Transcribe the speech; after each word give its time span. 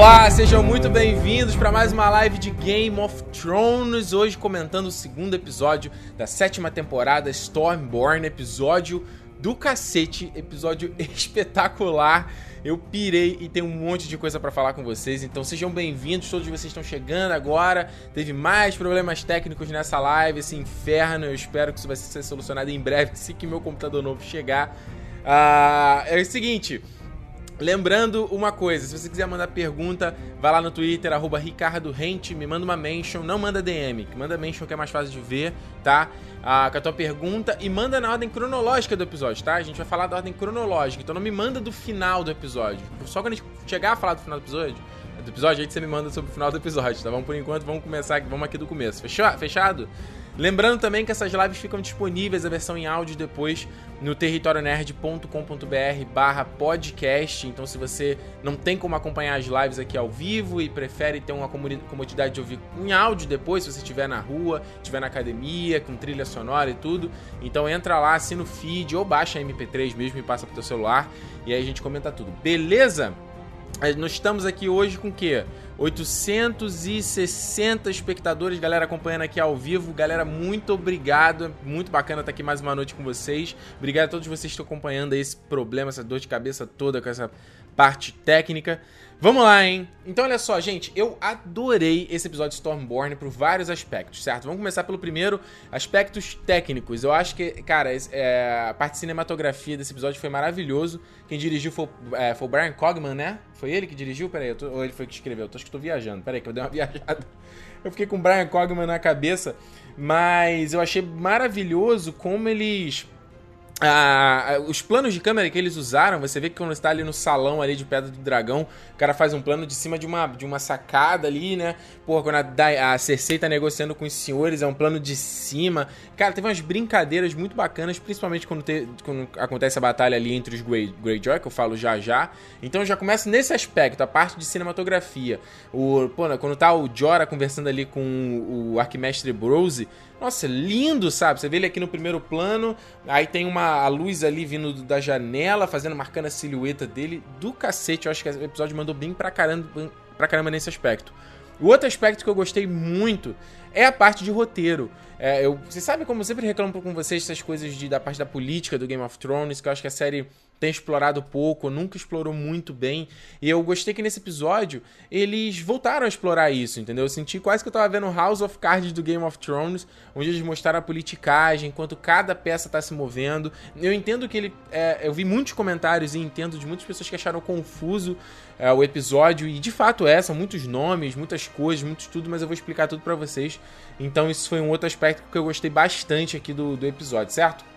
Olá, 0.00 0.30
sejam 0.30 0.62
muito 0.62 0.88
bem-vindos 0.88 1.54
para 1.54 1.70
mais 1.70 1.92
uma 1.92 2.08
live 2.08 2.38
de 2.38 2.50
Game 2.52 2.98
of 2.98 3.22
Thrones. 3.24 4.14
Hoje 4.14 4.34
comentando 4.34 4.86
o 4.86 4.90
segundo 4.90 5.34
episódio 5.34 5.92
da 6.16 6.26
sétima 6.26 6.70
temporada, 6.70 7.28
Stormborn, 7.28 8.26
episódio 8.26 9.06
do 9.38 9.54
cacete, 9.54 10.32
episódio 10.34 10.94
espetacular. 10.98 12.32
Eu 12.64 12.78
pirei 12.78 13.36
e 13.42 13.48
tenho 13.50 13.66
um 13.66 13.76
monte 13.76 14.08
de 14.08 14.16
coisa 14.16 14.40
para 14.40 14.50
falar 14.50 14.72
com 14.72 14.82
vocês, 14.82 15.22
então 15.22 15.44
sejam 15.44 15.70
bem-vindos. 15.70 16.30
Todos 16.30 16.46
vocês 16.46 16.64
estão 16.64 16.82
chegando 16.82 17.32
agora. 17.32 17.90
Teve 18.14 18.32
mais 18.32 18.74
problemas 18.74 19.22
técnicos 19.22 19.68
nessa 19.68 20.00
live, 20.00 20.38
esse 20.38 20.56
inferno. 20.56 21.26
Eu 21.26 21.34
espero 21.34 21.74
que 21.74 21.78
isso 21.78 21.86
vai 21.86 21.96
ser 21.96 22.22
solucionado 22.22 22.70
em 22.70 22.80
breve, 22.80 23.12
assim 23.12 23.34
que 23.34 23.46
meu 23.46 23.60
computador 23.60 24.02
novo 24.02 24.22
chegar. 24.24 24.74
Ah, 25.26 26.04
é 26.06 26.18
o 26.18 26.24
seguinte. 26.24 26.82
Lembrando 27.60 28.24
uma 28.26 28.50
coisa, 28.50 28.86
se 28.86 28.98
você 28.98 29.08
quiser 29.08 29.26
mandar 29.26 29.48
pergunta, 29.48 30.16
vai 30.40 30.50
lá 30.50 30.62
no 30.62 30.70
Twitter, 30.70 31.12
arroba 31.12 31.38
me 31.38 32.46
manda 32.46 32.64
uma 32.64 32.76
mention, 32.76 33.22
não 33.22 33.38
manda 33.38 33.62
DM, 33.62 34.08
manda 34.16 34.38
mention 34.38 34.66
que 34.66 34.72
é 34.72 34.76
mais 34.76 34.90
fácil 34.90 35.12
de 35.12 35.20
ver, 35.20 35.52
tá? 35.84 36.08
Ah, 36.42 36.70
com 36.72 36.78
a 36.78 36.80
tua 36.80 36.92
pergunta 36.92 37.58
e 37.60 37.68
manda 37.68 38.00
na 38.00 38.10
ordem 38.10 38.30
cronológica 38.30 38.96
do 38.96 39.02
episódio, 39.02 39.44
tá? 39.44 39.56
A 39.56 39.62
gente 39.62 39.76
vai 39.76 39.86
falar 39.86 40.06
da 40.06 40.16
ordem 40.16 40.32
cronológica, 40.32 41.02
então 41.02 41.14
não 41.14 41.20
me 41.20 41.30
manda 41.30 41.60
do 41.60 41.70
final 41.70 42.24
do 42.24 42.30
episódio. 42.30 42.80
Só 43.04 43.20
quando 43.20 43.34
a 43.34 43.36
gente 43.36 43.46
chegar 43.66 43.92
a 43.92 43.96
falar 43.96 44.14
do 44.14 44.22
final 44.22 44.40
do 44.40 44.42
episódio, 44.42 44.76
do 45.22 45.30
episódio, 45.30 45.62
aí 45.62 45.70
você 45.70 45.80
me 45.80 45.86
manda 45.86 46.08
sobre 46.08 46.30
o 46.30 46.32
final 46.32 46.50
do 46.50 46.56
episódio, 46.56 47.02
tá? 47.02 47.10
Vamos 47.10 47.26
por 47.26 47.36
enquanto, 47.36 47.64
vamos 47.64 47.82
começar 47.82 48.20
vamos 48.22 48.42
aqui 48.42 48.56
do 48.56 48.66
começo. 48.66 49.02
Fechou? 49.02 49.30
Fechado? 49.32 49.86
Lembrando 50.40 50.80
também 50.80 51.04
que 51.04 51.12
essas 51.12 51.34
lives 51.34 51.58
ficam 51.58 51.82
disponíveis, 51.82 52.46
a 52.46 52.48
versão 52.48 52.74
em 52.74 52.86
áudio 52.86 53.14
depois, 53.14 53.68
no 54.00 54.14
territorionerd.com.br 54.14 56.04
barra 56.14 56.46
podcast. 56.46 57.46
Então 57.46 57.66
se 57.66 57.76
você 57.76 58.16
não 58.42 58.56
tem 58.56 58.78
como 58.78 58.96
acompanhar 58.96 59.38
as 59.38 59.44
lives 59.44 59.78
aqui 59.78 59.98
ao 59.98 60.08
vivo 60.08 60.62
e 60.62 60.70
prefere 60.70 61.20
ter 61.20 61.32
uma 61.32 61.46
comodidade 61.46 62.32
de 62.32 62.40
ouvir 62.40 62.58
em 62.82 62.90
áudio 62.90 63.28
depois, 63.28 63.64
se 63.64 63.72
você 63.72 63.80
estiver 63.80 64.08
na 64.08 64.18
rua, 64.18 64.62
estiver 64.76 65.00
na 65.00 65.08
academia, 65.08 65.78
com 65.78 65.94
trilha 65.94 66.24
sonora 66.24 66.70
e 66.70 66.74
tudo, 66.74 67.10
então 67.42 67.68
entra 67.68 68.00
lá, 68.00 68.14
assina 68.14 68.42
o 68.42 68.46
feed 68.46 68.96
ou 68.96 69.04
baixa 69.04 69.38
a 69.38 69.42
MP3 69.42 69.94
mesmo 69.94 70.20
e 70.20 70.22
passa 70.22 70.46
pro 70.46 70.54
teu 70.54 70.62
celular 70.62 71.06
e 71.44 71.52
aí 71.52 71.60
a 71.60 71.64
gente 71.64 71.82
comenta 71.82 72.10
tudo. 72.10 72.32
Beleza? 72.42 73.12
Nós 73.96 74.12
estamos 74.12 74.44
aqui 74.44 74.68
hoje 74.68 74.98
com 74.98 75.08
o 75.08 75.12
quê? 75.12 75.46
860 75.78 77.90
espectadores, 77.90 78.58
galera 78.58 78.84
acompanhando 78.84 79.22
aqui 79.22 79.40
ao 79.40 79.56
vivo. 79.56 79.94
Galera, 79.94 80.22
muito 80.22 80.74
obrigado. 80.74 81.54
Muito 81.64 81.90
bacana 81.90 82.20
estar 82.20 82.30
aqui 82.30 82.42
mais 82.42 82.60
uma 82.60 82.74
noite 82.74 82.94
com 82.94 83.02
vocês. 83.02 83.56
Obrigado 83.78 84.04
a 84.04 84.08
todos 84.08 84.26
vocês 84.26 84.42
que 84.42 84.48
estão 84.48 84.66
acompanhando 84.66 85.14
esse 85.14 85.34
problema, 85.34 85.88
essa 85.88 86.04
dor 86.04 86.20
de 86.20 86.28
cabeça 86.28 86.66
toda 86.66 87.00
com 87.00 87.08
essa 87.08 87.30
parte 87.74 88.12
técnica. 88.12 88.82
Vamos 89.22 89.42
lá, 89.42 89.62
hein? 89.66 89.86
Então, 90.06 90.24
olha 90.24 90.38
só, 90.38 90.58
gente, 90.60 90.90
eu 90.96 91.18
adorei 91.20 92.08
esse 92.10 92.26
episódio 92.26 92.52
de 92.52 92.54
Stormborn 92.54 93.14
por 93.16 93.28
vários 93.28 93.68
aspectos, 93.68 94.24
certo? 94.24 94.44
Vamos 94.44 94.56
começar 94.56 94.82
pelo 94.82 94.98
primeiro, 94.98 95.38
aspectos 95.70 96.34
técnicos. 96.46 97.04
Eu 97.04 97.12
acho 97.12 97.36
que, 97.36 97.50
cara, 97.62 97.90
é, 98.12 98.68
a 98.70 98.72
parte 98.72 98.92
de 98.92 98.98
cinematografia 99.00 99.76
desse 99.76 99.92
episódio 99.92 100.18
foi 100.18 100.30
maravilhoso. 100.30 101.02
Quem 101.28 101.38
dirigiu 101.38 101.70
foi, 101.70 101.86
é, 102.14 102.34
foi 102.34 102.48
o 102.48 102.50
Brian 102.50 102.72
Cogman, 102.72 103.14
né? 103.14 103.40
Foi 103.52 103.70
ele 103.70 103.86
que 103.86 103.94
dirigiu? 103.94 104.30
Peraí, 104.30 104.54
tô, 104.54 104.70
ou 104.70 104.82
ele 104.82 104.92
foi 104.94 105.06
que 105.06 105.12
escreveu? 105.12 105.44
Eu 105.44 105.50
acho 105.54 105.66
que 105.66 105.70
tô 105.70 105.78
viajando. 105.78 106.22
Peraí, 106.22 106.40
que 106.40 106.48
eu 106.48 106.54
dei 106.54 106.62
uma 106.62 106.70
viajada. 106.72 107.26
Eu 107.84 107.90
fiquei 107.90 108.06
com 108.06 108.16
o 108.16 108.18
Brian 108.18 108.46
Cogman 108.46 108.86
na 108.86 108.98
cabeça, 108.98 109.54
mas 109.98 110.72
eu 110.72 110.80
achei 110.80 111.02
maravilhoso 111.02 112.14
como 112.14 112.48
eles 112.48 113.06
os 114.68 114.82
planos 114.82 115.14
de 115.14 115.20
câmera 115.20 115.48
que 115.48 115.58
eles 115.58 115.76
usaram, 115.76 116.20
você 116.20 116.38
vê 116.38 116.50
que 116.50 116.56
quando 116.56 116.72
está 116.72 116.90
ali 116.90 117.02
no 117.02 117.12
salão 117.12 117.62
ali 117.62 117.74
de 117.74 117.84
Pedra 117.84 118.10
do 118.10 118.18
Dragão, 118.18 118.66
o 118.94 118.96
cara 118.98 119.14
faz 119.14 119.32
um 119.32 119.40
plano 119.40 119.66
de 119.66 119.74
cima 119.74 119.98
de 119.98 120.06
uma, 120.06 120.26
de 120.26 120.44
uma 120.44 120.58
sacada 120.58 121.26
ali, 121.26 121.56
né? 121.56 121.76
Porra, 122.04 122.22
quando 122.22 122.34
a, 122.36 122.92
a 122.92 122.98
Cersei 122.98 123.38
tá 123.38 123.48
negociando 123.48 123.94
com 123.94 124.04
os 124.04 124.12
senhores, 124.12 124.60
é 124.60 124.66
um 124.66 124.74
plano 124.74 125.00
de 125.00 125.16
cima. 125.16 125.88
Cara, 126.16 126.32
teve 126.34 126.46
umas 126.46 126.60
brincadeiras 126.60 127.32
muito 127.32 127.56
bacanas, 127.56 127.98
principalmente 127.98 128.46
quando, 128.46 128.62
te, 128.62 128.86
quando 129.02 129.26
acontece 129.38 129.78
a 129.78 129.80
batalha 129.80 130.16
ali 130.16 130.34
entre 130.34 130.54
os 130.54 130.60
Grey, 130.60 130.94
Greyjoy, 131.02 131.40
que 131.40 131.46
eu 131.46 131.50
falo 131.50 131.74
já 131.74 131.98
já. 131.98 132.30
Então 132.62 132.84
já 132.84 132.96
começa 132.96 133.30
nesse 133.30 133.54
aspecto, 133.54 134.02
a 134.02 134.06
parte 134.06 134.38
de 134.38 134.44
cinematografia. 134.44 135.40
O, 135.72 136.08
pô, 136.14 136.24
quando 136.38 136.54
tá 136.54 136.74
o 136.74 136.88
Jorah 136.92 137.24
conversando 137.24 137.68
ali 137.68 137.86
com 137.86 138.72
o 138.74 138.78
Arquimestre 138.78 139.32
Brose, 139.32 139.88
nossa, 140.20 140.46
lindo, 140.46 141.10
sabe? 141.10 141.40
Você 141.40 141.48
vê 141.48 141.56
ele 141.56 141.66
aqui 141.66 141.80
no 141.80 141.88
primeiro 141.88 142.20
plano, 142.20 142.76
aí 143.08 143.26
tem 143.26 143.46
uma 143.46 143.82
a 143.82 143.88
luz 143.88 144.22
ali 144.22 144.44
vindo 144.44 144.72
da 144.82 145.00
janela, 145.00 145.66
fazendo, 145.66 145.96
marcando 145.96 146.26
a 146.26 146.30
silhueta 146.30 146.86
dele. 146.86 147.22
Do 147.40 147.52
cacete, 147.52 148.06
eu 148.06 148.10
acho 148.10 148.22
que 148.22 148.28
o 148.28 148.44
episódio 148.44 148.76
mandou 148.76 148.94
bem 148.94 149.14
pra 149.14 149.30
caramba, 149.30 149.90
pra 150.16 150.28
caramba 150.28 150.50
nesse 150.50 150.68
aspecto. 150.68 151.12
O 151.58 151.66
outro 151.66 151.86
aspecto 151.86 152.24
que 152.24 152.30
eu 152.30 152.34
gostei 152.34 152.66
muito 152.66 153.34
é 153.72 153.84
a 153.84 153.92
parte 153.92 154.24
de 154.24 154.30
roteiro. 154.30 154.90
É, 155.18 155.44
eu, 155.44 155.58
você 155.68 155.80
sabe 155.80 156.04
como 156.04 156.20
eu 156.20 156.24
sempre 156.24 156.46
reclamo 156.46 156.72
com 156.72 156.94
vocês 156.94 157.22
essas 157.22 157.42
coisas 157.42 157.74
de, 157.74 157.88
da 157.88 158.00
parte 158.00 158.18
da 158.18 158.24
política 158.24 158.78
do 158.78 158.86
Game 158.86 159.02
of 159.02 159.18
Thrones, 159.18 159.60
que 159.60 159.68
eu 159.68 159.72
acho 159.72 159.82
que 159.82 159.88
a 159.88 159.90
série 159.90 160.26
tem 160.60 160.70
explorado 160.70 161.22
pouco, 161.22 161.70
nunca 161.70 161.96
explorou 161.96 162.34
muito 162.34 162.74
bem. 162.74 163.08
E 163.40 163.48
eu 163.48 163.62
gostei 163.62 163.94
que 163.94 164.02
nesse 164.02 164.20
episódio 164.20 164.82
eles 165.10 165.58
voltaram 165.58 166.04
a 166.04 166.08
explorar 166.08 166.50
isso, 166.50 166.78
entendeu? 166.78 167.06
Eu 167.06 167.08
senti 167.08 167.40
quase 167.40 167.64
que 167.64 167.68
eu 167.68 167.72
tava 167.72 167.88
vendo 167.88 168.12
House 168.12 168.42
of 168.42 168.58
Cards 168.58 168.92
do 168.92 169.02
Game 169.02 169.24
of 169.24 169.38
Thrones, 169.38 169.88
onde 170.14 170.28
eles 170.28 170.42
mostraram 170.42 170.78
a 170.78 170.82
politicagem, 170.82 171.70
enquanto 171.70 171.96
cada 171.96 172.34
peça 172.34 172.68
tá 172.68 172.80
se 172.82 172.92
movendo. 172.92 173.50
Eu 173.74 173.90
entendo 173.90 174.28
que 174.28 174.36
ele. 174.36 174.54
É, 174.70 175.00
eu 175.02 175.14
vi 175.14 175.24
muitos 175.24 175.54
comentários 175.54 176.14
e 176.14 176.18
entendo 176.18 176.58
de 176.58 176.66
muitas 176.66 176.84
pessoas 176.84 177.08
que 177.08 177.16
acharam 177.16 177.40
confuso 177.40 178.16
é, 178.58 178.70
o 178.70 178.84
episódio, 178.84 179.48
e 179.48 179.58
de 179.58 179.72
fato 179.72 180.06
é, 180.06 180.20
são 180.20 180.34
muitos 180.34 180.66
nomes, 180.66 181.14
muitas 181.14 181.48
coisas, 181.48 181.82
muito 181.82 182.06
tudo, 182.10 182.28
mas 182.28 182.42
eu 182.42 182.48
vou 182.48 182.52
explicar 182.52 182.86
tudo 182.86 183.00
para 183.00 183.14
vocês. 183.14 183.58
Então, 183.98 184.30
isso 184.30 184.46
foi 184.46 184.60
um 184.60 184.68
outro 184.68 184.86
aspecto 184.86 185.22
que 185.32 185.38
eu 185.38 185.44
gostei 185.44 185.70
bastante 185.70 186.36
aqui 186.36 186.52
do, 186.52 186.76
do 186.76 186.86
episódio, 186.86 187.32
certo? 187.32 187.69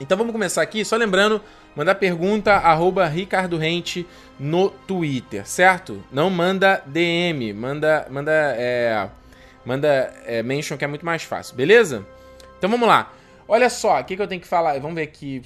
Então 0.00 0.16
vamos 0.16 0.32
começar 0.32 0.62
aqui, 0.62 0.84
só 0.84 0.96
lembrando, 0.96 1.40
mandar 1.76 1.94
pergunta 1.94 2.52
arroba 2.52 3.06
Ricardo 3.06 3.56
Rente 3.56 4.06
no 4.38 4.70
Twitter, 4.70 5.46
certo? 5.46 6.02
Não 6.10 6.30
manda 6.30 6.82
DM, 6.86 7.52
manda 7.52 8.06
manda 8.10 8.32
é, 8.32 9.08
manda 9.64 10.14
é, 10.26 10.42
mention 10.42 10.76
que 10.76 10.84
é 10.84 10.88
muito 10.88 11.04
mais 11.04 11.22
fácil, 11.22 11.54
beleza? 11.54 12.04
Então 12.58 12.68
vamos 12.68 12.88
lá. 12.88 13.12
Olha 13.46 13.68
só, 13.68 14.00
o 14.00 14.04
que, 14.04 14.16
que 14.16 14.22
eu 14.22 14.26
tenho 14.26 14.40
que 14.40 14.46
falar? 14.46 14.78
Vamos 14.80 14.94
ver 14.94 15.02
aqui. 15.02 15.42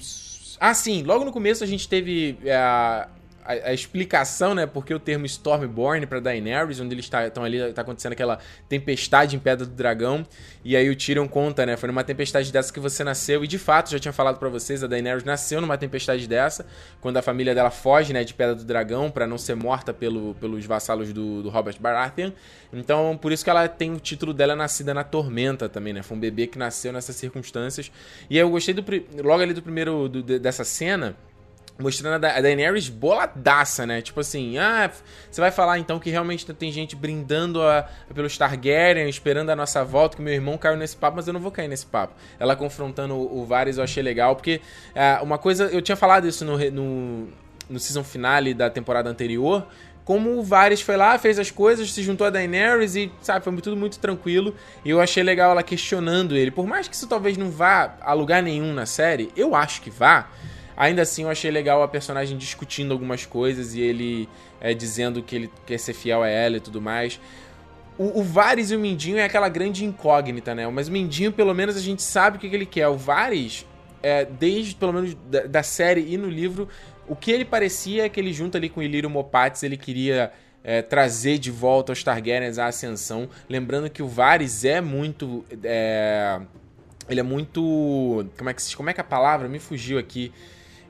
Ah, 0.59 0.73
sim, 0.73 1.03
logo 1.03 1.25
no 1.25 1.31
começo 1.31 1.63
a 1.63 1.67
gente 1.67 1.87
teve 1.87 2.37
é, 2.45 3.07
a, 3.49 3.69
a, 3.69 3.73
explicação, 3.73 4.53
né, 4.53 4.67
porque 4.67 4.93
o 4.93 4.99
termo 4.99 5.25
Stormborn 5.25 6.05
para 6.05 6.19
Daenerys, 6.19 6.79
onde 6.79 6.93
eles 6.93 7.05
estão 7.05 7.43
ali, 7.43 7.73
tá 7.73 7.81
acontecendo 7.81 8.11
aquela 8.11 8.37
tempestade 8.67 9.35
em 9.35 9.39
Pedra 9.39 9.65
do 9.65 9.73
Dragão, 9.73 10.23
e 10.63 10.75
aí 10.75 10.87
o 10.87 10.95
Tyrion 10.95 11.27
conta, 11.27 11.65
né, 11.65 11.75
foi 11.75 11.87
numa 11.87 12.03
tempestade 12.03 12.51
dessa 12.53 12.71
que 12.71 12.79
você 12.79 13.03
nasceu, 13.03 13.43
e 13.43 13.47
de 13.47 13.57
fato, 13.57 13.89
já 13.89 13.97
tinha 13.97 14.13
falado 14.13 14.37
para 14.37 14.49
vocês, 14.49 14.83
a 14.83 14.87
Daenerys 14.87 15.23
nasceu 15.23 15.59
numa 15.59 15.79
tempestade 15.79 16.27
dessa, 16.27 16.67
quando 17.01 17.17
a 17.17 17.23
família 17.23 17.55
dela 17.55 17.71
foge, 17.71 18.13
né, 18.13 18.23
de 18.23 18.35
Pedra 18.35 18.53
do 18.53 18.63
Dragão 18.63 19.09
para 19.09 19.25
não 19.25 19.37
ser 19.37 19.55
morta 19.55 19.91
pelo, 19.91 20.35
pelos 20.35 20.63
vassalos 20.65 21.11
do, 21.11 21.41
do 21.41 21.49
Robert 21.49 21.77
Baratheon, 21.79 22.31
então 22.71 23.17
por 23.19 23.31
isso 23.31 23.43
que 23.43 23.49
ela 23.49 23.67
tem 23.67 23.91
o 23.91 23.99
título 23.99 24.31
dela 24.31 24.55
Nascida 24.55 24.93
na 24.93 25.03
Tormenta 25.03 25.67
também, 25.67 25.91
né, 25.91 26.03
foi 26.03 26.15
um 26.15 26.19
bebê 26.19 26.45
que 26.45 26.59
nasceu 26.59 26.93
nessas 26.93 27.15
circunstâncias, 27.15 27.91
e 28.29 28.35
aí 28.35 28.41
eu 28.41 28.49
gostei 28.51 28.75
do, 28.75 28.83
logo 29.23 29.41
ali 29.41 29.53
do 29.55 29.61
primeiro, 29.63 30.07
do, 30.07 30.39
dessa 30.39 30.63
cena, 30.63 31.17
mostrando 31.79 32.23
a 32.25 32.41
Daenerys 32.41 32.89
boladaça, 32.89 33.87
né? 33.87 34.01
Tipo 34.01 34.19
assim, 34.19 34.57
ah, 34.57 34.91
você 35.31 35.39
vai 35.39 35.49
falar 35.49 35.79
então 35.79 35.97
que 35.97 36.09
realmente 36.09 36.45
tem 36.53 36.71
gente 36.71 36.95
brindando 36.95 37.63
a, 37.63 37.87
pelos 38.13 38.37
Targaryen, 38.37 39.07
esperando 39.07 39.49
a 39.49 39.55
nossa 39.55 39.83
volta, 39.83 40.17
que 40.17 40.21
meu 40.21 40.33
irmão 40.33 40.57
caiu 40.57 40.75
nesse 40.75 40.97
papo, 40.97 41.15
mas 41.15 41.27
eu 41.27 41.33
não 41.33 41.39
vou 41.39 41.51
cair 41.51 41.69
nesse 41.69 41.85
papo. 41.85 42.13
Ela 42.37 42.55
confrontando 42.55 43.15
o, 43.15 43.41
o 43.41 43.45
Varys 43.45 43.77
eu 43.77 43.83
achei 43.83 44.03
legal, 44.03 44.35
porque 44.35 44.59
é, 44.93 45.19
uma 45.21 45.37
coisa, 45.37 45.65
eu 45.65 45.81
tinha 45.81 45.95
falado 45.95 46.27
isso 46.27 46.43
no, 46.43 46.57
no, 46.69 47.27
no 47.69 47.79
season 47.79 48.03
finale 48.03 48.53
da 48.53 48.69
temporada 48.69 49.09
anterior, 49.09 49.65
como 50.09 50.39
o 50.39 50.43
Varys 50.43 50.81
foi 50.81 50.97
lá, 50.97 51.19
fez 51.19 51.37
as 51.37 51.51
coisas, 51.51 51.93
se 51.93 52.01
juntou 52.01 52.25
a 52.25 52.31
Daenerys 52.31 52.95
e, 52.95 53.11
sabe, 53.21 53.45
foi 53.45 53.55
tudo 53.57 53.77
muito 53.77 53.99
tranquilo. 53.99 54.55
E 54.83 54.89
eu 54.89 54.99
achei 54.99 55.21
legal 55.21 55.51
ela 55.51 55.61
questionando 55.61 56.35
ele. 56.35 56.49
Por 56.49 56.65
mais 56.65 56.87
que 56.87 56.95
isso 56.95 57.05
talvez 57.05 57.37
não 57.37 57.51
vá 57.51 57.95
a 58.01 58.11
lugar 58.13 58.41
nenhum 58.41 58.73
na 58.73 58.87
série, 58.87 59.29
eu 59.37 59.53
acho 59.53 59.83
que 59.83 59.91
vá. 59.91 60.27
Ainda 60.79 61.01
assim, 61.01 61.23
eu 61.23 61.29
achei 61.29 61.51
legal 61.51 61.83
a 61.83 61.89
personagem 61.89 62.37
discutindo 62.37 62.93
algumas 62.93 63.25
coisas 63.25 63.75
e 63.75 63.81
ele 63.81 64.29
é, 64.61 64.73
dizendo 64.73 65.21
que 65.21 65.35
ele 65.35 65.51
quer 65.65 65.77
ser 65.77 65.93
fiel 65.93 66.23
a 66.23 66.29
ela 66.29 66.55
e 66.55 66.59
tudo 66.61 66.79
mais. 66.79 67.19
O, 67.97 68.21
o 68.21 68.23
Varys 68.23 68.71
e 68.71 68.77
o 68.77 68.79
Mindinho 68.79 69.17
é 69.17 69.25
aquela 69.25 69.49
grande 69.49 69.83
incógnita, 69.83 70.55
né? 70.55 70.65
Mas 70.69 70.87
o 70.87 70.91
Mindinho, 70.93 71.33
pelo 71.33 71.53
menos, 71.53 71.75
a 71.75 71.81
gente 71.81 72.01
sabe 72.01 72.37
o 72.37 72.39
que, 72.39 72.49
que 72.49 72.55
ele 72.55 72.65
quer. 72.65 72.87
O 72.87 72.95
Varys, 72.95 73.65
é, 74.01 74.23
desde, 74.23 74.73
pelo 74.73 74.93
menos, 74.93 75.17
da, 75.29 75.41
da, 75.41 75.63
série 75.63 76.13
e 76.13 76.17
no 76.17 76.29
livro, 76.29 76.69
o 77.09 77.13
que 77.13 77.29
ele 77.29 77.43
parecia 77.43 78.05
é 78.05 78.09
que 78.09 78.17
ele, 78.17 78.31
junto 78.31 78.55
ali 78.55 78.69
com 78.69 78.79
o 78.79 78.83
Ilírio 78.83 79.09
Mopatis, 79.09 79.63
ele 79.63 79.77
queria... 79.77 80.31
É, 80.61 80.81
trazer 80.81 81.37
de 81.37 81.49
volta 81.49 81.93
os 81.93 82.03
Targaryens 82.03 82.59
à 82.59 82.67
ascensão. 82.67 83.29
Lembrando 83.47 83.89
que 83.89 84.03
o 84.03 84.07
Varys 84.07 84.65
é 84.65 84.81
muito. 84.81 85.45
É, 85.63 86.37
ele 87.07 87.21
é 87.21 87.23
muito. 87.23 88.27
Como 88.37 88.49
é, 88.49 88.53
que, 88.53 88.75
como 88.75 88.89
é 88.89 88.93
que 88.93 88.99
é 88.99 89.01
a 89.01 89.05
palavra? 89.05 89.47
Me 89.47 89.57
fugiu 89.57 89.97
aqui. 89.97 90.33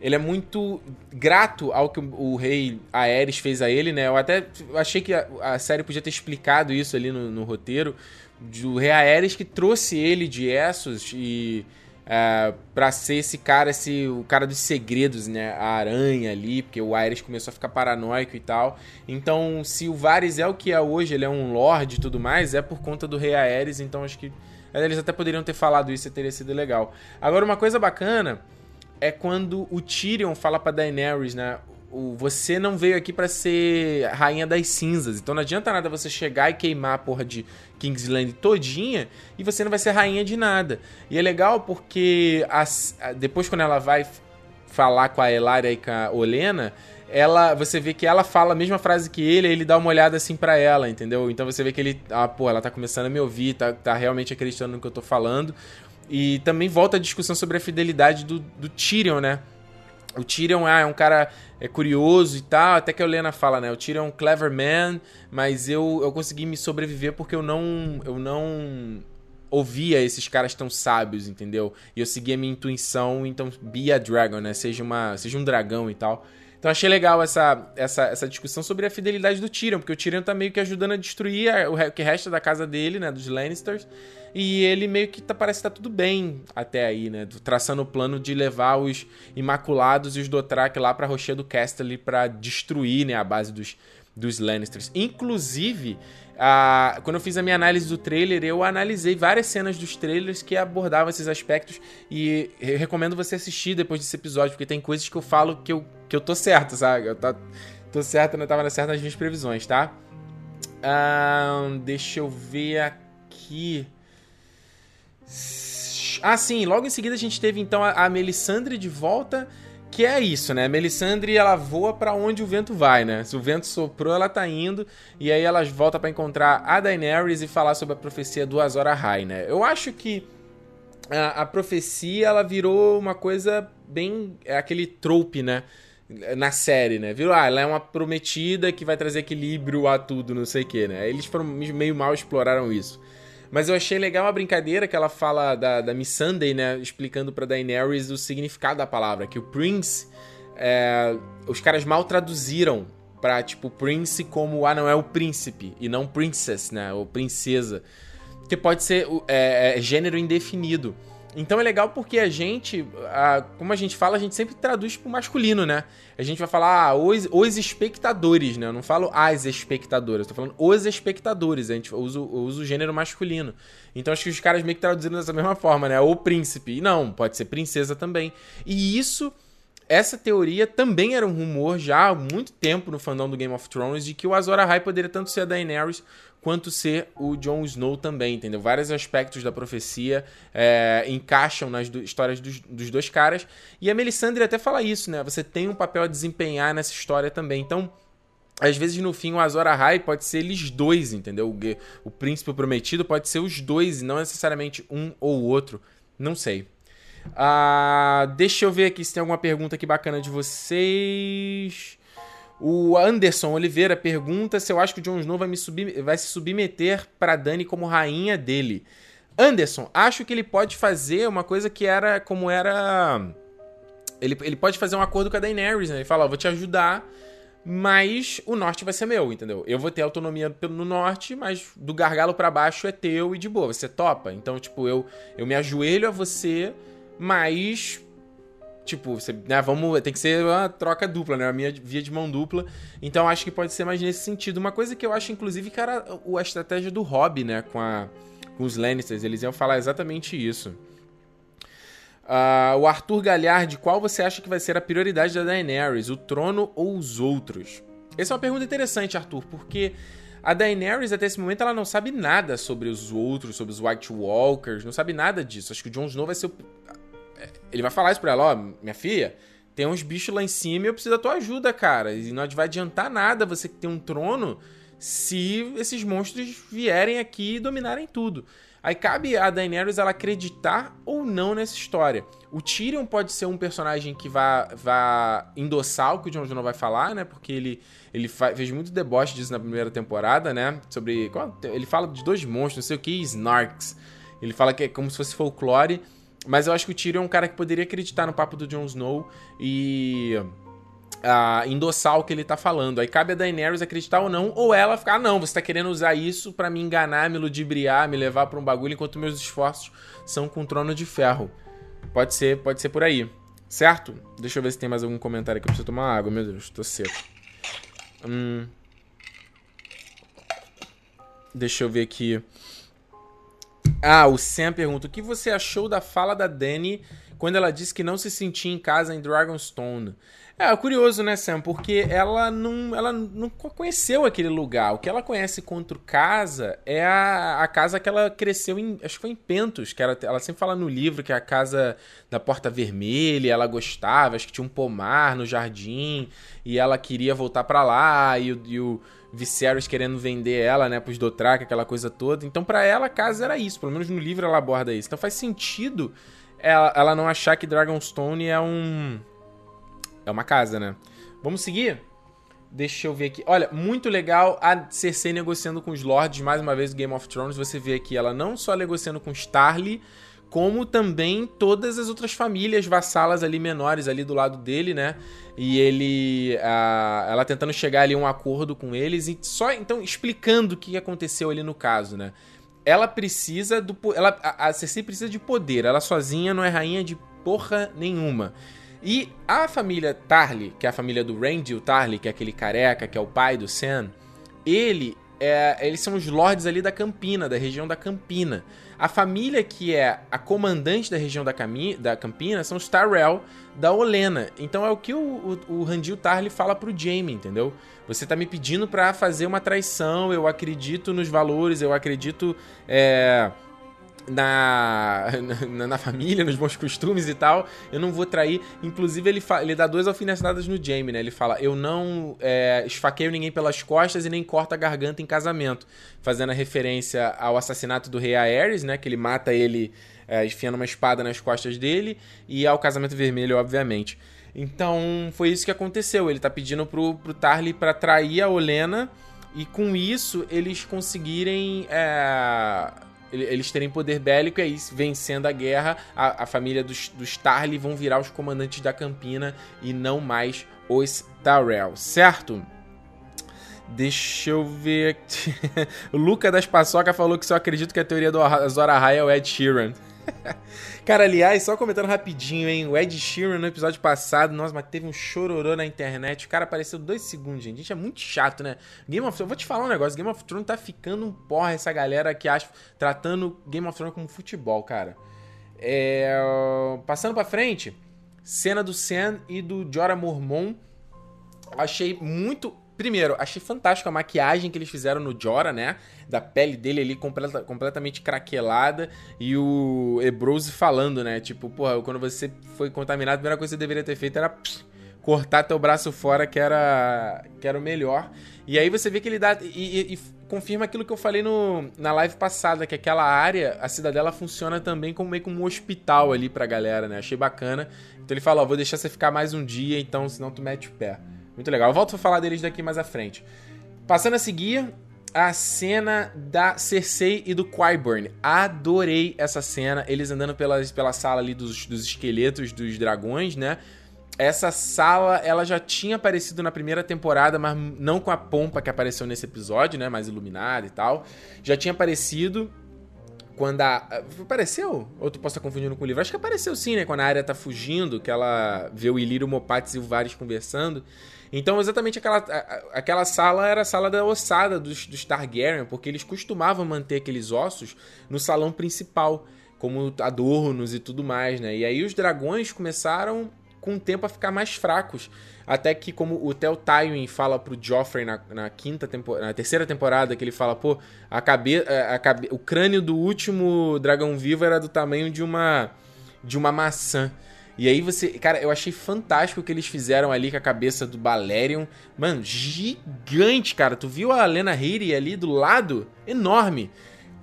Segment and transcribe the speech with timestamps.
[0.01, 0.81] Ele é muito
[1.11, 4.07] grato ao que o, rei Aerys fez a ele, né?
[4.07, 7.95] Eu até achei que a, a série podia ter explicado isso ali no, no roteiro,
[8.39, 11.65] do rei Aerys que trouxe ele de Essos e
[12.09, 15.51] uh, pra ser esse cara, esse, o cara dos segredos, né?
[15.53, 18.79] A aranha ali, porque o Ares começou a ficar paranoico e tal.
[19.07, 22.19] Então, se o Varys é o que é hoje, ele é um lord e tudo
[22.19, 24.31] mais, é por conta do rei Aerys, então acho que
[24.73, 26.93] eles até poderiam ter falado isso e teria sido legal.
[27.21, 28.39] Agora, uma coisa bacana
[29.01, 31.59] é quando o Tyrion fala pra Daenerys, né?
[31.91, 35.19] o, você não veio aqui para ser rainha das cinzas.
[35.19, 37.45] Então não adianta nada você chegar e queimar a porra de
[37.77, 39.07] Kingsland todinha
[39.37, 40.79] e você não vai ser rainha de nada.
[41.09, 44.05] E é legal porque as, depois quando ela vai
[44.67, 46.73] falar com a Elaria e com a Olena,
[47.11, 50.15] ela, você vê que ela fala a mesma frase que ele, ele dá uma olhada
[50.17, 51.31] assim para ela, entendeu?
[51.31, 53.95] Então você vê que ele, ah, pô, ela tá começando a me ouvir, tá, tá
[53.95, 55.55] realmente acreditando no que eu tô falando.
[56.09, 59.39] E também volta a discussão sobre a fidelidade do, do Tyrion, né?
[60.17, 61.29] O Tyrion ah, é um cara
[61.61, 63.71] é curioso e tal, até que a Helena fala, né?
[63.71, 68.01] O Tyrion é um clever man, mas eu, eu consegui me sobreviver porque eu não
[68.03, 69.03] eu não
[69.51, 71.73] ouvia esses caras tão sábios, entendeu?
[71.95, 74.53] E eu seguia minha intuição, então be a dragon, né?
[74.53, 76.25] Seja uma seja um dragão e tal.
[76.57, 80.21] Então achei legal essa, essa, essa discussão sobre a fidelidade do Tyrion, porque o Tyrion
[80.21, 83.27] tá meio que ajudando a destruir a, o que resta da casa dele, né, dos
[83.27, 83.87] Lannisters,
[84.33, 87.85] e ele meio que tá, parece que tá tudo bem até aí, né, traçando o
[87.85, 89.05] plano de levar os
[89.35, 93.77] Imaculados e os Dothraki lá pra Rochedo do Casterly pra destruir, né, a base dos,
[94.15, 94.91] dos Lannisters.
[94.93, 95.97] Inclusive,
[96.37, 100.41] ah, quando eu fiz a minha análise do trailer, eu analisei várias cenas dos trailers
[100.41, 105.15] que abordavam esses aspectos e recomendo você assistir depois desse episódio, porque tem coisas que
[105.15, 107.07] eu falo que eu, que eu tô certo, sabe?
[107.07, 107.35] Eu tô,
[107.91, 109.93] tô certo, eu tava certo nas minhas previsões, tá?
[110.81, 113.85] Ah, deixa eu ver aqui.
[116.21, 119.47] Ah, sim, logo em seguida a gente teve então a, a Melisandre de volta
[119.91, 120.67] que é isso, né?
[120.67, 123.23] Melisandre, ela voa para onde o vento vai, né?
[123.23, 124.85] Se o vento soprou, ela tá indo.
[125.19, 128.87] E aí ela volta para encontrar a Daenerys e falar sobre a profecia do Azor
[128.87, 129.45] Ahai, né?
[129.49, 130.25] Eu acho que
[131.09, 134.37] a, a, profecia, ela virou uma coisa bem...
[134.45, 135.63] É aquele trope, né?
[136.37, 137.13] Na série, né?
[137.13, 140.65] Virou, ah, ela é uma prometida que vai trazer equilíbrio a tudo, não sei o
[140.67, 141.09] que, né?
[141.09, 142.99] Eles foram meio mal exploraram isso.
[143.51, 146.77] Mas eu achei legal a brincadeira que ela fala da, da Miss Sunday, né?
[146.77, 149.25] Explicando pra Daenerys o significado da palavra.
[149.25, 150.07] Que o Prince.
[150.55, 151.15] É,
[151.47, 152.85] os caras mal traduziram
[153.21, 155.73] pra, tipo, Prince como, ah, não, é o príncipe.
[155.79, 156.93] E não Princess, né?
[156.93, 157.81] Ou princesa.
[158.47, 160.95] Que pode ser é, é, gênero indefinido.
[161.35, 164.97] Então é legal porque a gente, a, como a gente fala, a gente sempre traduz
[164.97, 165.83] pro masculino, né?
[166.17, 168.67] A gente vai falar ah, os, os espectadores, né?
[168.67, 171.69] Eu não falo as espectadoras, eu tô falando os espectadores.
[171.69, 173.53] A gente usa, o gênero masculino.
[173.95, 175.99] Então acho que os caras meio que traduziram dessa mesma forma, né?
[175.99, 176.77] O príncipe.
[176.77, 178.33] E não, pode ser princesa também.
[178.65, 179.31] E isso
[179.89, 183.67] essa teoria também era um rumor já há muito tempo no fandom do Game of
[183.67, 186.03] Thrones de que o Azor Ahai poderia tanto ser a Daenerys
[186.41, 188.61] quanto ser o Jon Snow também, entendeu?
[188.61, 193.47] Vários aspectos da profecia é, encaixam nas do, histórias dos, dos, dois caras.
[193.81, 195.23] E a Melisandre até fala isso, né?
[195.23, 197.59] Você tem um papel a desempenhar nessa história também.
[197.59, 197.91] Então,
[198.61, 201.49] às vezes no fim o Azor Ahai pode ser eles dois, entendeu?
[201.49, 205.81] O, o príncipe prometido pode ser os dois e não necessariamente um ou outro.
[206.17, 206.67] Não sei.
[207.31, 211.97] Uh, deixa eu ver aqui se tem alguma pergunta aqui bacana de vocês.
[212.59, 215.57] O Anderson Oliveira pergunta se eu acho que o Jon Snow vai, me
[216.01, 218.85] vai se submeter para Dani como rainha dele.
[219.37, 223.21] Anderson, acho que ele pode fazer uma coisa que era como era.
[224.19, 225.97] Ele, ele pode fazer um acordo com a Daenerys, né?
[225.97, 227.09] Ele fala: Ó, vou te ajudar,
[227.63, 229.63] mas o norte vai ser meu, entendeu?
[229.65, 233.47] Eu vou ter autonomia no norte, mas do gargalo para baixo é teu e de
[233.47, 234.33] boa, você topa.
[234.33, 235.05] Então, tipo, eu,
[235.37, 236.73] eu me ajoelho a você,
[237.19, 238.01] mas
[238.89, 241.47] tipo, você, né, vamos, tem que ser uma troca dupla, né?
[241.47, 242.65] A minha via de mão dupla.
[243.01, 244.57] Então acho que pode ser mais nesse sentido.
[244.57, 246.03] Uma coisa que eu acho, inclusive, era
[246.37, 247.61] a estratégia do Hobby, né?
[247.61, 248.07] Com, a,
[248.57, 249.23] com os Lannisters.
[249.23, 250.75] Eles iam falar exatamente isso.
[252.23, 256.09] Uh, o Arthur Galhard, qual você acha que vai ser a prioridade da Daenerys?
[256.09, 257.83] O trono ou os outros?
[258.17, 259.93] Essa é uma pergunta interessante, Arthur, porque
[260.43, 264.13] a Daenerys, até esse momento, ela não sabe nada sobre os outros, sobre os White
[264.13, 265.71] Walkers, não sabe nada disso.
[265.71, 266.51] Acho que o Jon Snow vai ser o
[267.71, 269.35] ele vai falar isso pra ela, ó, minha filha,
[269.75, 272.13] tem uns bichos lá em cima e eu preciso da tua ajuda, cara.
[272.13, 274.59] E não vai adiantar nada você que tem um trono
[274.97, 278.45] se esses monstros vierem aqui e dominarem tudo.
[278.81, 282.25] Aí cabe a Daenerys ela acreditar ou não nessa história.
[282.51, 286.63] O Tyrion pode ser um personagem que vá, vá endossar o que o Jon Snow
[286.63, 287.25] vai falar, né?
[287.25, 287.81] Porque ele,
[288.13, 290.79] ele fez muito deboche disso na primeira temporada, né?
[290.89, 291.29] Sobre.
[291.63, 293.97] Ele fala de dois monstros, não sei o que, Snarks.
[294.41, 296.01] Ele fala que é como se fosse folclore.
[296.47, 298.65] Mas eu acho que o Tyrion é um cara que poderia acreditar no papo do
[298.65, 299.29] Jon Snow
[299.59, 300.35] e
[301.17, 302.99] uh, endossar o que ele tá falando.
[302.99, 305.89] Aí cabe a Daenerys acreditar ou não, ou ela ficar, ah, não, você tá querendo
[305.89, 309.91] usar isso para me enganar, me ludibriar, me levar para um bagulho, enquanto meus esforços
[310.25, 311.51] são com o trono de ferro.
[312.13, 313.29] Pode ser, pode ser por aí.
[313.67, 314.15] Certo?
[314.39, 315.65] Deixa eu ver se tem mais algum comentário aqui.
[315.65, 317.13] Eu preciso tomar água, meu Deus, tô seco.
[318.27, 318.65] Hum.
[321.53, 322.41] Deixa eu ver aqui.
[324.01, 327.01] Ah, o Sam pergunta: o que você achou da fala da Dani
[327.37, 330.15] quando ela disse que não se sentia em casa em Dragonstone?
[330.61, 331.61] É, curioso, né, Sam?
[331.61, 334.93] Porque ela não, ela não conheceu aquele lugar.
[334.93, 338.99] O que ela conhece contra casa é a, a casa que ela cresceu em.
[339.01, 341.39] Acho que foi em Pentos, que era, ela sempre fala no livro que é a
[341.39, 341.95] casa
[342.29, 346.27] da Porta Vermelha, ela gostava, acho que tinha um pomar no jardim,
[346.65, 348.99] e ela queria voltar para lá, e, e o
[349.31, 352.45] Viserys querendo vender ela, né, pros Dothraki, aquela coisa toda.
[352.45, 353.79] Então, para ela, a casa era isso.
[353.79, 355.07] Pelo menos no livro ela aborda isso.
[355.07, 356.13] Então faz sentido
[356.59, 359.19] ela, ela não achar que Dragonstone é um
[360.25, 360.95] é uma casa, né?
[361.41, 362.01] Vamos seguir?
[362.71, 363.43] Deixa eu ver aqui.
[363.47, 367.57] Olha, muito legal a Cersei negociando com os lords, mais uma vez, Game of Thrones.
[367.57, 370.01] Você vê aqui ela não só negociando com Starly,
[370.49, 375.15] como também todas as outras famílias vassalas ali menores ali do lado dele, né?
[375.57, 380.01] E ele, a, ela tentando chegar ali a um acordo com eles e só então
[380.01, 382.33] explicando o que aconteceu ali no caso, né?
[382.85, 385.85] Ela precisa do, ela, a Cersei precisa de poder.
[385.85, 388.53] Ela sozinha não é rainha de porra nenhuma.
[389.01, 393.07] E a família Tarly, que é a família do Randall Tarly, que é aquele careca,
[393.07, 394.09] que é o pai do Sam,
[394.65, 398.63] ele é, eles são os lords ali da Campina, da região da Campina.
[398.97, 403.41] A família que é a comandante da região da, Cami, da Campina são os Tyrell
[403.75, 404.49] da Olena.
[404.59, 405.17] Então é o que o,
[405.69, 407.71] o, o Randil Tarly fala pro Jaime, entendeu?
[408.07, 412.53] Você tá me pedindo para fazer uma traição, eu acredito nos valores, eu acredito
[412.85, 413.49] é,
[414.29, 415.27] na,
[415.67, 418.61] na, na, família, nos bons costumes e tal, eu não vou trair.
[418.81, 421.19] Inclusive, ele, ele dá duas alfinetadas no Jamie, né?
[421.19, 425.25] Ele fala: Eu não é, esfaqueio ninguém pelas costas e nem corto a garganta em
[425.25, 425.87] casamento.
[426.21, 428.97] Fazendo a referência ao assassinato do rei Aerys, né?
[428.97, 429.91] Que ele mata ele
[430.27, 432.17] é, enfiando uma espada nas costas dele,
[432.47, 434.17] e ao casamento vermelho, obviamente.
[434.53, 436.29] Então, foi isso que aconteceu.
[436.29, 439.09] Ele tá pedindo pro, pro Tarly para trair a Olena.
[439.55, 441.87] E com isso, eles conseguirem.
[441.89, 447.37] É eles terem poder bélico e aí, vencendo a guerra, a, a família dos, dos
[447.37, 452.65] Tarly vão virar os comandantes da Campina e não mais os Tyrell, certo?
[453.89, 455.17] Deixa eu ver.
[456.11, 459.37] o Luca das Paçoca falou que só acredito que a teoria do Zora High é
[459.37, 459.93] Ed Sheeran.
[461.05, 462.87] Cara, aliás, só comentando rapidinho, hein?
[462.87, 466.45] O Ed Sheeran no episódio passado, nossa, mas teve um chororô na internet.
[466.45, 467.77] O cara apareceu dois segundos, gente.
[467.77, 468.77] Gente, é muito chato, né?
[469.07, 470.17] Game of Thrones, eu vou te falar um negócio.
[470.17, 472.67] Game of Thrones tá ficando um porra essa galera que acha.
[472.97, 475.15] tratando Game of Thrones como futebol, cara.
[475.77, 476.37] É...
[477.05, 477.95] Passando pra frente,
[478.43, 480.75] cena do Sam e do Jorah Mormon.
[481.77, 485.95] Achei muito Primeiro, achei fantástico a maquiagem que eles fizeram no Jora, né?
[486.27, 489.07] Da pele dele ali completa, completamente craquelada.
[489.39, 491.39] E o Ebrose falando, né?
[491.39, 494.49] Tipo, porra, quando você foi contaminado, a primeira coisa que você deveria ter feito era
[494.49, 494.83] pss,
[495.21, 498.29] cortar teu braço fora, que era, que era o melhor.
[498.67, 499.57] E aí você vê que ele dá.
[499.61, 503.77] E, e, e, confirma aquilo que eu falei no, na live passada, que aquela área,
[503.79, 507.19] a cidadela funciona também como meio como um hospital ali pra galera, né?
[507.19, 507.87] Achei bacana.
[508.15, 510.89] Então ele fala, ó, vou deixar você ficar mais um dia, então senão tu mete
[510.89, 511.17] o pé.
[511.59, 511.89] Muito legal.
[511.89, 513.43] Eu volto a falar deles daqui mais à frente.
[514.07, 514.93] Passando a seguir,
[515.33, 518.31] a cena da Cersei e do Qyburn.
[518.41, 520.05] Adorei essa cena.
[520.07, 523.77] Eles andando pela, pela sala ali dos, dos esqueletos dos dragões, né?
[524.37, 528.89] Essa sala, ela já tinha aparecido na primeira temporada, mas não com a pompa que
[528.89, 530.07] apareceu nesse episódio, né?
[530.07, 531.25] Mais iluminada e tal.
[531.61, 532.71] Já tinha aparecido
[533.57, 533.97] quando a.
[534.39, 535.09] Apareceu?
[535.19, 536.21] Ou tu posso estar confundindo com o livro?
[536.21, 537.03] Acho que apareceu sim, né?
[537.03, 541.03] Quando a área tá fugindo, que ela vê o Ilírio Mopatis e o Varys conversando.
[541.51, 542.37] Então, exatamente aquela,
[542.93, 547.51] aquela sala era a sala da ossada dos, dos Targaryen, porque eles costumavam manter aqueles
[547.51, 547.95] ossos
[548.29, 549.47] no salão principal,
[549.79, 551.75] como adornos e tudo mais, né?
[551.75, 553.49] E aí os dragões começaram
[553.81, 555.29] com o tempo a ficar mais fracos.
[555.65, 559.85] Até que, como o Tel Tywin fala pro Joffrey na, na quinta temporada, na terceira
[559.85, 560.97] temporada, que ele fala, pô,
[561.29, 565.91] a cabe, a, cabe, o crânio do último dragão vivo era do tamanho de uma
[566.43, 567.31] de uma maçã.
[567.79, 568.27] E aí você.
[568.27, 571.85] Cara, eu achei fantástico o que eles fizeram ali com a cabeça do Balerion.
[572.17, 573.95] Mano, gigante, cara.
[573.95, 576.05] Tu viu a Lena Headey ali do lado?
[576.27, 576.91] Enorme.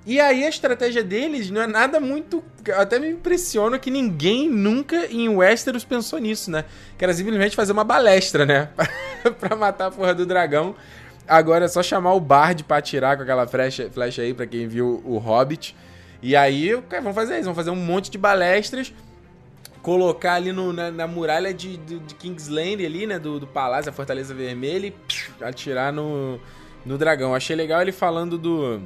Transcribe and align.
E 0.05 0.21
aí 0.21 0.45
a 0.45 0.49
estratégia 0.51 1.03
deles 1.03 1.51
não 1.51 1.63
é 1.63 1.67
nada 1.67 1.99
muito. 1.99 2.45
Até 2.77 2.99
me 2.99 3.13
impressiona 3.13 3.79
que 3.79 3.91
ninguém 3.91 4.47
nunca 4.51 5.07
em 5.07 5.27
Westeros 5.27 5.87
pensou 5.87 6.19
nisso, 6.19 6.51
né? 6.51 6.67
Que 6.99 7.05
era 7.07 7.15
simplesmente 7.15 7.57
fazer 7.57 7.73
uma 7.73 7.83
balestra, 7.83 8.45
né? 8.45 8.69
pra 9.41 9.57
matar 9.57 9.87
a 9.87 9.91
porra 9.91 10.15
do 10.15 10.27
dragão. 10.27 10.77
Agora 11.27 11.65
é 11.65 11.69
só 11.69 11.83
chamar 11.83 12.13
o 12.13 12.21
Bard 12.21 12.63
pra 12.65 12.77
atirar 12.77 13.17
com 13.17 13.23
aquela 13.23 13.47
flecha, 13.47 13.89
flecha 13.91 14.21
aí, 14.21 14.35
pra 14.35 14.47
quem 14.47 14.69
viu 14.69 15.01
o 15.03 15.17
Hobbit. 15.17 15.75
E 16.23 16.37
aí, 16.37 16.79
cara, 16.91 17.03
vão 17.03 17.15
fazer 17.15 17.37
isso, 17.37 17.47
vão 17.47 17.55
fazer 17.55 17.71
um 17.71 17.77
monte 17.77 18.11
de 18.11 18.19
balestras, 18.19 18.93
colocar 19.87 20.35
ali 20.35 20.51
no, 20.51 20.73
na, 20.73 20.91
na, 20.91 21.07
muralha 21.07 21.55
de, 21.55 21.77
de, 21.77 22.01
de 22.01 22.15
Kingsland 22.17 22.85
ali, 22.85 23.07
né, 23.07 23.21
do, 23.21 23.39
do 23.39 23.47
palácio, 23.47 23.89
a 23.89 23.93
Fortaleza 23.93 24.35
Vermelha, 24.35 24.89
e 24.89 24.91
psh, 24.91 25.31
atirar 25.41 25.93
no, 25.93 26.41
no 26.85 26.99
dragão. 26.99 27.33
Achei 27.33 27.55
legal 27.55 27.81
ele 27.81 27.93
falando 27.93 28.37
do... 28.37 28.83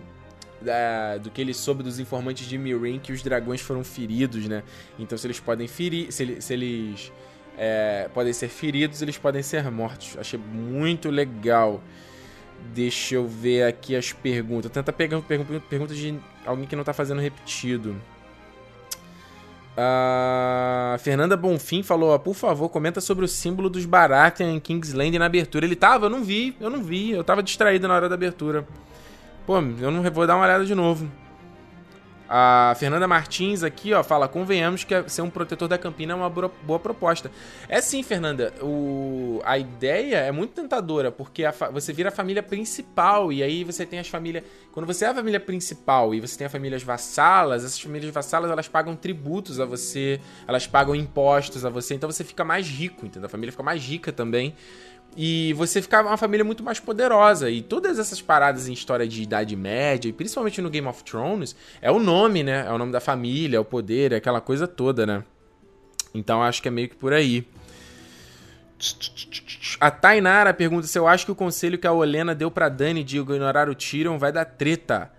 Da, 0.61 1.17
do 1.17 1.31
que 1.31 1.41
ele 1.41 1.55
soube 1.55 1.83
dos 1.83 1.99
informantes 1.99 2.47
de 2.47 2.59
Mirin 2.59 2.99
que 2.99 3.13
os 3.13 3.23
dragões 3.23 3.63
foram 3.63 3.83
feridos, 3.83 4.47
né? 4.47 4.63
Então 4.99 5.17
se 5.17 5.27
eles 5.27 5.41
podem 5.41 5.67
ferir, 5.67 6.13
se, 6.13 6.39
se 6.39 6.53
eles 6.53 7.11
é, 7.57 8.11
podem 8.13 8.35
ser 8.35 8.49
feridos, 8.49 9.01
eles 9.01 9.17
podem 9.17 9.43
ser 9.43 9.71
mortos. 9.71 10.19
Achei 10.19 10.39
muito 10.39 11.09
legal. 11.09 11.83
Deixa 12.75 13.15
eu 13.15 13.27
ver 13.27 13.63
aqui 13.63 13.97
as 13.97 14.13
perguntas. 14.13 14.71
Tenta 14.71 14.93
pegar 14.93 15.19
perguntas 15.23 15.97
de 15.97 16.21
alguém 16.45 16.67
que 16.67 16.77
não 16.77 16.85
tá 16.85 16.93
fazendo 16.93 17.23
repetido. 17.23 17.97
A 19.77 20.97
Fernanda 21.01 21.37
Bonfim 21.37 21.83
falou: 21.83 22.19
por 22.19 22.35
favor, 22.35 22.69
comenta 22.69 23.01
sobre 23.01 23.25
o 23.25 23.29
símbolo 23.29 23.71
dos 23.71 23.85
Baratheon 23.85 24.49
em 24.51 24.61
Kingsland 24.61 25.19
na 25.19 25.27
abertura. 25.27 25.65
Ele 25.65 25.77
tava? 25.77 26.07
Eu 26.07 26.11
não 26.11 26.23
vi, 26.23 26.57
eu 26.61 26.69
não 26.69 26.83
vi. 26.83 27.11
Eu 27.11 27.25
tava 27.25 27.43
distraído 27.43 27.87
na 27.87 27.95
hora 27.95 28.09
da 28.09 28.15
abertura. 28.15 28.67
Pô, 29.47 29.57
eu 29.57 29.91
não 29.91 30.03
vou 30.03 30.27
dar 30.27 30.37
uma 30.37 30.45
olhada 30.45 30.65
de 30.65 30.75
novo. 30.75 31.09
A 32.33 32.77
Fernanda 32.79 33.09
Martins 33.09 33.65
aqui, 33.65 33.93
ó, 33.93 34.05
fala: 34.05 34.29
convenhamos 34.29 34.85
que 34.85 34.95
ser 35.09 35.21
um 35.21 35.29
protetor 35.29 35.67
da 35.67 35.77
Campina 35.77 36.13
é 36.13 36.17
uma 36.17 36.31
boa 36.31 36.79
proposta. 36.79 37.29
É 37.69 37.81
sim, 37.81 38.05
Fernanda. 38.05 38.55
O... 38.63 39.41
A 39.45 39.59
ideia 39.59 40.19
é 40.19 40.31
muito 40.31 40.53
tentadora, 40.53 41.11
porque 41.11 41.51
fa... 41.51 41.71
você 41.71 41.93
vira 41.93 42.11
a 42.11 42.13
família 42.13 42.41
principal, 42.41 43.33
e 43.33 43.43
aí 43.43 43.65
você 43.65 43.85
tem 43.85 43.99
as 43.99 44.07
famílias. 44.07 44.45
Quando 44.71 44.87
você 44.87 45.07
é 45.07 45.09
a 45.09 45.15
família 45.15 45.41
principal 45.41 46.15
e 46.15 46.21
você 46.21 46.39
tem 46.39 46.45
as 46.45 46.53
famílias 46.53 46.85
vassalas, 46.85 47.65
essas 47.65 47.81
famílias 47.81 48.15
vassalas 48.15 48.49
elas 48.49 48.69
pagam 48.69 48.95
tributos 48.95 49.59
a 49.59 49.65
você, 49.65 50.21
elas 50.47 50.69
pagam 50.69 50.95
impostos 50.95 51.65
a 51.65 51.69
você, 51.69 51.97
então 51.97 52.09
você 52.09 52.23
fica 52.23 52.45
mais 52.45 52.69
rico, 52.69 53.07
entendeu? 53.07 53.27
A 53.27 53.29
família 53.29 53.51
fica 53.51 53.65
mais 53.65 53.83
rica 53.83 54.13
também. 54.13 54.55
E 55.17 55.53
você 55.55 55.83
ficava 55.83 56.09
uma 56.09 56.17
família 56.17 56.45
muito 56.45 56.63
mais 56.63 56.79
poderosa. 56.79 57.51
E 57.51 57.63
todas 57.63 57.99
essas 57.99 58.23
paradas 58.23 58.69
em 58.69 58.73
história 58.73 59.07
de 59.07 59.23
Idade 59.23 59.57
Média, 59.57 60.09
e 60.09 60.13
principalmente 60.13 60.63
no 60.63 60.71
Game 60.71 60.87
of 60.87 61.03
Thrones, 61.03 61.57
é 61.83 61.91
o 61.91 61.99
nome, 61.99 62.43
né? 62.43 62.65
É 62.67 62.73
o 62.73 62.79
nome 62.79 62.93
da 62.93 63.01
família, 63.01 63.57
é 63.57 63.61
o 63.61 63.65
poder, 63.65 64.13
é 64.13 64.17
aquela 64.17 64.41
coisa 64.41 64.67
toda, 64.67 65.05
né? 65.07 65.25
Então 66.15 66.43
acho 66.43 66.63
que 66.63 66.69
é 66.69 66.71
meio 66.71 66.89
que 66.89 66.97
por 66.97 67.13
aí. 67.13 67.47
A 69.79 69.91
Tainara 69.91 70.55
pergunta 70.55 70.87
se 70.87 70.99
eu 70.99 71.07
acho 71.07 71.27
que 71.27 71.33
o 71.33 71.35
conselho 71.35 71.79
que 71.79 71.87
a 71.87 71.93
Olena 71.93 72.35
deu 72.35 72.51
pra 72.51 72.69
Dani 72.69 73.05
de 73.05 73.19
ignorar 73.19 73.69
o 73.69 73.75
Tyrion 73.75 74.19
vai 74.19 74.33
dar 74.33 74.45
treta. 74.45 75.13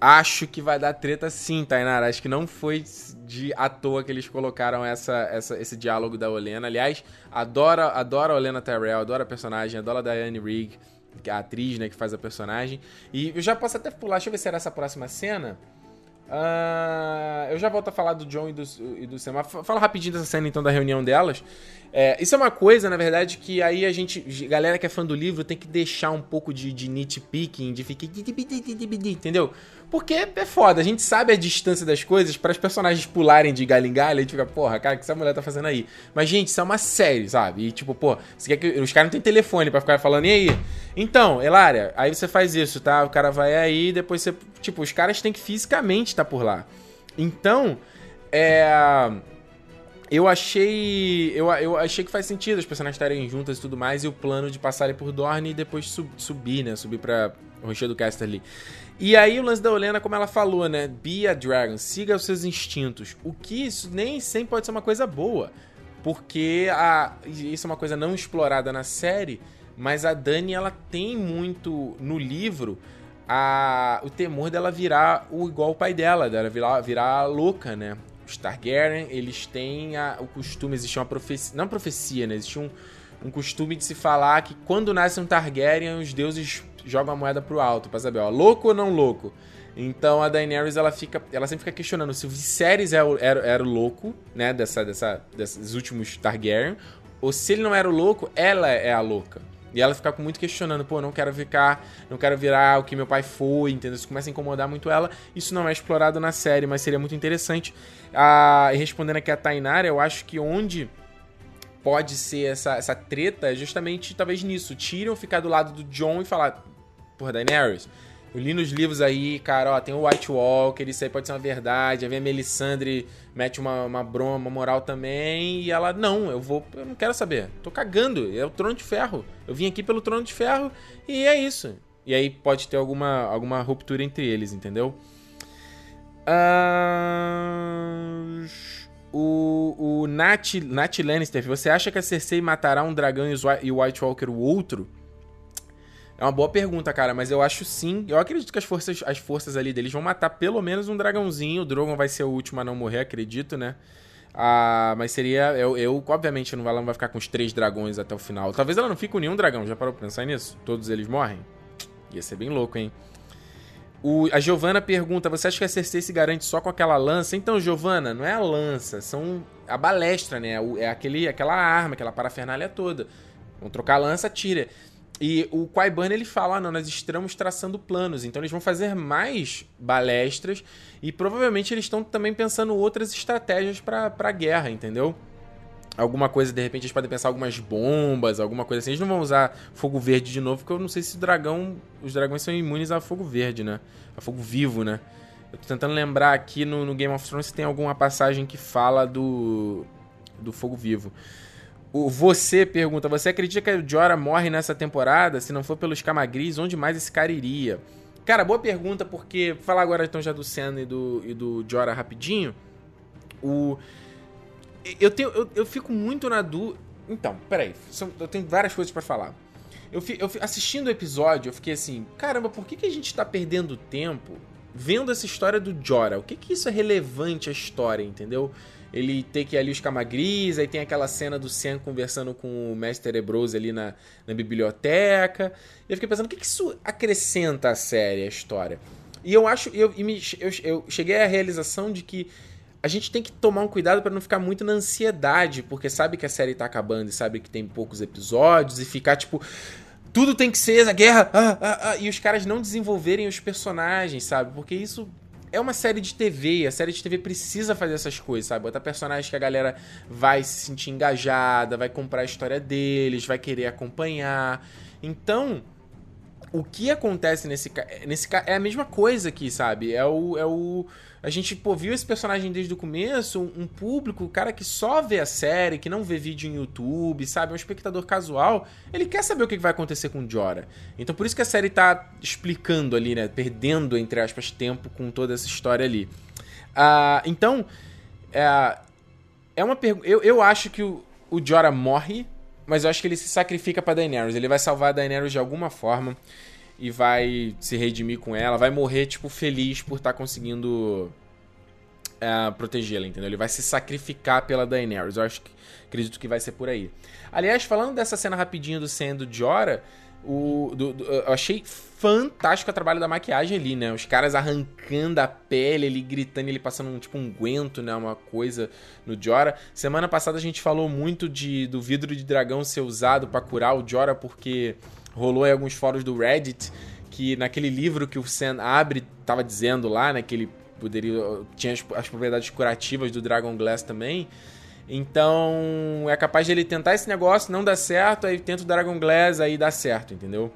Acho 0.00 0.46
que 0.46 0.62
vai 0.62 0.78
dar 0.78 0.92
treta 0.94 1.28
sim, 1.28 1.64
Tainara. 1.64 2.08
Acho 2.08 2.22
que 2.22 2.28
não 2.28 2.46
foi 2.46 2.84
de 3.26 3.52
à 3.56 3.68
toa 3.68 4.04
que 4.04 4.12
eles 4.12 4.28
colocaram 4.28 4.84
essa, 4.84 5.28
essa, 5.32 5.58
esse 5.58 5.76
diálogo 5.76 6.16
da 6.16 6.30
Olena. 6.30 6.68
Aliás, 6.68 7.02
adoro, 7.32 7.82
adoro 7.82 8.32
a 8.32 8.36
Olena 8.36 8.62
Tyrell, 8.62 9.00
adoro 9.00 9.24
a 9.24 9.26
personagem, 9.26 9.78
adoro 9.78 9.98
a 9.98 10.02
Diane 10.02 10.38
Rigg, 10.38 10.78
a 11.28 11.38
atriz 11.38 11.80
né, 11.80 11.88
que 11.88 11.96
faz 11.96 12.14
a 12.14 12.18
personagem. 12.18 12.80
E 13.12 13.32
eu 13.34 13.42
já 13.42 13.56
posso 13.56 13.76
até 13.76 13.90
pular, 13.90 14.16
deixa 14.16 14.28
eu 14.28 14.32
ver 14.32 14.38
se 14.38 14.46
era 14.46 14.56
essa 14.56 14.70
próxima 14.70 15.08
cena. 15.08 15.58
Uh, 16.28 17.50
eu 17.52 17.58
já 17.58 17.70
volto 17.70 17.88
a 17.88 17.90
falar 17.90 18.12
do 18.12 18.26
John 18.26 18.50
e 18.50 18.52
do, 18.52 18.62
e 18.98 19.06
do 19.06 19.18
Sam. 19.18 19.42
Fala 19.42 19.80
rapidinho 19.80 20.12
dessa 20.12 20.26
cena 20.26 20.46
então 20.46 20.62
da 20.62 20.70
reunião 20.70 21.02
delas. 21.02 21.42
É, 21.90 22.22
isso 22.22 22.34
é 22.34 22.38
uma 22.38 22.50
coisa, 22.50 22.90
na 22.90 22.98
verdade, 22.98 23.38
que 23.38 23.62
aí 23.62 23.86
a 23.86 23.92
gente. 23.92 24.20
Galera 24.46 24.76
que 24.76 24.84
é 24.84 24.90
fã 24.90 25.06
do 25.06 25.14
livro 25.14 25.42
tem 25.42 25.56
que 25.56 25.66
deixar 25.66 26.10
um 26.10 26.20
pouco 26.20 26.52
de, 26.52 26.70
de 26.70 26.86
nitpicking, 26.86 27.72
de 27.72 27.82
ficar. 27.82 28.06
Entendeu? 29.10 29.54
Porque 29.90 30.12
é 30.14 30.44
foda, 30.44 30.82
a 30.82 30.84
gente 30.84 31.00
sabe 31.00 31.32
a 31.32 31.36
distância 31.36 31.86
das 31.86 32.04
coisas 32.04 32.36
para 32.36 32.52
os 32.52 32.58
personagens 32.58 33.06
pularem 33.06 33.54
de 33.54 33.64
galho 33.64 33.86
em 33.86 33.92
galho, 33.92 34.18
a 34.18 34.20
gente 34.20 34.32
fica, 34.32 34.44
porra, 34.44 34.78
cara, 34.78 34.94
o 34.94 34.98
que 34.98 35.04
essa 35.04 35.14
mulher 35.14 35.32
tá 35.32 35.40
fazendo 35.40 35.66
aí? 35.66 35.86
Mas, 36.14 36.28
gente, 36.28 36.48
isso 36.48 36.60
é 36.60 36.62
uma 36.62 36.76
série, 36.76 37.26
sabe? 37.28 37.68
E 37.68 37.72
tipo, 37.72 37.94
pô, 37.94 38.18
você 38.36 38.54
quer 38.54 38.56
que. 38.58 38.80
Os 38.80 38.92
caras 38.92 39.06
não 39.06 39.12
têm 39.12 39.20
telefone 39.20 39.70
para 39.70 39.80
ficar 39.80 39.98
falando, 39.98 40.26
e 40.26 40.30
aí? 40.30 40.58
Então, 40.94 41.42
Elária, 41.42 41.94
aí 41.96 42.14
você 42.14 42.28
faz 42.28 42.54
isso, 42.54 42.80
tá? 42.80 43.02
O 43.02 43.08
cara 43.08 43.30
vai 43.30 43.56
aí, 43.56 43.92
depois 43.92 44.20
você. 44.20 44.34
Tipo, 44.60 44.82
os 44.82 44.92
caras 44.92 45.22
têm 45.22 45.32
que 45.32 45.40
fisicamente 45.40 46.08
estar 46.08 46.24
tá 46.24 46.30
por 46.30 46.42
lá. 46.42 46.66
Então, 47.16 47.78
é 48.30 49.10
eu 50.10 50.26
achei. 50.26 51.32
Eu, 51.34 51.50
eu 51.52 51.76
achei 51.76 52.04
que 52.04 52.10
faz 52.10 52.26
sentido 52.26 52.58
as 52.58 52.64
personagens 52.64 52.94
estarem 52.94 53.28
juntas 53.28 53.58
e 53.58 53.60
tudo 53.60 53.76
mais, 53.76 54.04
e 54.04 54.08
o 54.08 54.12
plano 54.12 54.50
de 54.50 54.58
passarem 54.58 54.94
por 54.94 55.12
Dorne 55.12 55.50
e 55.50 55.54
depois 55.54 55.86
sub, 55.86 56.08
subir, 56.16 56.64
né? 56.64 56.76
Subir 56.76 56.98
pra 56.98 57.32
Rochedo 57.62 57.94
do 57.94 57.96
Casterly. 57.96 58.42
E 59.00 59.16
aí 59.16 59.38
o 59.38 59.42
lance 59.44 59.62
da 59.62 59.70
Olena, 59.70 60.00
como 60.00 60.16
ela 60.16 60.26
falou, 60.26 60.68
né? 60.68 60.88
Be 60.88 61.28
a 61.28 61.34
dragon, 61.34 61.78
siga 61.78 62.16
os 62.16 62.24
seus 62.24 62.42
instintos. 62.42 63.16
O 63.22 63.32
que 63.32 63.66
isso 63.66 63.88
nem 63.92 64.18
sempre 64.18 64.48
pode 64.48 64.66
ser 64.66 64.72
uma 64.72 64.82
coisa 64.82 65.06
boa. 65.06 65.52
Porque 66.02 66.68
a, 66.72 67.12
isso 67.24 67.66
é 67.66 67.70
uma 67.70 67.76
coisa 67.76 67.96
não 67.96 68.14
explorada 68.14 68.72
na 68.72 68.82
série, 68.82 69.40
mas 69.76 70.04
a 70.04 70.14
Dani 70.14 70.52
ela 70.52 70.72
tem 70.90 71.16
muito 71.16 71.96
no 72.00 72.18
livro 72.18 72.76
a, 73.28 74.00
o 74.02 74.10
temor 74.10 74.50
dela 74.50 74.70
virar 74.70 75.28
o 75.30 75.46
igual 75.48 75.70
o 75.70 75.74
pai 75.74 75.94
dela, 75.94 76.28
dela 76.28 76.48
virar, 76.48 76.80
virar 76.80 77.26
louca, 77.26 77.76
né? 77.76 77.96
Os 78.26 78.36
Targaryen, 78.36 79.06
eles 79.10 79.46
têm 79.46 79.96
a, 79.96 80.16
o 80.18 80.26
costume, 80.26 80.74
existe 80.74 80.98
uma 80.98 81.04
profecia, 81.04 81.56
não 81.56 81.68
profecia, 81.68 82.26
né? 82.26 82.34
Existe 82.34 82.58
um, 82.58 82.68
um 83.24 83.30
costume 83.30 83.76
de 83.76 83.84
se 83.84 83.94
falar 83.94 84.42
que 84.42 84.54
quando 84.66 84.92
nasce 84.92 85.20
um 85.20 85.26
Targaryen, 85.26 86.00
os 86.00 86.12
deuses 86.12 86.64
jogam 86.88 87.14
a 87.14 87.16
moeda 87.16 87.40
pro 87.40 87.60
alto 87.60 87.88
pra 87.88 87.98
saber, 87.98 88.18
ó, 88.18 88.28
louco 88.28 88.68
ou 88.68 88.74
não 88.74 88.90
louco. 88.90 89.32
Então 89.76 90.22
a 90.22 90.28
Daenerys 90.28 90.76
ela 90.76 90.90
fica, 90.90 91.22
ela 91.32 91.46
sempre 91.46 91.64
fica 91.64 91.76
questionando 91.76 92.12
se 92.12 92.26
o 92.26 92.28
Viserys 92.28 92.92
era, 92.92 93.08
é 93.08 93.16
era, 93.20 93.40
era 93.40 93.62
o 93.62 93.66
louco, 93.66 94.14
né, 94.34 94.52
dessa, 94.52 94.84
dessa, 94.84 95.22
desses 95.36 95.74
últimos 95.74 96.16
Targaryen, 96.16 96.76
ou 97.20 97.32
se 97.32 97.52
ele 97.52 97.62
não 97.62 97.74
era 97.74 97.88
o 97.88 97.92
louco, 97.92 98.30
ela 98.34 98.68
é 98.68 98.92
a 98.92 99.00
louca. 99.00 99.40
E 99.72 99.80
ela 99.80 99.94
fica 99.94 100.14
muito 100.18 100.40
questionando, 100.40 100.84
pô, 100.84 101.00
não 101.00 101.12
quero 101.12 101.32
ficar, 101.32 101.86
não 102.08 102.16
quero 102.16 102.36
virar 102.36 102.80
o 102.80 102.84
que 102.84 102.96
meu 102.96 103.06
pai 103.06 103.22
foi, 103.22 103.70
entendeu? 103.70 103.96
Isso 103.96 104.08
começa 104.08 104.28
a 104.28 104.32
incomodar 104.32 104.66
muito 104.66 104.90
ela. 104.90 105.10
Isso 105.36 105.54
não 105.54 105.68
é 105.68 105.72
explorado 105.72 106.18
na 106.18 106.32
série, 106.32 106.66
mas 106.66 106.80
seria 106.80 106.98
muito 106.98 107.14
interessante. 107.14 107.74
Ah, 108.12 108.70
respondendo 108.72 109.16
aqui 109.16 109.30
a 109.30 109.36
Tainara, 109.36 109.86
eu 109.86 110.00
acho 110.00 110.24
que 110.24 110.38
onde 110.38 110.88
pode 111.82 112.16
ser 112.16 112.46
essa, 112.46 112.76
essa 112.76 112.94
treta 112.94 113.52
é 113.52 113.54
justamente 113.54 114.14
talvez 114.16 114.42
nisso. 114.42 114.74
Tyrion 114.74 115.14
ficar 115.14 115.40
do 115.40 115.48
lado 115.48 115.72
do 115.72 115.84
John 115.84 116.22
e 116.22 116.24
falar, 116.24 116.64
porra, 117.18 117.32
Daenerys, 117.32 117.88
eu 118.34 118.40
li 118.40 118.52
nos 118.52 118.70
livros 118.70 119.00
aí, 119.00 119.38
cara, 119.38 119.72
ó, 119.72 119.80
tem 119.80 119.94
o 119.94 120.06
White 120.06 120.30
Walker, 120.30 120.84
isso 120.84 121.02
aí 121.02 121.10
pode 121.10 121.26
ser 121.26 121.32
uma 121.32 121.38
verdade. 121.38 122.04
Aí 122.04 122.08
vem 122.08 122.18
a 122.18 122.20
Melisandre, 122.20 123.06
mete 123.34 123.58
uma, 123.58 123.84
uma 123.84 124.04
broma, 124.04 124.36
uma 124.36 124.50
moral 124.50 124.82
também, 124.82 125.62
e 125.62 125.70
ela, 125.70 125.92
não, 125.92 126.30
eu 126.30 126.40
vou, 126.40 126.64
eu 126.74 126.84
não 126.84 126.94
quero 126.94 127.14
saber. 127.14 127.48
Tô 127.62 127.70
cagando, 127.70 128.36
é 128.36 128.44
o 128.44 128.50
Trono 128.50 128.74
de 128.74 128.84
Ferro. 128.84 129.24
Eu 129.46 129.54
vim 129.54 129.66
aqui 129.66 129.82
pelo 129.82 130.00
Trono 130.00 130.22
de 130.22 130.32
Ferro 130.32 130.70
e 131.06 131.26
é 131.26 131.36
isso. 131.36 131.76
E 132.04 132.14
aí 132.14 132.30
pode 132.30 132.68
ter 132.68 132.76
alguma, 132.76 133.22
alguma 133.22 133.60
ruptura 133.62 134.02
entre 134.02 134.26
eles, 134.26 134.52
entendeu? 134.52 134.94
Uh, 136.28 138.46
o 139.12 139.74
o 139.78 140.06
Nat, 140.06 140.54
Nat 140.54 140.98
Lannister, 140.98 141.42
você 141.44 141.70
acha 141.70 141.90
que 141.90 141.98
a 141.98 142.02
Cersei 142.02 142.40
matará 142.40 142.82
um 142.82 142.92
dragão 142.92 143.24
e 143.62 143.72
o 143.72 143.82
White 143.82 144.04
Walker 144.04 144.28
o 144.28 144.36
outro? 144.36 144.88
É 146.18 146.24
uma 146.24 146.32
boa 146.32 146.48
pergunta, 146.48 146.92
cara, 146.92 147.14
mas 147.14 147.30
eu 147.30 147.40
acho 147.40 147.64
sim. 147.64 148.04
Eu 148.08 148.18
acredito 148.18 148.52
que 148.52 148.58
as 148.58 148.64
forças, 148.64 149.04
as 149.06 149.18
forças 149.18 149.56
ali 149.56 149.72
deles 149.72 149.92
vão 149.92 150.02
matar 150.02 150.30
pelo 150.30 150.60
menos 150.60 150.88
um 150.88 150.96
dragãozinho. 150.96 151.62
O 151.62 151.64
Drogon 151.64 151.96
vai 151.96 152.08
ser 152.08 152.24
o 152.24 152.28
último 152.28 152.60
a 152.60 152.64
não 152.64 152.74
morrer, 152.74 152.98
acredito, 152.98 153.56
né? 153.56 153.76
Ah, 154.34 154.94
mas 154.98 155.12
seria. 155.12 155.52
Eu, 155.56 155.76
eu 155.76 156.02
obviamente, 156.06 156.56
não 156.56 156.64
vai, 156.64 156.74
não 156.74 156.84
vai 156.84 156.92
ficar 156.92 157.08
com 157.08 157.18
os 157.18 157.28
três 157.28 157.52
dragões 157.52 158.00
até 158.00 158.16
o 158.16 158.18
final. 158.18 158.52
Talvez 158.52 158.76
ela 158.76 158.88
não 158.88 158.96
fique 158.96 159.12
com 159.12 159.20
nenhum 159.20 159.36
dragão. 159.36 159.64
Já 159.64 159.76
parou 159.76 159.94
pra 159.94 160.02
pensar 160.02 160.24
nisso? 160.24 160.58
Todos 160.64 160.88
eles 160.90 161.06
morrem? 161.06 161.38
Ia 162.12 162.22
ser 162.22 162.34
bem 162.34 162.48
louco, 162.48 162.76
hein? 162.76 162.90
O, 164.02 164.28
a 164.32 164.40
Giovana 164.40 164.80
pergunta: 164.80 165.28
Você 165.28 165.46
acha 165.46 165.58
que 165.58 165.64
a 165.64 165.68
Cersei 165.68 166.02
se 166.02 166.12
garante 166.12 166.44
só 166.44 166.60
com 166.60 166.68
aquela 166.68 166.96
lança? 166.96 167.36
Então, 167.36 167.60
Giovana, 167.60 168.12
não 168.12 168.24
é 168.24 168.32
a 168.32 168.40
lança, 168.40 169.00
são 169.00 169.44
a 169.68 169.76
balestra, 169.76 170.40
né? 170.40 170.56
É 170.78 170.88
aquele, 170.88 171.28
aquela 171.28 171.54
arma, 171.54 171.94
aquela 171.94 172.10
parafernália 172.10 172.68
toda. 172.68 173.06
Vão 173.60 173.70
trocar 173.70 173.94
a 173.94 173.98
lança, 173.98 174.28
tira. 174.30 174.68
E 175.20 175.48
o 175.50 175.66
Qui-Ban 175.66 176.06
ele 176.06 176.24
fala: 176.24 176.56
ah, 176.56 176.60
não, 176.60 176.70
nós 176.70 176.86
estamos 176.86 177.34
traçando 177.34 177.78
planos, 177.78 178.24
então 178.24 178.40
eles 178.40 178.50
vão 178.50 178.60
fazer 178.60 178.94
mais 178.94 179.64
balestras 179.78 180.62
e 181.02 181.10
provavelmente 181.10 181.74
eles 181.74 181.86
estão 181.86 182.04
também 182.04 182.32
pensando 182.32 182.74
outras 182.76 183.12
estratégias 183.12 183.80
para 183.80 184.14
a 184.16 184.32
guerra, 184.32 184.70
entendeu? 184.70 185.14
Alguma 185.96 186.28
coisa, 186.28 186.52
de 186.52 186.62
repente, 186.62 186.84
eles 186.84 186.92
podem 186.92 187.10
pensar 187.10 187.26
algumas 187.26 187.58
bombas, 187.58 188.38
alguma 188.38 188.64
coisa 188.64 188.78
assim. 188.78 188.90
Eles 188.90 189.00
não 189.00 189.08
vão 189.08 189.18
usar 189.18 189.56
fogo 189.74 189.98
verde 189.98 190.30
de 190.30 190.40
novo, 190.40 190.58
porque 190.58 190.72
eu 190.72 190.78
não 190.78 190.86
sei 190.86 191.02
se 191.02 191.16
o 191.16 191.18
dragão. 191.18 191.76
Os 192.00 192.12
dragões 192.12 192.40
são 192.42 192.54
imunes 192.54 192.92
a 192.92 193.00
fogo 193.00 193.24
verde, 193.24 193.64
né? 193.64 193.80
A 194.16 194.20
fogo 194.20 194.40
vivo, 194.40 194.84
né? 194.84 195.00
Eu 195.52 195.58
tô 195.58 195.66
tentando 195.66 195.94
lembrar 195.94 196.34
aqui 196.34 196.64
no, 196.64 196.84
no 196.84 196.94
Game 196.94 197.12
of 197.12 197.26
Thrones 197.26 197.46
se 197.46 197.54
tem 197.54 197.64
alguma 197.64 197.96
passagem 197.96 198.46
que 198.46 198.56
fala 198.56 199.04
do. 199.04 199.84
do 200.38 200.52
fogo 200.52 200.76
vivo. 200.76 201.12
O 201.92 202.08
você 202.08 202.66
pergunta: 202.66 203.08
Você 203.08 203.30
acredita 203.30 203.60
que 203.62 203.70
o 203.70 203.88
Jorah 203.88 204.16
morre 204.16 204.50
nessa 204.50 204.74
temporada? 204.74 205.40
Se 205.40 205.52
não 205.52 205.62
for 205.62 205.76
pelos 205.76 206.02
Camagris, 206.02 206.58
onde 206.58 206.76
mais 206.76 206.96
esse 206.96 207.10
cara 207.10 207.32
iria? 207.32 207.80
Cara, 208.24 208.44
boa 208.44 208.58
pergunta, 208.58 209.04
porque. 209.04 209.56
Falar 209.62 209.82
agora 209.82 210.04
então 210.04 210.20
já 210.20 210.32
do 210.32 210.44
Senna 210.44 210.82
e 210.82 210.86
do, 210.86 211.22
e 211.24 211.32
do 211.32 211.64
Jora 211.66 211.94
rapidinho. 211.94 212.54
O. 213.42 213.78
Eu, 215.00 215.10
tenho, 215.10 215.30
eu, 215.30 215.48
eu 215.54 215.66
fico 215.66 215.92
muito 215.92 216.28
na 216.28 216.42
dúvida. 216.42 216.78
Então, 217.08 217.38
peraí. 217.48 217.74
Eu 218.20 218.28
tenho 218.28 218.46
várias 218.46 218.74
coisas 218.74 218.92
para 218.92 219.00
falar. 219.00 219.34
Eu, 219.90 220.02
eu 220.18 220.30
assistindo 220.42 220.88
o 220.88 220.90
episódio, 220.90 221.48
eu 221.48 221.52
fiquei 221.54 221.72
assim, 221.72 222.06
caramba, 222.18 222.50
por 222.50 222.66
que, 222.66 222.76
que 222.76 222.84
a 222.84 222.90
gente 222.90 223.14
tá 223.14 223.24
perdendo 223.24 223.74
tempo 223.74 224.34
vendo 224.74 225.10
essa 225.10 225.24
história 225.24 225.58
do 225.58 225.74
Jora? 225.82 226.18
O 226.18 226.22
que 226.22 226.36
que 226.36 226.52
isso 226.52 226.68
é 226.68 226.72
relevante 226.72 227.48
à 227.48 227.52
história, 227.52 228.02
entendeu? 228.02 228.52
Ele 228.92 229.22
tem 229.22 229.44
que 229.44 229.56
ir 229.56 229.58
ali 229.58 229.70
os 229.70 229.80
camagris, 229.80 230.58
aí 230.58 230.66
tem 230.66 230.80
aquela 230.80 231.06
cena 231.06 231.38
do 231.38 231.48
Sen 231.48 231.78
conversando 231.78 232.32
com 232.32 232.72
o 232.72 232.76
Mestre 232.76 233.18
Ebrose 233.18 233.56
ali 233.56 233.72
na, 233.72 233.94
na 234.26 234.34
biblioteca. 234.34 235.52
E 235.88 235.92
eu 235.92 235.96
fiquei 235.96 236.08
pensando, 236.08 236.26
o 236.26 236.28
que, 236.28 236.36
que 236.36 236.46
isso 236.46 236.78
acrescenta 236.82 237.70
à 237.70 237.74
série, 237.74 238.22
à 238.22 238.26
história? 238.26 238.78
E 239.22 239.34
eu 239.34 239.46
acho, 239.46 239.68
eu, 239.70 239.92
eu, 239.96 240.50
eu 240.62 240.84
cheguei 240.88 241.20
à 241.20 241.26
realização 241.26 241.92
de 241.92 242.02
que 242.02 242.28
a 242.82 242.88
gente 242.88 243.10
tem 243.10 243.22
que 243.22 243.32
tomar 243.32 243.62
um 243.62 243.68
cuidado 243.68 244.00
para 244.02 244.10
não 244.10 244.20
ficar 244.20 244.38
muito 244.38 244.64
na 244.64 244.72
ansiedade, 244.72 245.62
porque 245.62 245.90
sabe 245.90 246.16
que 246.16 246.24
a 246.24 246.28
série 246.28 246.54
tá 246.54 246.64
acabando 246.64 247.08
e 247.08 247.12
sabe 247.12 247.40
que 247.40 247.50
tem 247.50 247.66
poucos 247.66 248.00
episódios 248.00 248.78
e 248.78 248.84
ficar 248.84 249.16
tipo. 249.16 249.42
Tudo 250.12 250.34
tem 250.34 250.50
que 250.50 250.56
ser 250.56 250.88
a 250.88 250.92
guerra, 250.92 251.30
ah, 251.34 251.58
ah, 251.60 251.90
ah, 251.90 251.96
e 251.98 252.08
os 252.08 252.18
caras 252.18 252.46
não 252.46 252.62
desenvolverem 252.62 253.28
os 253.28 253.38
personagens, 253.38 254.24
sabe? 254.24 254.52
Porque 254.54 254.74
isso 254.74 255.08
é 255.50 255.60
uma 255.60 255.72
série 255.72 256.00
de 256.00 256.14
TV, 256.14 256.66
a 256.66 256.70
série 256.70 256.92
de 256.92 257.02
TV 257.02 257.18
precisa 257.18 257.74
fazer 257.74 257.94
essas 257.94 258.18
coisas, 258.18 258.46
sabe? 258.46 258.62
Botar 258.62 258.80
personagens 258.80 259.28
que 259.28 259.36
a 259.36 259.38
galera 259.38 259.76
vai 260.08 260.42
se 260.42 260.66
sentir 260.66 260.90
engajada, 260.90 261.76
vai 261.76 261.88
comprar 261.88 262.22
a 262.22 262.24
história 262.24 262.60
deles, 262.60 263.26
vai 263.26 263.38
querer 263.38 263.66
acompanhar. 263.66 264.66
Então, 265.02 265.62
o 266.52 266.64
que 266.64 266.90
acontece 266.90 267.46
nesse 267.46 267.70
nesse 268.06 268.28
é 268.46 268.54
a 268.54 268.60
mesma 268.60 268.84
coisa 268.84 269.28
aqui, 269.28 269.50
sabe? 269.50 269.94
É 269.94 270.04
o 270.04 270.36
é 270.38 270.46
o 270.46 270.86
a 271.22 271.30
gente 271.30 271.56
pô, 271.56 271.74
viu 271.74 271.92
esse 271.92 272.06
personagem 272.06 272.52
desde 272.52 272.72
o 272.72 272.76
começo, 272.76 273.40
um, 273.40 273.66
público, 273.66 274.24
o 274.24 274.28
cara 274.28 274.52
que 274.52 274.64
só 274.64 275.02
vê 275.02 275.20
a 275.20 275.26
série, 275.26 275.78
que 275.78 275.88
não 275.88 276.04
vê 276.04 276.16
vídeo 276.18 276.50
em 276.50 276.54
YouTube, 276.54 277.26
sabe, 277.26 277.52
um 277.52 277.56
espectador 277.56 278.04
casual, 278.06 278.66
ele 278.92 279.06
quer 279.06 279.22
saber 279.22 279.44
o 279.44 279.48
que 279.48 279.58
vai 279.58 279.72
acontecer 279.72 280.08
com 280.08 280.24
o 280.24 280.30
Jora. 280.30 280.68
Então 280.98 281.14
por 281.14 281.26
isso 281.26 281.34
que 281.34 281.42
a 281.42 281.44
série 281.44 281.70
tá 281.70 282.10
explicando 282.22 282.94
ali, 282.94 283.14
né, 283.14 283.28
perdendo 283.28 283.98
entre 283.98 284.20
aspas 284.20 284.50
tempo 284.50 284.88
com 284.90 285.10
toda 285.10 285.34
essa 285.34 285.46
história 285.46 285.84
ali. 285.84 286.04
Uh, 286.74 287.22
então 287.24 287.64
é, 288.32 288.78
é 289.56 289.64
uma 289.64 289.74
pergunta. 289.74 290.06
Eu, 290.06 290.22
eu 290.22 290.40
acho 290.40 290.70
que 290.70 290.82
o, 290.82 291.02
o 291.30 291.44
Jora 291.44 291.70
morre 291.70 292.26
mas 292.68 292.84
eu 292.84 292.90
acho 292.90 293.00
que 293.00 293.08
ele 293.08 293.16
se 293.16 293.26
sacrifica 293.28 293.80
para 293.80 293.94
Daenerys. 293.94 294.36
Ele 294.36 294.46
vai 294.46 294.58
salvar 294.58 294.90
a 294.90 294.92
Daenerys 294.92 295.32
de 295.32 295.38
alguma 295.38 295.70
forma 295.70 296.14
e 296.78 296.90
vai 296.90 297.56
se 297.58 297.76
redimir 297.76 298.18
com 298.18 298.36
ela, 298.36 298.56
vai 298.56 298.70
morrer 298.70 299.06
tipo 299.06 299.28
feliz 299.28 299.82
por 299.82 299.96
estar 299.96 300.12
tá 300.12 300.16
conseguindo 300.16 301.12
uh, 302.18 302.52
protegê-la, 302.52 303.06
entendeu? 303.06 303.28
Ele 303.28 303.36
vai 303.36 303.48
se 303.48 303.62
sacrificar 303.62 304.46
pela 304.46 304.66
Daenerys. 304.66 305.16
Eu 305.16 305.24
acho 305.24 305.42
que 305.42 305.50
acredito 305.86 306.20
que 306.20 306.28
vai 306.28 306.38
ser 306.38 306.52
por 306.52 306.68
aí. 306.68 306.90
Aliás, 307.32 307.64
falando 307.64 307.94
dessa 307.94 308.16
cena 308.16 308.36
rapidinho 308.36 308.78
do 308.78 308.86
sendo 308.86 309.26
Jora, 309.30 309.82
o, 310.24 310.72
do, 310.74 310.92
do, 310.92 311.04
eu 311.04 311.32
achei 311.32 311.62
fantástico 311.64 312.70
o 312.70 312.74
trabalho 312.74 313.00
da 313.00 313.08
maquiagem 313.08 313.56
ali, 313.56 313.76
né? 313.76 313.92
Os 313.92 314.04
caras 314.04 314.34
arrancando 314.34 315.20
a 315.20 315.28
pele, 315.28 315.86
ele 315.86 316.00
gritando, 316.00 316.48
ele 316.48 316.58
passando 316.58 316.90
um, 316.90 316.98
tipo 316.98 317.16
um 317.16 317.30
guento, 317.30 317.82
né? 317.82 317.94
Uma 317.94 318.14
coisa 318.14 318.70
no 319.06 319.20
Jora. 319.20 319.56
Semana 319.72 320.08
passada 320.08 320.36
a 320.36 320.40
gente 320.40 320.60
falou 320.60 320.88
muito 320.88 321.28
de, 321.28 321.66
do 321.66 321.80
vidro 321.80 322.14
de 322.14 322.24
dragão 322.24 322.62
ser 322.64 322.80
usado 322.80 323.28
para 323.28 323.40
curar 323.40 323.76
o 323.76 323.86
Jora, 323.86 324.14
porque 324.14 324.76
rolou 325.18 325.46
em 325.46 325.52
alguns 325.52 325.74
fóruns 325.74 326.04
do 326.04 326.16
Reddit 326.16 326.72
que 327.10 327.36
naquele 327.36 327.68
livro 327.68 328.06
que 328.06 328.18
o 328.18 328.22
Sam 328.22 328.58
abre, 328.60 329.02
tava 329.26 329.42
dizendo 329.42 329.88
lá, 329.88 330.12
né? 330.12 330.22
Que 330.22 330.34
ele 330.34 330.48
poderia. 330.78 331.40
tinha 331.56 331.72
as, 331.72 331.84
as 331.96 332.08
propriedades 332.08 332.50
curativas 332.50 333.10
do 333.10 333.20
Dragon 333.20 333.56
Glass 333.56 333.82
também. 333.82 334.28
Então 334.88 336.06
é 336.08 336.16
capaz 336.16 336.46
de 336.46 336.52
ele 336.52 336.64
tentar 336.64 336.94
esse 336.94 337.08
negócio, 337.08 337.52
não 337.52 337.62
dá 337.62 337.76
certo, 337.76 338.26
aí 338.26 338.38
tenta 338.38 338.62
o 338.62 338.66
Dragon 338.66 338.98
Glass, 338.98 339.38
aí 339.40 339.58
dá 339.58 339.70
certo, 339.70 340.14
entendeu? 340.14 340.50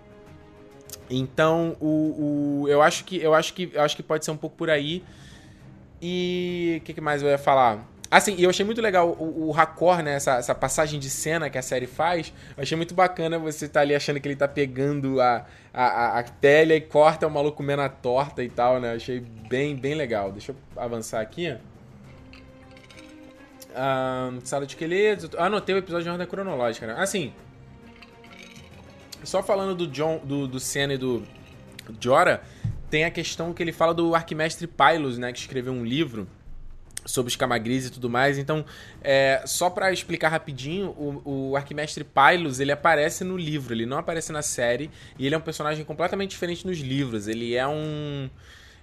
Então 1.11 1.77
o, 1.81 2.62
o 2.62 2.68
eu 2.68 2.81
acho 2.81 3.05
que 3.05 3.20
eu 3.20 3.35
acho 3.35 3.53
que 3.53 3.70
eu 3.75 3.83
acho 3.83 3.94
que 3.94 4.03
pode 4.03 4.25
ser 4.25 4.31
um 4.31 4.37
pouco 4.37 4.57
por 4.57 4.70
aí. 4.70 5.03
E 6.01 6.79
o 6.81 6.85
que, 6.85 6.94
que, 6.94 7.01
mais 7.01 7.22
eu 7.22 7.29
ia 7.29 7.38
falar? 7.38 7.87
Assim, 8.12 8.37
eu 8.38 8.51
achei 8.51 8.62
muito 8.62 8.83
legal 8.83 9.16
o, 9.18 9.48
o 9.48 9.51
raccord, 9.53 10.03
né? 10.03 10.16
Essa, 10.16 10.33
essa, 10.33 10.55
passagem 10.55 11.01
de 11.01 11.09
cena 11.09 11.48
que 11.48 11.57
a 11.57 11.62
série 11.62 11.87
faz. 11.87 12.31
Eu 12.55 12.62
achei 12.62 12.77
muito 12.77 12.94
bacana 12.94 13.38
você 13.38 13.66
tá 13.66 13.81
ali 13.81 13.94
achando 13.94 14.20
que 14.20 14.29
ele 14.29 14.37
tá 14.37 14.46
pegando 14.46 15.18
a, 15.18 15.46
a, 15.72 16.18
a 16.18 16.22
pele 16.22 16.75
e 16.75 16.81
corta 16.83 17.27
o 17.27 17.31
maluco 17.31 17.57
comendo 17.57 17.81
a 17.81 17.88
torta 17.88 18.44
e 18.44 18.51
tal, 18.51 18.79
né? 18.79 18.92
Eu 18.92 18.96
achei 18.96 19.18
bem, 19.18 19.75
bem 19.75 19.94
legal. 19.94 20.31
Deixa 20.31 20.53
eu 20.53 20.57
avançar 20.77 21.22
aqui. 21.22 21.57
Um, 23.70 24.44
sala 24.44 24.66
de 24.66 24.72
esqueletos. 24.72 25.31
Anotei 25.38 25.75
o 25.75 25.79
episódio 25.79 26.05
de 26.05 26.11
ordem 26.11 26.27
cronológica, 26.27 26.87
né? 26.87 26.96
Assim. 26.98 27.33
Só 29.25 29.42
falando 29.42 29.75
do 29.75 29.87
John, 29.87 30.20
do, 30.22 30.46
do 30.46 30.61
Senna 30.61 30.92
e 30.92 30.98
do 30.98 31.22
Jora, 31.98 32.42
tem 32.90 33.07
a 33.07 33.11
questão 33.11 33.55
que 33.55 33.62
ele 33.62 33.72
fala 33.72 33.94
do 33.94 34.14
Arquimestre 34.14 34.66
Pylos, 34.66 35.16
né? 35.16 35.33
Que 35.33 35.38
escreveu 35.38 35.72
um 35.72 35.83
livro 35.83 36.29
sobre 37.05 37.31
os 37.31 37.37
Camagris 37.37 37.87
e 37.87 37.91
tudo 37.91 38.09
mais. 38.09 38.38
Então, 38.38 38.65
é, 39.03 39.43
só 39.47 39.69
para 39.71 39.93
explicar 39.93 40.29
rapidinho, 40.29 40.91
o, 40.91 41.51
o 41.51 41.57
Arquimestre 41.57 42.05
Pylos, 42.05 42.61
ele 42.61 42.73
aparece 42.73 43.25
no 43.25 43.37
livro, 43.37 43.75
ele 43.75 43.87
não 43.87 43.99
aparece 43.99 44.33
na 44.33 44.43
série, 44.43 44.91
e 45.19 45.27
ele 45.27 45.35
é 45.35 45.38
um 45.38 45.43
personagem 45.43 45.85
completamente 45.85 46.31
diferente 46.31 46.67
nos 46.67 46.79
livros. 46.79 47.29
Ele 47.29 47.55
é 47.55 47.67
um 47.67 48.31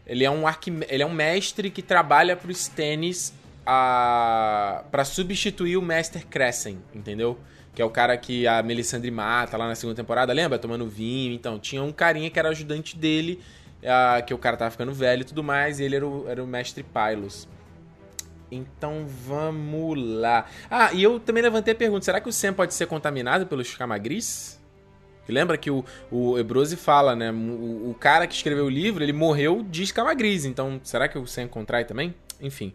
ele 0.05 0.23
é 0.23 0.31
um 0.31 0.43
ele 0.87 1.03
é 1.03 1.05
um 1.05 1.13
mestre 1.13 1.69
que 1.69 1.81
trabalha 1.81 2.35
para 2.35 2.49
os 2.49 2.61
Stannis 2.61 3.33
a 3.65 4.83
para 4.91 5.05
substituir 5.05 5.77
o 5.77 5.81
Master 5.81 6.25
Crescent, 6.25 6.77
entendeu? 6.93 7.37
Que 7.75 7.81
é 7.81 7.85
o 7.85 7.89
cara 7.89 8.17
que 8.17 8.47
a 8.47 8.63
Melisandre 8.63 9.11
mata 9.11 9.55
lá 9.55 9.67
na 9.67 9.75
segunda 9.75 9.95
temporada, 9.95 10.33
lembra? 10.33 10.57
Tomando 10.57 10.87
vinho. 10.87 11.31
Então, 11.33 11.59
tinha 11.59 11.81
um 11.81 11.91
carinha 11.91 12.29
que 12.29 12.37
era 12.37 12.49
ajudante 12.49 12.97
dele, 12.97 13.39
que 14.25 14.33
o 14.33 14.37
cara 14.37 14.57
tava 14.57 14.71
ficando 14.71 14.91
velho 14.93 15.21
e 15.21 15.23
tudo 15.23 15.43
mais, 15.43 15.79
e 15.79 15.83
ele 15.83 15.95
era 15.95 16.07
o, 16.07 16.27
era 16.27 16.43
o 16.43 16.47
Mestre 16.47 16.83
Pylos. 16.83 17.47
Então 18.51 19.05
vamos 19.07 19.97
lá. 19.97 20.45
Ah, 20.69 20.91
e 20.93 21.03
eu 21.03 21.19
também 21.19 21.43
levantei 21.43 21.73
a 21.73 21.77
pergunta: 21.77 22.05
será 22.05 22.19
que 22.19 22.29
o 22.29 22.33
Sam 22.33 22.53
pode 22.53 22.73
ser 22.73 22.87
contaminado 22.87 23.45
pelos 23.45 23.75
camagris? 23.75 24.59
Lembra 25.27 25.57
que 25.57 25.69
o, 25.69 25.85
o 26.11 26.39
Ebrose 26.39 26.75
fala, 26.75 27.15
né? 27.15 27.31
O, 27.31 27.91
o, 27.91 27.95
cara 27.99 28.25
que 28.25 28.33
escreveu 28.33 28.65
o 28.65 28.69
livro, 28.69 29.03
ele 29.03 29.13
morreu 29.13 29.63
de 29.63 29.83
escamagris. 29.83 30.43
Então, 30.43 30.81
será 30.83 31.07
que 31.07 31.19
o 31.19 31.27
Sam 31.27 31.47
contrai 31.47 31.85
também? 31.85 32.15
Enfim. 32.41 32.73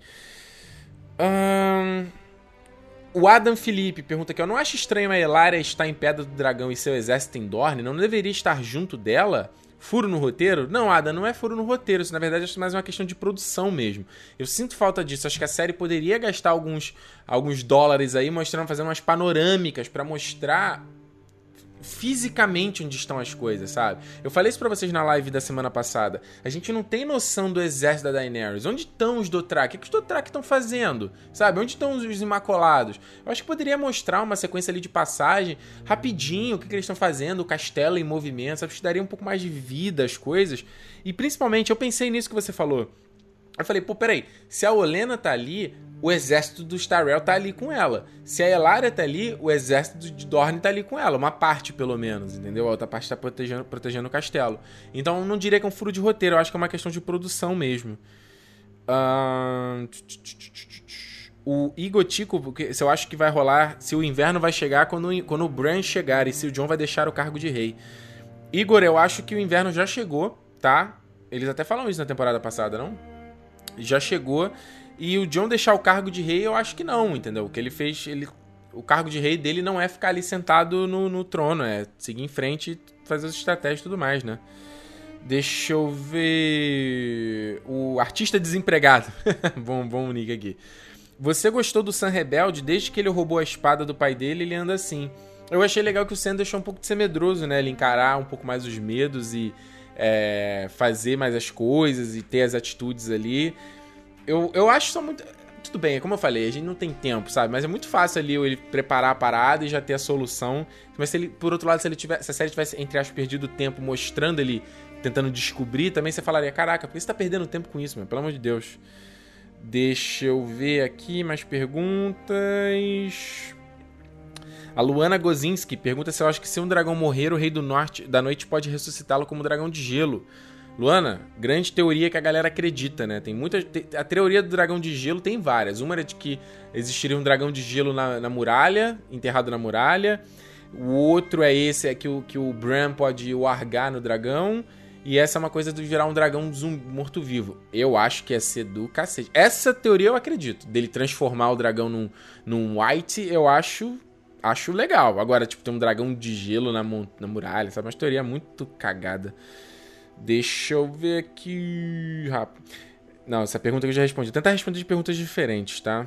O 3.13 3.29
Adam 3.29 3.57
Felipe 3.57 4.03
pergunta 4.03 4.33
aqui: 4.33 4.41
Eu 4.41 4.47
não 4.47 4.57
acho 4.57 4.77
estranho 4.77 5.11
a 5.11 5.19
Elaria 5.19 5.61
estar 5.61 5.87
em 5.87 5.95
Pedra 5.95 6.25
do 6.25 6.31
Dragão 6.31 6.71
e 6.71 6.77
seu 6.77 6.95
exército 6.95 7.39
em 7.39 7.47
Dorne? 7.47 7.83
Não 7.83 7.97
deveria 7.97 8.31
estar 8.31 8.63
junto 8.63 8.97
dela? 8.97 9.53
Furo 9.85 10.09
no 10.09 10.17
roteiro? 10.17 10.67
Não, 10.67 10.91
Adam, 10.91 11.13
não 11.13 11.27
é 11.27 11.35
furo 11.35 11.55
no 11.55 11.63
roteiro. 11.63 12.03
Isso, 12.03 12.11
na 12.11 12.19
verdade, 12.19 12.51
é 12.51 12.59
mais 12.59 12.73
uma 12.73 12.83
questão 12.83 13.05
de 13.05 13.15
produção 13.15 13.71
mesmo. 13.71 14.07
Eu 14.39 14.47
sinto 14.47 14.75
falta 14.75 15.05
disso. 15.05 15.27
Acho 15.27 15.37
que 15.37 15.45
a 15.45 15.47
série 15.47 15.75
poderia 15.75 16.17
gastar 16.17 16.51
alguns, 16.51 16.95
alguns 17.27 17.63
dólares 17.63 18.17
aí 18.17 18.31
mostrando, 18.31 18.67
fazendo 18.67 18.87
umas 18.87 19.01
panorâmicas 19.01 19.87
para 19.87 20.03
mostrar 20.03 20.83
fisicamente 21.85 22.83
onde 22.83 22.97
estão 22.97 23.19
as 23.19 23.35
coisas, 23.35 23.71
sabe? 23.71 24.03
Eu 24.25 24.31
falei 24.31 24.49
isso 24.49 24.59
pra 24.59 24.69
vocês 24.69 24.91
na 24.91 25.03
live 25.03 25.31
da 25.31 25.41
semana 25.41 25.71
passada. 25.71 26.23
A 26.43 26.49
gente 26.49 26.73
não 26.73 26.83
tem 26.83 27.05
noção 27.05 27.53
do 27.53 27.61
exército 27.61 28.05
da 28.05 28.13
Daenerys. 28.13 28.65
Onde 28.65 28.83
estão 28.83 29.19
os 29.19 29.29
Dothraki? 29.29 29.77
O 29.77 29.79
que 29.79 29.85
os 29.85 29.91
Dothraki 29.91 30.31
estão 30.31 30.43
fazendo? 30.43 31.13
Sabe? 31.33 31.61
Onde 31.61 31.73
estão 31.73 31.93
os 31.93 32.23
Imacolados? 32.23 32.99
Eu 33.25 33.31
acho 33.31 33.43
que 33.43 33.47
poderia 33.47 33.77
mostrar 33.77 34.23
uma 34.23 34.35
sequência 34.35 34.71
ali 34.71 34.81
de 34.81 34.89
passagem, 34.89 35.59
rapidinho, 35.85 36.57
o 36.57 36.59
que, 36.59 36.67
que 36.67 36.75
eles 36.75 36.85
estão 36.85 36.97
fazendo, 36.97 37.41
o 37.41 37.45
castelo 37.45 37.99
em 37.99 38.05
movimento, 38.05 38.61
sabe? 38.61 38.73
Que 38.73 38.83
daria 38.83 39.03
um 39.03 39.07
pouco 39.07 39.25
mais 39.25 39.43
de 39.43 39.49
vida 39.49 40.05
às 40.05 40.17
coisas. 40.17 40.65
E 41.05 41.13
principalmente, 41.13 41.71
eu 41.71 41.77
pensei 41.77 42.11
nisso 42.11 42.29
que 42.29 42.35
você 42.35 42.53
falou. 42.53 42.91
Eu 43.57 43.65
falei, 43.65 43.81
pô, 43.81 43.95
peraí, 43.95 44.25
se 44.49 44.67
a 44.67 44.73
Olena 44.73 45.17
tá 45.17 45.31
ali, 45.31 45.77
o 46.05 46.13
exército 46.13 46.63
do 46.63 46.77
Starrell 46.77 47.19
tá 47.19 47.33
ali 47.33 47.51
com 47.51 47.73
ela. 47.73 48.05
Se 48.27 48.43
a 48.43 48.51
Elaria 48.51 48.91
tá 48.91 49.03
ali, 49.03 49.35
o 49.41 49.51
exército 49.51 50.11
de 50.11 50.27
Dorne 50.27 50.61
tá 50.61 50.69
ali 50.69 50.83
com 50.83 50.99
ela. 50.99 51.17
Uma 51.17 51.31
parte, 51.31 51.73
pelo 51.73 51.97
menos, 51.97 52.37
entendeu? 52.37 52.69
A 52.69 52.73
outra 52.73 52.87
parte 52.87 53.09
tá 53.09 53.17
protegendo, 53.17 53.65
protegendo 53.65 54.07
o 54.07 54.11
castelo. 54.11 54.61
Então, 54.93 55.21
eu 55.21 55.25
não 55.25 55.39
diria 55.39 55.59
que 55.59 55.65
é 55.65 55.69
um 55.69 55.73
furo 55.73 55.91
de 55.91 56.01
roteiro. 56.01 56.37
Eu 56.37 56.41
acho 56.41 56.51
que 56.51 56.57
é 56.59 56.61
uma 56.61 56.69
questão 56.69 56.93
de 56.93 57.01
produção 57.01 57.55
mesmo. 57.57 57.97
O 61.43 61.73
Igor 61.75 62.05
Tico, 62.05 62.53
se 62.71 62.85
eu 62.85 62.91
acho 62.91 63.09
que 63.09 63.17
vai 63.17 63.31
rolar, 63.31 63.77
se 63.79 63.97
o 63.97 64.05
inverno 64.05 64.39
vai 64.39 64.53
chegar 64.53 64.85
quando, 64.85 65.09
quando 65.25 65.47
o 65.47 65.49
Bran 65.49 65.81
chegar 65.81 66.29
e 66.29 66.35
se 66.35 66.47
o 66.47 66.53
John 66.53 66.67
vai 66.67 66.77
deixar 66.77 67.09
o 67.09 67.13
cargo 67.13 67.39
de 67.39 67.49
rei. 67.49 67.77
Igor, 68.53 68.83
eu 68.83 68.99
acho 68.99 69.23
que 69.23 69.35
o 69.35 69.39
inverno 69.39 69.73
já 69.73 69.87
chegou, 69.87 70.39
tá? 70.61 70.99
Eles 71.31 71.49
até 71.49 71.65
falam 71.65 71.89
isso 71.89 71.99
na 71.99 72.05
temporada 72.05 72.39
passada, 72.39 72.77
não? 72.77 72.95
Já 73.79 73.99
chegou 73.99 74.53
e 74.99 75.19
o 75.19 75.27
John 75.27 75.49
deixar 75.49 75.75
o 75.75 75.79
cargo 75.79 76.11
de 76.11 76.23
rei, 76.23 76.47
eu 76.47 76.55
acho 76.55 76.77
que 76.77 76.85
não, 76.85 77.17
entendeu? 77.17 77.47
O 77.47 77.51
que 77.51 77.59
ele 77.59 77.71
fez, 77.71 78.07
ele, 78.07 78.29
o 78.73 78.83
cargo 78.83 79.11
de 79.11 79.19
rei 79.19 79.37
dele 79.37 79.63
não 79.63 79.81
é 79.81 79.89
ficar 79.89 80.09
ali 80.09 80.23
sentado 80.23 80.87
no, 80.87 81.09
no 81.09 81.25
trono, 81.25 81.65
é 81.65 81.87
seguir 81.99 82.23
em 82.23 82.29
frente 82.29 82.73
e 82.73 83.07
fazer 83.07 83.27
as 83.27 83.35
estratégias 83.35 83.81
e 83.81 83.83
tudo 83.85 83.99
mais, 83.99 84.23
né? 84.23 84.39
Deixa 85.23 85.73
eu 85.73 85.89
ver. 85.89 87.63
O 87.65 87.99
artista 87.99 88.39
desempregado. 88.39 89.11
bom, 89.57 89.87
bom 89.89 90.13
nick 90.13 90.31
aqui. 90.31 90.57
Você 91.19 91.49
gostou 91.49 91.83
do 91.83 91.93
Sam 91.93 92.11
Rebelde? 92.11 92.61
Desde 92.61 92.91
que 92.91 93.01
ele 93.01 93.09
roubou 93.09 93.39
a 93.39 93.43
espada 93.43 93.87
do 93.87 93.95
pai 93.95 94.15
dele, 94.15 94.45
ele 94.45 94.55
anda 94.55 94.75
assim. 94.75 95.11
Eu 95.51 95.63
achei 95.63 95.83
legal 95.83 96.05
que 96.05 96.13
o 96.13 96.17
Sam 96.17 96.37
deixou 96.37 96.61
um 96.61 96.63
pouco 96.63 96.81
de 96.81 96.87
ser 96.87 96.95
medroso, 96.95 97.47
né? 97.47 97.59
Ele 97.59 97.71
encarar 97.71 98.19
um 98.19 98.25
pouco 98.25 98.47
mais 98.47 98.67
os 98.67 98.79
medos 98.79 99.33
e 99.33 99.55
é, 99.97 100.67
fazer 100.77 101.17
mais 101.17 101.35
as 101.35 101.51
coisas 101.51 102.15
e 102.17 102.23
ter 102.23 102.43
as 102.43 102.55
atitudes 102.55 103.11
ali. 103.11 103.55
Eu, 104.27 104.51
eu 104.55 104.71
acho 104.71 104.91
só 104.91 105.03
muito. 105.03 105.25
Tudo 105.63 105.79
bem, 105.79 105.97
é 105.97 106.01
como 106.01 106.15
eu 106.15 106.19
falei, 106.19 106.47
a 106.47 106.53
gente 106.53 106.65
não 106.65 106.75
tem 106.75 106.93
tempo, 106.93 107.31
sabe? 107.31 107.51
Mas 107.51 107.65
é 107.65 107.67
muito 107.67 107.89
fácil 107.89 108.21
ali 108.21 108.35
ele 108.35 108.57
preparar 108.57 109.11
a 109.11 109.15
parada 109.15 109.65
e 109.65 109.69
já 109.69 109.81
ter 109.81 109.95
a 109.95 109.99
solução. 109.99 110.67
Mas 110.97 111.11
se 111.11 111.17
ele, 111.17 111.29
por 111.29 111.53
outro 111.53 111.67
lado, 111.67 111.81
se 111.81 111.89
ele 111.89 111.97
tivesse, 111.97 112.25
se 112.25 112.31
a 112.31 112.35
série 112.35 112.51
tivesse, 112.51 112.81
entre 112.81 112.99
aspas, 112.99 113.15
perdido 113.15 113.49
tempo 113.49 113.81
mostrando 113.81 114.41
ele 114.41 114.63
tentando 115.03 115.31
descobrir, 115.31 115.91
também 115.91 116.13
você 116.13 116.23
falaria: 116.23 116.53
caraca, 116.53 116.87
por 116.87 116.93
que 116.93 117.01
você 117.01 117.07
tá 117.07 117.15
perdendo 117.15 117.47
tempo 117.47 117.69
com 117.69 117.81
isso, 117.81 117.99
meu? 117.99 118.07
Pelo 118.07 118.21
amor 118.21 118.33
de 118.33 118.39
Deus. 118.39 118.79
Deixa 119.63 120.27
eu 120.27 120.45
ver 120.45 120.83
aqui 120.83 121.25
mais 121.25 121.43
perguntas. 121.43 122.35
A 124.77 124.83
Luana 124.83 125.17
Gozinski 125.17 125.77
pergunta 125.77 126.13
se 126.13 126.23
eu 126.23 126.27
acho 126.27 126.41
que 126.41 126.49
se 126.49 126.61
um 126.61 126.69
dragão 126.69 126.95
morrer, 126.95 127.33
o 127.33 127.37
rei 127.37 127.49
do 127.49 127.63
norte 127.63 128.03
da 128.07 128.21
noite 128.21 128.47
pode 128.47 128.69
ressuscitá-lo 128.69 129.25
como 129.25 129.43
dragão 129.43 129.71
de 129.71 129.81
gelo. 129.81 130.27
Luana, 130.77 131.21
grande 131.39 131.73
teoria 131.73 132.11
que 132.11 132.17
a 132.17 132.21
galera 132.21 132.49
acredita, 132.49 133.07
né? 133.07 133.21
Tem 133.21 133.33
muita. 133.33 133.59
A 133.97 134.03
teoria 134.03 134.43
do 134.43 134.49
dragão 134.49 134.81
de 134.81 134.95
gelo 134.95 135.21
tem 135.21 135.41
várias. 135.41 135.81
Uma 135.81 135.95
era 135.95 136.05
de 136.05 136.17
que 136.17 136.39
existiria 136.73 137.17
um 137.17 137.23
dragão 137.23 137.53
de 137.53 137.63
gelo 137.63 137.93
na, 137.93 138.19
na 138.19 138.29
muralha, 138.29 138.99
enterrado 139.11 139.51
na 139.51 139.59
muralha. 139.59 140.21
O 140.77 140.91
outro 140.91 141.43
é 141.43 141.55
esse, 141.55 141.87
é 141.87 141.95
que 141.95 142.09
o, 142.09 142.23
que 142.27 142.37
o 142.37 142.53
Bran 142.53 142.93
pode 142.93 143.33
largar 143.33 143.93
no 143.93 144.01
dragão. 144.01 144.65
E 145.05 145.19
essa 145.19 145.39
é 145.39 145.41
uma 145.41 145.51
coisa 145.51 145.73
de 145.73 145.83
virar 145.83 146.07
um 146.07 146.15
dragão 146.15 146.51
morto-vivo. 146.91 147.59
Eu 147.73 147.97
acho 147.97 148.25
que 148.25 148.33
ia 148.33 148.41
ser 148.41 148.65
do 148.65 148.89
cacete. 148.89 149.31
Essa 149.35 149.73
teoria 149.73 150.09
eu 150.09 150.17
acredito. 150.17 150.67
Dele 150.67 150.89
transformar 150.89 151.51
o 151.51 151.57
dragão 151.57 151.89
num, 151.89 152.11
num 152.45 152.81
white, 152.81 153.23
eu 153.23 153.47
acho 153.47 153.99
acho 154.43 154.73
legal. 154.73 155.21
Agora, 155.21 155.47
tipo, 155.47 155.63
ter 155.63 155.71
um 155.71 155.79
dragão 155.79 156.15
de 156.15 156.35
gelo 156.35 156.73
na, 156.73 156.83
na 156.83 157.27
muralha, 157.27 157.71
sabe? 157.71 157.87
Uma 157.87 157.93
teoria 157.93 158.23
muito 158.23 158.67
cagada. 158.67 159.35
Deixa 160.19 160.75
eu 160.75 160.91
ver 160.91 161.19
aqui. 161.19 162.27
Rápido. 162.31 162.63
Não, 163.27 163.43
essa 163.43 163.59
pergunta 163.59 163.87
que 163.87 163.91
eu 163.91 163.95
já 163.95 164.03
respondi. 164.03 164.29
Vou 164.29 164.35
tentar 164.35 164.51
responder 164.51 164.79
de 164.79 164.85
perguntas 164.85 165.17
diferentes, 165.17 165.81
tá? 165.81 166.07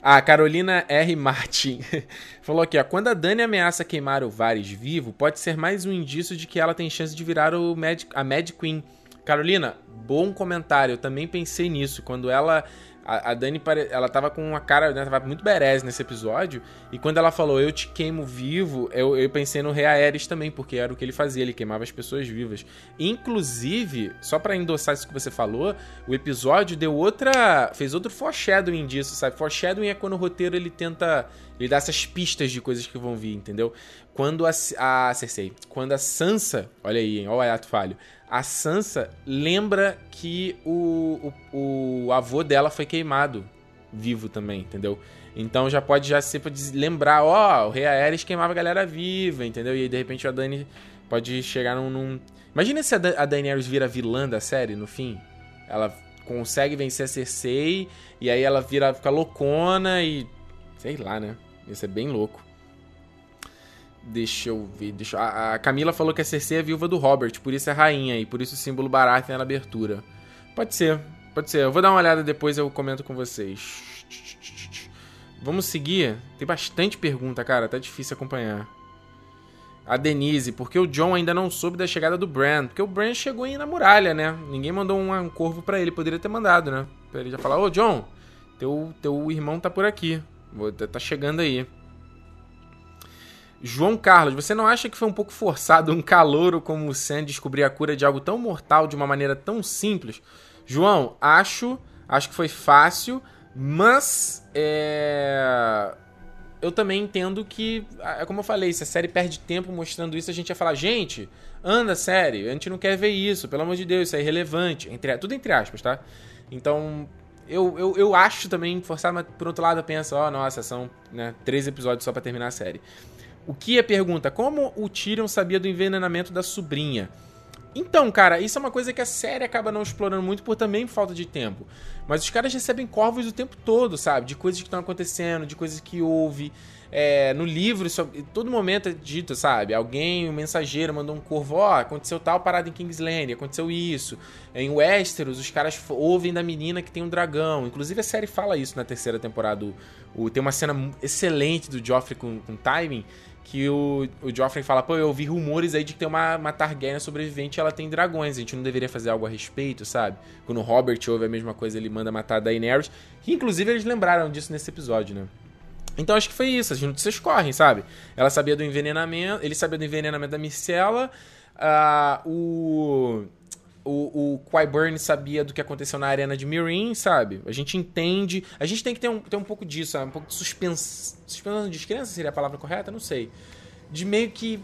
A 0.00 0.20
Carolina 0.20 0.84
R. 0.88 1.14
Martin 1.14 1.80
falou 2.42 2.62
aqui, 2.62 2.76
ó. 2.76 2.84
Quando 2.84 3.08
a 3.08 3.14
Dani 3.14 3.42
ameaça 3.42 3.84
queimar 3.84 4.24
o 4.24 4.30
Varys 4.30 4.68
vivo, 4.68 5.12
pode 5.12 5.38
ser 5.38 5.56
mais 5.56 5.84
um 5.86 5.92
indício 5.92 6.36
de 6.36 6.46
que 6.46 6.58
ela 6.58 6.74
tem 6.74 6.90
chance 6.90 7.14
de 7.14 7.22
virar 7.22 7.54
o 7.54 7.76
Mad, 7.76 8.02
a 8.14 8.24
Mad 8.24 8.50
Queen. 8.50 8.82
Carolina, 9.24 9.76
bom 10.04 10.32
comentário. 10.32 10.94
Eu 10.94 10.98
também 10.98 11.28
pensei 11.28 11.68
nisso. 11.68 12.02
Quando 12.02 12.28
ela 12.30 12.64
a, 13.04 13.30
a 13.30 13.34
Dani, 13.34 13.60
ela 13.90 14.08
tava 14.08 14.30
com 14.30 14.46
uma 14.46 14.60
cara, 14.60 14.92
né, 14.92 15.04
tava 15.04 15.26
muito 15.26 15.42
berés 15.42 15.82
nesse 15.82 16.02
episódio, 16.02 16.62
e 16.90 16.98
quando 16.98 17.18
ela 17.18 17.30
falou, 17.30 17.60
eu 17.60 17.72
te 17.72 17.88
queimo 17.88 18.24
vivo, 18.24 18.88
eu, 18.92 19.16
eu 19.16 19.28
pensei 19.30 19.62
no 19.62 19.72
Rei 19.72 19.84
Aerys 19.84 20.26
também, 20.26 20.50
porque 20.50 20.76
era 20.76 20.92
o 20.92 20.96
que 20.96 21.04
ele 21.04 21.12
fazia, 21.12 21.42
ele 21.42 21.52
queimava 21.52 21.84
as 21.84 21.90
pessoas 21.90 22.28
vivas. 22.28 22.64
Inclusive, 22.98 24.12
só 24.20 24.38
para 24.38 24.56
endossar 24.56 24.94
isso 24.94 25.06
que 25.06 25.14
você 25.14 25.30
falou, 25.30 25.74
o 26.06 26.14
episódio 26.14 26.76
deu 26.76 26.94
outra, 26.94 27.72
fez 27.74 27.94
outro 27.94 28.10
foreshadowing 28.10 28.86
disso, 28.86 29.14
sabe? 29.14 29.36
Foreshadowing 29.36 29.88
é 29.88 29.94
quando 29.94 30.14
o 30.14 30.16
roteiro 30.16 30.54
ele 30.54 30.70
tenta, 30.70 31.26
ele 31.58 31.68
dá 31.68 31.76
essas 31.76 32.06
pistas 32.06 32.50
de 32.50 32.60
coisas 32.60 32.86
que 32.86 32.98
vão 32.98 33.16
vir, 33.16 33.34
entendeu? 33.34 33.72
Quando 34.14 34.46
a, 34.46 34.50
a 34.78 35.14
Cersei, 35.14 35.52
quando 35.68 35.92
a 35.92 35.98
Sansa, 35.98 36.70
olha 36.84 37.00
aí, 37.00 37.20
hein, 37.20 37.28
olha 37.28 37.50
o 37.50 37.54
ato 37.54 37.66
falho, 37.66 37.96
a 38.32 38.42
Sansa 38.42 39.10
lembra 39.26 39.98
que 40.10 40.56
o, 40.64 41.30
o, 41.52 42.06
o, 42.06 42.12
avô 42.14 42.42
dela 42.42 42.70
foi 42.70 42.86
queimado 42.86 43.44
vivo 43.92 44.26
também, 44.26 44.60
entendeu? 44.60 44.98
Então 45.36 45.68
já 45.68 45.82
pode 45.82 46.08
já 46.08 46.18
ser 46.22 46.38
pra 46.38 46.50
lembrar, 46.72 47.22
ó, 47.24 47.66
oh, 47.66 47.68
o 47.68 47.70
Rei 47.70 47.84
Aerys 47.84 48.24
queimava 48.24 48.54
a 48.54 48.56
galera 48.56 48.86
viva, 48.86 49.44
entendeu? 49.44 49.76
E 49.76 49.82
aí 49.82 49.88
de 49.88 49.98
repente 49.98 50.26
a 50.26 50.30
Dani 50.30 50.66
pode 51.10 51.42
chegar 51.42 51.76
num. 51.76 51.90
num... 51.90 52.18
Imagina 52.54 52.82
se 52.82 52.94
a, 52.94 52.98
da 52.98 53.10
a 53.22 53.26
Daenerys 53.26 53.66
vira 53.66 53.86
vilã 53.86 54.26
da 54.26 54.40
série 54.40 54.74
no 54.76 54.86
fim. 54.86 55.20
Ela 55.68 55.94
consegue 56.24 56.74
vencer 56.74 57.04
a 57.04 57.08
Cersei 57.08 57.86
e 58.18 58.30
aí 58.30 58.40
ela 58.40 58.62
vira, 58.62 58.94
fica 58.94 59.10
loucona 59.10 60.02
e. 60.02 60.26
Sei 60.78 60.96
lá, 60.96 61.20
né? 61.20 61.36
Ia 61.68 61.74
ser 61.74 61.88
bem 61.88 62.08
louco. 62.08 62.42
Deixa 64.04 64.48
eu 64.48 64.68
ver. 64.78 64.92
Deixa... 64.92 65.18
A, 65.18 65.58
Camila 65.58 65.92
falou 65.92 66.12
que 66.12 66.20
a 66.20 66.24
Cersei 66.24 66.58
é 66.58 66.62
viúva 66.62 66.88
do 66.88 66.98
Robert, 66.98 67.40
por 67.40 67.52
isso 67.52 67.70
é 67.70 67.72
rainha 67.72 68.18
e 68.18 68.26
por 68.26 68.42
isso 68.42 68.54
o 68.54 68.58
símbolo 68.58 68.88
Baratheon 68.88 69.34
é 69.34 69.38
na 69.38 69.44
abertura. 69.44 70.02
Pode 70.54 70.74
ser, 70.74 71.00
pode 71.34 71.50
ser. 71.50 71.62
Eu 71.64 71.72
vou 71.72 71.80
dar 71.80 71.90
uma 71.90 71.98
olhada 71.98 72.22
depois 72.22 72.58
eu 72.58 72.68
comento 72.70 73.04
com 73.04 73.14
vocês. 73.14 73.82
Vamos 75.42 75.66
seguir? 75.66 76.16
Tem 76.38 76.46
bastante 76.46 76.96
pergunta, 76.96 77.42
cara. 77.44 77.68
Tá 77.68 77.78
difícil 77.78 78.14
acompanhar. 78.14 78.68
A 79.84 79.96
Denise, 79.96 80.52
porque 80.52 80.78
o 80.78 80.86
John 80.86 81.14
ainda 81.14 81.34
não 81.34 81.50
soube 81.50 81.76
da 81.76 81.88
chegada 81.88 82.16
do 82.16 82.26
Bran? 82.26 82.68
Porque 82.68 82.80
o 82.80 82.86
Bran 82.86 83.12
chegou 83.14 83.44
aí 83.44 83.58
na 83.58 83.66
muralha, 83.66 84.14
né? 84.14 84.38
Ninguém 84.48 84.70
mandou 84.70 84.96
um, 84.96 85.12
um 85.12 85.28
corvo 85.28 85.60
para 85.60 85.80
ele. 85.80 85.90
Poderia 85.90 86.20
ter 86.20 86.28
mandado, 86.28 86.70
né? 86.70 86.86
Pra 87.10 87.20
ele 87.20 87.30
já 87.30 87.38
falar: 87.38 87.58
Ô, 87.58 87.68
John, 87.68 88.04
teu, 88.60 88.94
teu 89.02 89.32
irmão 89.32 89.58
tá 89.58 89.68
por 89.68 89.84
aqui. 89.84 90.22
Tá 90.92 91.00
chegando 91.00 91.40
aí. 91.40 91.66
João 93.62 93.96
Carlos, 93.96 94.34
você 94.34 94.54
não 94.54 94.66
acha 94.66 94.88
que 94.88 94.96
foi 94.96 95.06
um 95.06 95.12
pouco 95.12 95.32
forçado 95.32 95.92
um 95.92 96.02
calouro 96.02 96.60
como 96.60 96.88
o 96.88 96.94
Sam 96.94 97.22
descobrir 97.22 97.62
a 97.62 97.70
cura 97.70 97.94
de 97.94 98.04
algo 98.04 98.18
tão 98.18 98.36
mortal 98.36 98.88
de 98.88 98.96
uma 98.96 99.06
maneira 99.06 99.36
tão 99.36 99.62
simples? 99.62 100.20
João, 100.66 101.16
acho, 101.20 101.78
acho 102.08 102.28
que 102.28 102.34
foi 102.34 102.48
fácil, 102.48 103.22
mas 103.54 104.44
é... 104.52 105.94
eu 106.60 106.72
também 106.72 107.04
entendo 107.04 107.44
que, 107.44 107.86
é 108.18 108.26
como 108.26 108.40
eu 108.40 108.44
falei, 108.44 108.72
se 108.72 108.82
a 108.82 108.86
série 108.86 109.06
perde 109.06 109.38
tempo 109.38 109.70
mostrando 109.70 110.16
isso, 110.16 110.28
a 110.28 110.34
gente 110.34 110.48
ia 110.48 110.56
falar, 110.56 110.74
gente, 110.74 111.28
anda 111.62 111.94
série, 111.94 112.48
a 112.48 112.52
gente 112.52 112.68
não 112.68 112.78
quer 112.78 112.96
ver 112.96 113.10
isso, 113.10 113.48
pelo 113.48 113.62
amor 113.62 113.76
de 113.76 113.84
Deus, 113.84 114.08
isso 114.08 114.16
é 114.16 114.20
irrelevante, 114.20 114.90
entre, 114.90 115.16
tudo 115.18 115.34
entre 115.34 115.52
aspas, 115.52 115.80
tá? 115.80 116.00
Então, 116.50 117.08
eu, 117.48 117.78
eu, 117.78 117.96
eu 117.96 118.14
acho 118.14 118.48
também 118.48 118.80
forçado, 118.82 119.14
mas 119.14 119.26
por 119.38 119.46
outro 119.46 119.62
lado 119.62 119.78
eu 119.80 119.84
penso, 119.84 120.14
ó, 120.14 120.28
oh, 120.28 120.30
nossa, 120.30 120.62
são 120.62 120.88
né, 121.12 121.34
três 121.44 121.66
episódios 121.66 122.04
só 122.04 122.12
para 122.12 122.22
terminar 122.22 122.46
a 122.46 122.50
série. 122.50 122.80
O 123.46 123.54
é 123.76 123.82
pergunta: 123.82 124.30
como 124.30 124.72
o 124.76 124.88
Tyrion 124.88 125.28
sabia 125.28 125.58
do 125.58 125.68
envenenamento 125.68 126.32
da 126.32 126.42
sobrinha? 126.42 127.10
Então, 127.74 128.10
cara, 128.12 128.38
isso 128.38 128.58
é 128.58 128.60
uma 128.60 128.70
coisa 128.70 128.92
que 128.92 129.00
a 129.00 129.06
série 129.06 129.44
acaba 129.44 129.72
não 129.72 129.82
explorando 129.82 130.22
muito 130.22 130.42
por 130.42 130.56
também 130.56 130.86
falta 130.86 131.14
de 131.14 131.24
tempo. 131.24 131.66
Mas 132.06 132.22
os 132.22 132.28
caras 132.28 132.52
recebem 132.52 132.86
corvos 132.86 133.26
o 133.26 133.32
tempo 133.32 133.56
todo, 133.64 133.96
sabe? 133.96 134.26
De 134.26 134.36
coisas 134.36 134.60
que 134.60 134.66
estão 134.66 134.80
acontecendo, 134.80 135.46
de 135.46 135.56
coisas 135.56 135.80
que 135.80 136.02
houve. 136.02 136.52
É, 136.94 137.32
no 137.32 137.46
livro, 137.46 137.86
isso, 137.86 138.04
todo 138.34 138.50
momento 138.50 138.90
é 138.90 138.92
dito, 138.92 139.34
sabe? 139.34 139.72
Alguém, 139.72 140.28
um 140.28 140.32
mensageiro, 140.34 140.92
mandou 140.92 141.16
um 141.16 141.20
corvo, 141.20 141.54
ó, 141.54 141.70
oh, 141.70 141.80
aconteceu 141.80 142.20
tal 142.20 142.40
parada 142.40 142.68
em 142.68 142.72
Kingsland, 142.72 143.32
aconteceu 143.32 143.70
isso. 143.70 144.18
Em 144.54 144.68
Westeros, 144.68 145.38
os 145.38 145.50
caras 145.50 145.82
ouvem 145.88 146.34
da 146.34 146.42
menina 146.42 146.82
que 146.82 146.90
tem 146.90 147.02
um 147.02 147.08
dragão. 147.08 147.66
Inclusive 147.66 148.00
a 148.00 148.04
série 148.04 148.26
fala 148.26 148.58
isso 148.58 148.76
na 148.76 148.84
terceira 148.84 149.18
temporada. 149.18 149.64
O, 149.64 149.74
o 150.14 150.28
tem 150.28 150.42
uma 150.42 150.52
cena 150.52 150.90
excelente 151.00 151.70
do 151.70 151.82
Joffrey 151.82 152.18
com, 152.18 152.40
com 152.40 152.54
timing 152.56 153.06
que 153.52 153.68
o, 153.68 154.08
o 154.22 154.34
Joffrey 154.34 154.62
fala, 154.62 154.82
pô, 154.82 154.96
eu 154.96 155.08
ouvi 155.08 155.26
rumores 155.26 155.74
aí 155.74 155.84
de 155.84 155.92
que 155.92 155.98
tem 155.98 156.08
uma, 156.08 156.38
uma 156.38 156.54
Targaryen 156.54 156.98
sobrevivente 156.98 157.58
e 157.58 157.60
ela 157.60 157.70
tem 157.70 157.86
dragões, 157.90 158.38
a 158.38 158.40
gente 158.40 158.56
não 158.56 158.62
deveria 158.62 158.88
fazer 158.88 159.10
algo 159.10 159.26
a 159.26 159.28
respeito, 159.28 159.84
sabe? 159.84 160.16
Quando 160.46 160.56
o 160.56 160.62
Robert 160.62 160.98
ouve 161.08 161.26
a 161.26 161.28
mesma 161.28 161.52
coisa, 161.52 161.76
ele 161.76 161.90
manda 161.90 162.10
matar 162.10 162.36
a 162.36 162.40
Daenerys, 162.40 162.90
que 163.20 163.30
inclusive 163.30 163.70
eles 163.70 163.84
lembraram 163.84 164.30
disso 164.30 164.50
nesse 164.50 164.70
episódio, 164.70 165.14
né? 165.14 165.26
Então 165.98 166.16
acho 166.16 166.30
que 166.30 166.34
foi 166.34 166.48
isso, 166.48 166.72
as 166.72 166.80
notícias 166.80 167.18
correm, 167.18 167.52
sabe? 167.52 167.84
Ela 168.16 168.30
sabia 168.30 168.56
do 168.56 168.64
envenenamento, 168.64 169.44
ele 169.44 169.54
sabia 169.54 169.76
do 169.76 169.84
envenenamento 169.84 170.30
da 170.30 170.38
Micela, 170.38 171.10
uh, 171.54 172.26
o 172.26 173.24
o, 173.84 174.34
o 174.34 174.38
Qyburn 174.50 174.98
sabia 174.98 175.44
do 175.44 175.52
que 175.52 175.60
aconteceu 175.60 175.98
na 175.98 176.06
arena 176.06 176.36
de 176.36 176.46
Mirin, 176.46 176.94
sabe? 176.94 177.40
A 177.46 177.52
gente 177.52 177.76
entende. 177.76 178.44
A 178.58 178.66
gente 178.66 178.82
tem 178.84 178.94
que 178.94 179.00
ter 179.00 179.08
um, 179.08 179.20
ter 179.20 179.36
um 179.36 179.44
pouco 179.44 179.64
disso, 179.64 179.92
sabe? 179.92 180.06
um 180.06 180.10
pouco 180.10 180.28
de 180.28 180.34
suspensão. 180.34 181.18
Suspensão 181.26 181.64
de 181.64 181.70
descrença 181.70 182.12
seria 182.12 182.30
a 182.30 182.32
palavra 182.32 182.58
correta? 182.58 182.90
Não 182.90 183.00
sei. 183.00 183.30
De 183.90 184.04
meio 184.04 184.30
que. 184.30 184.60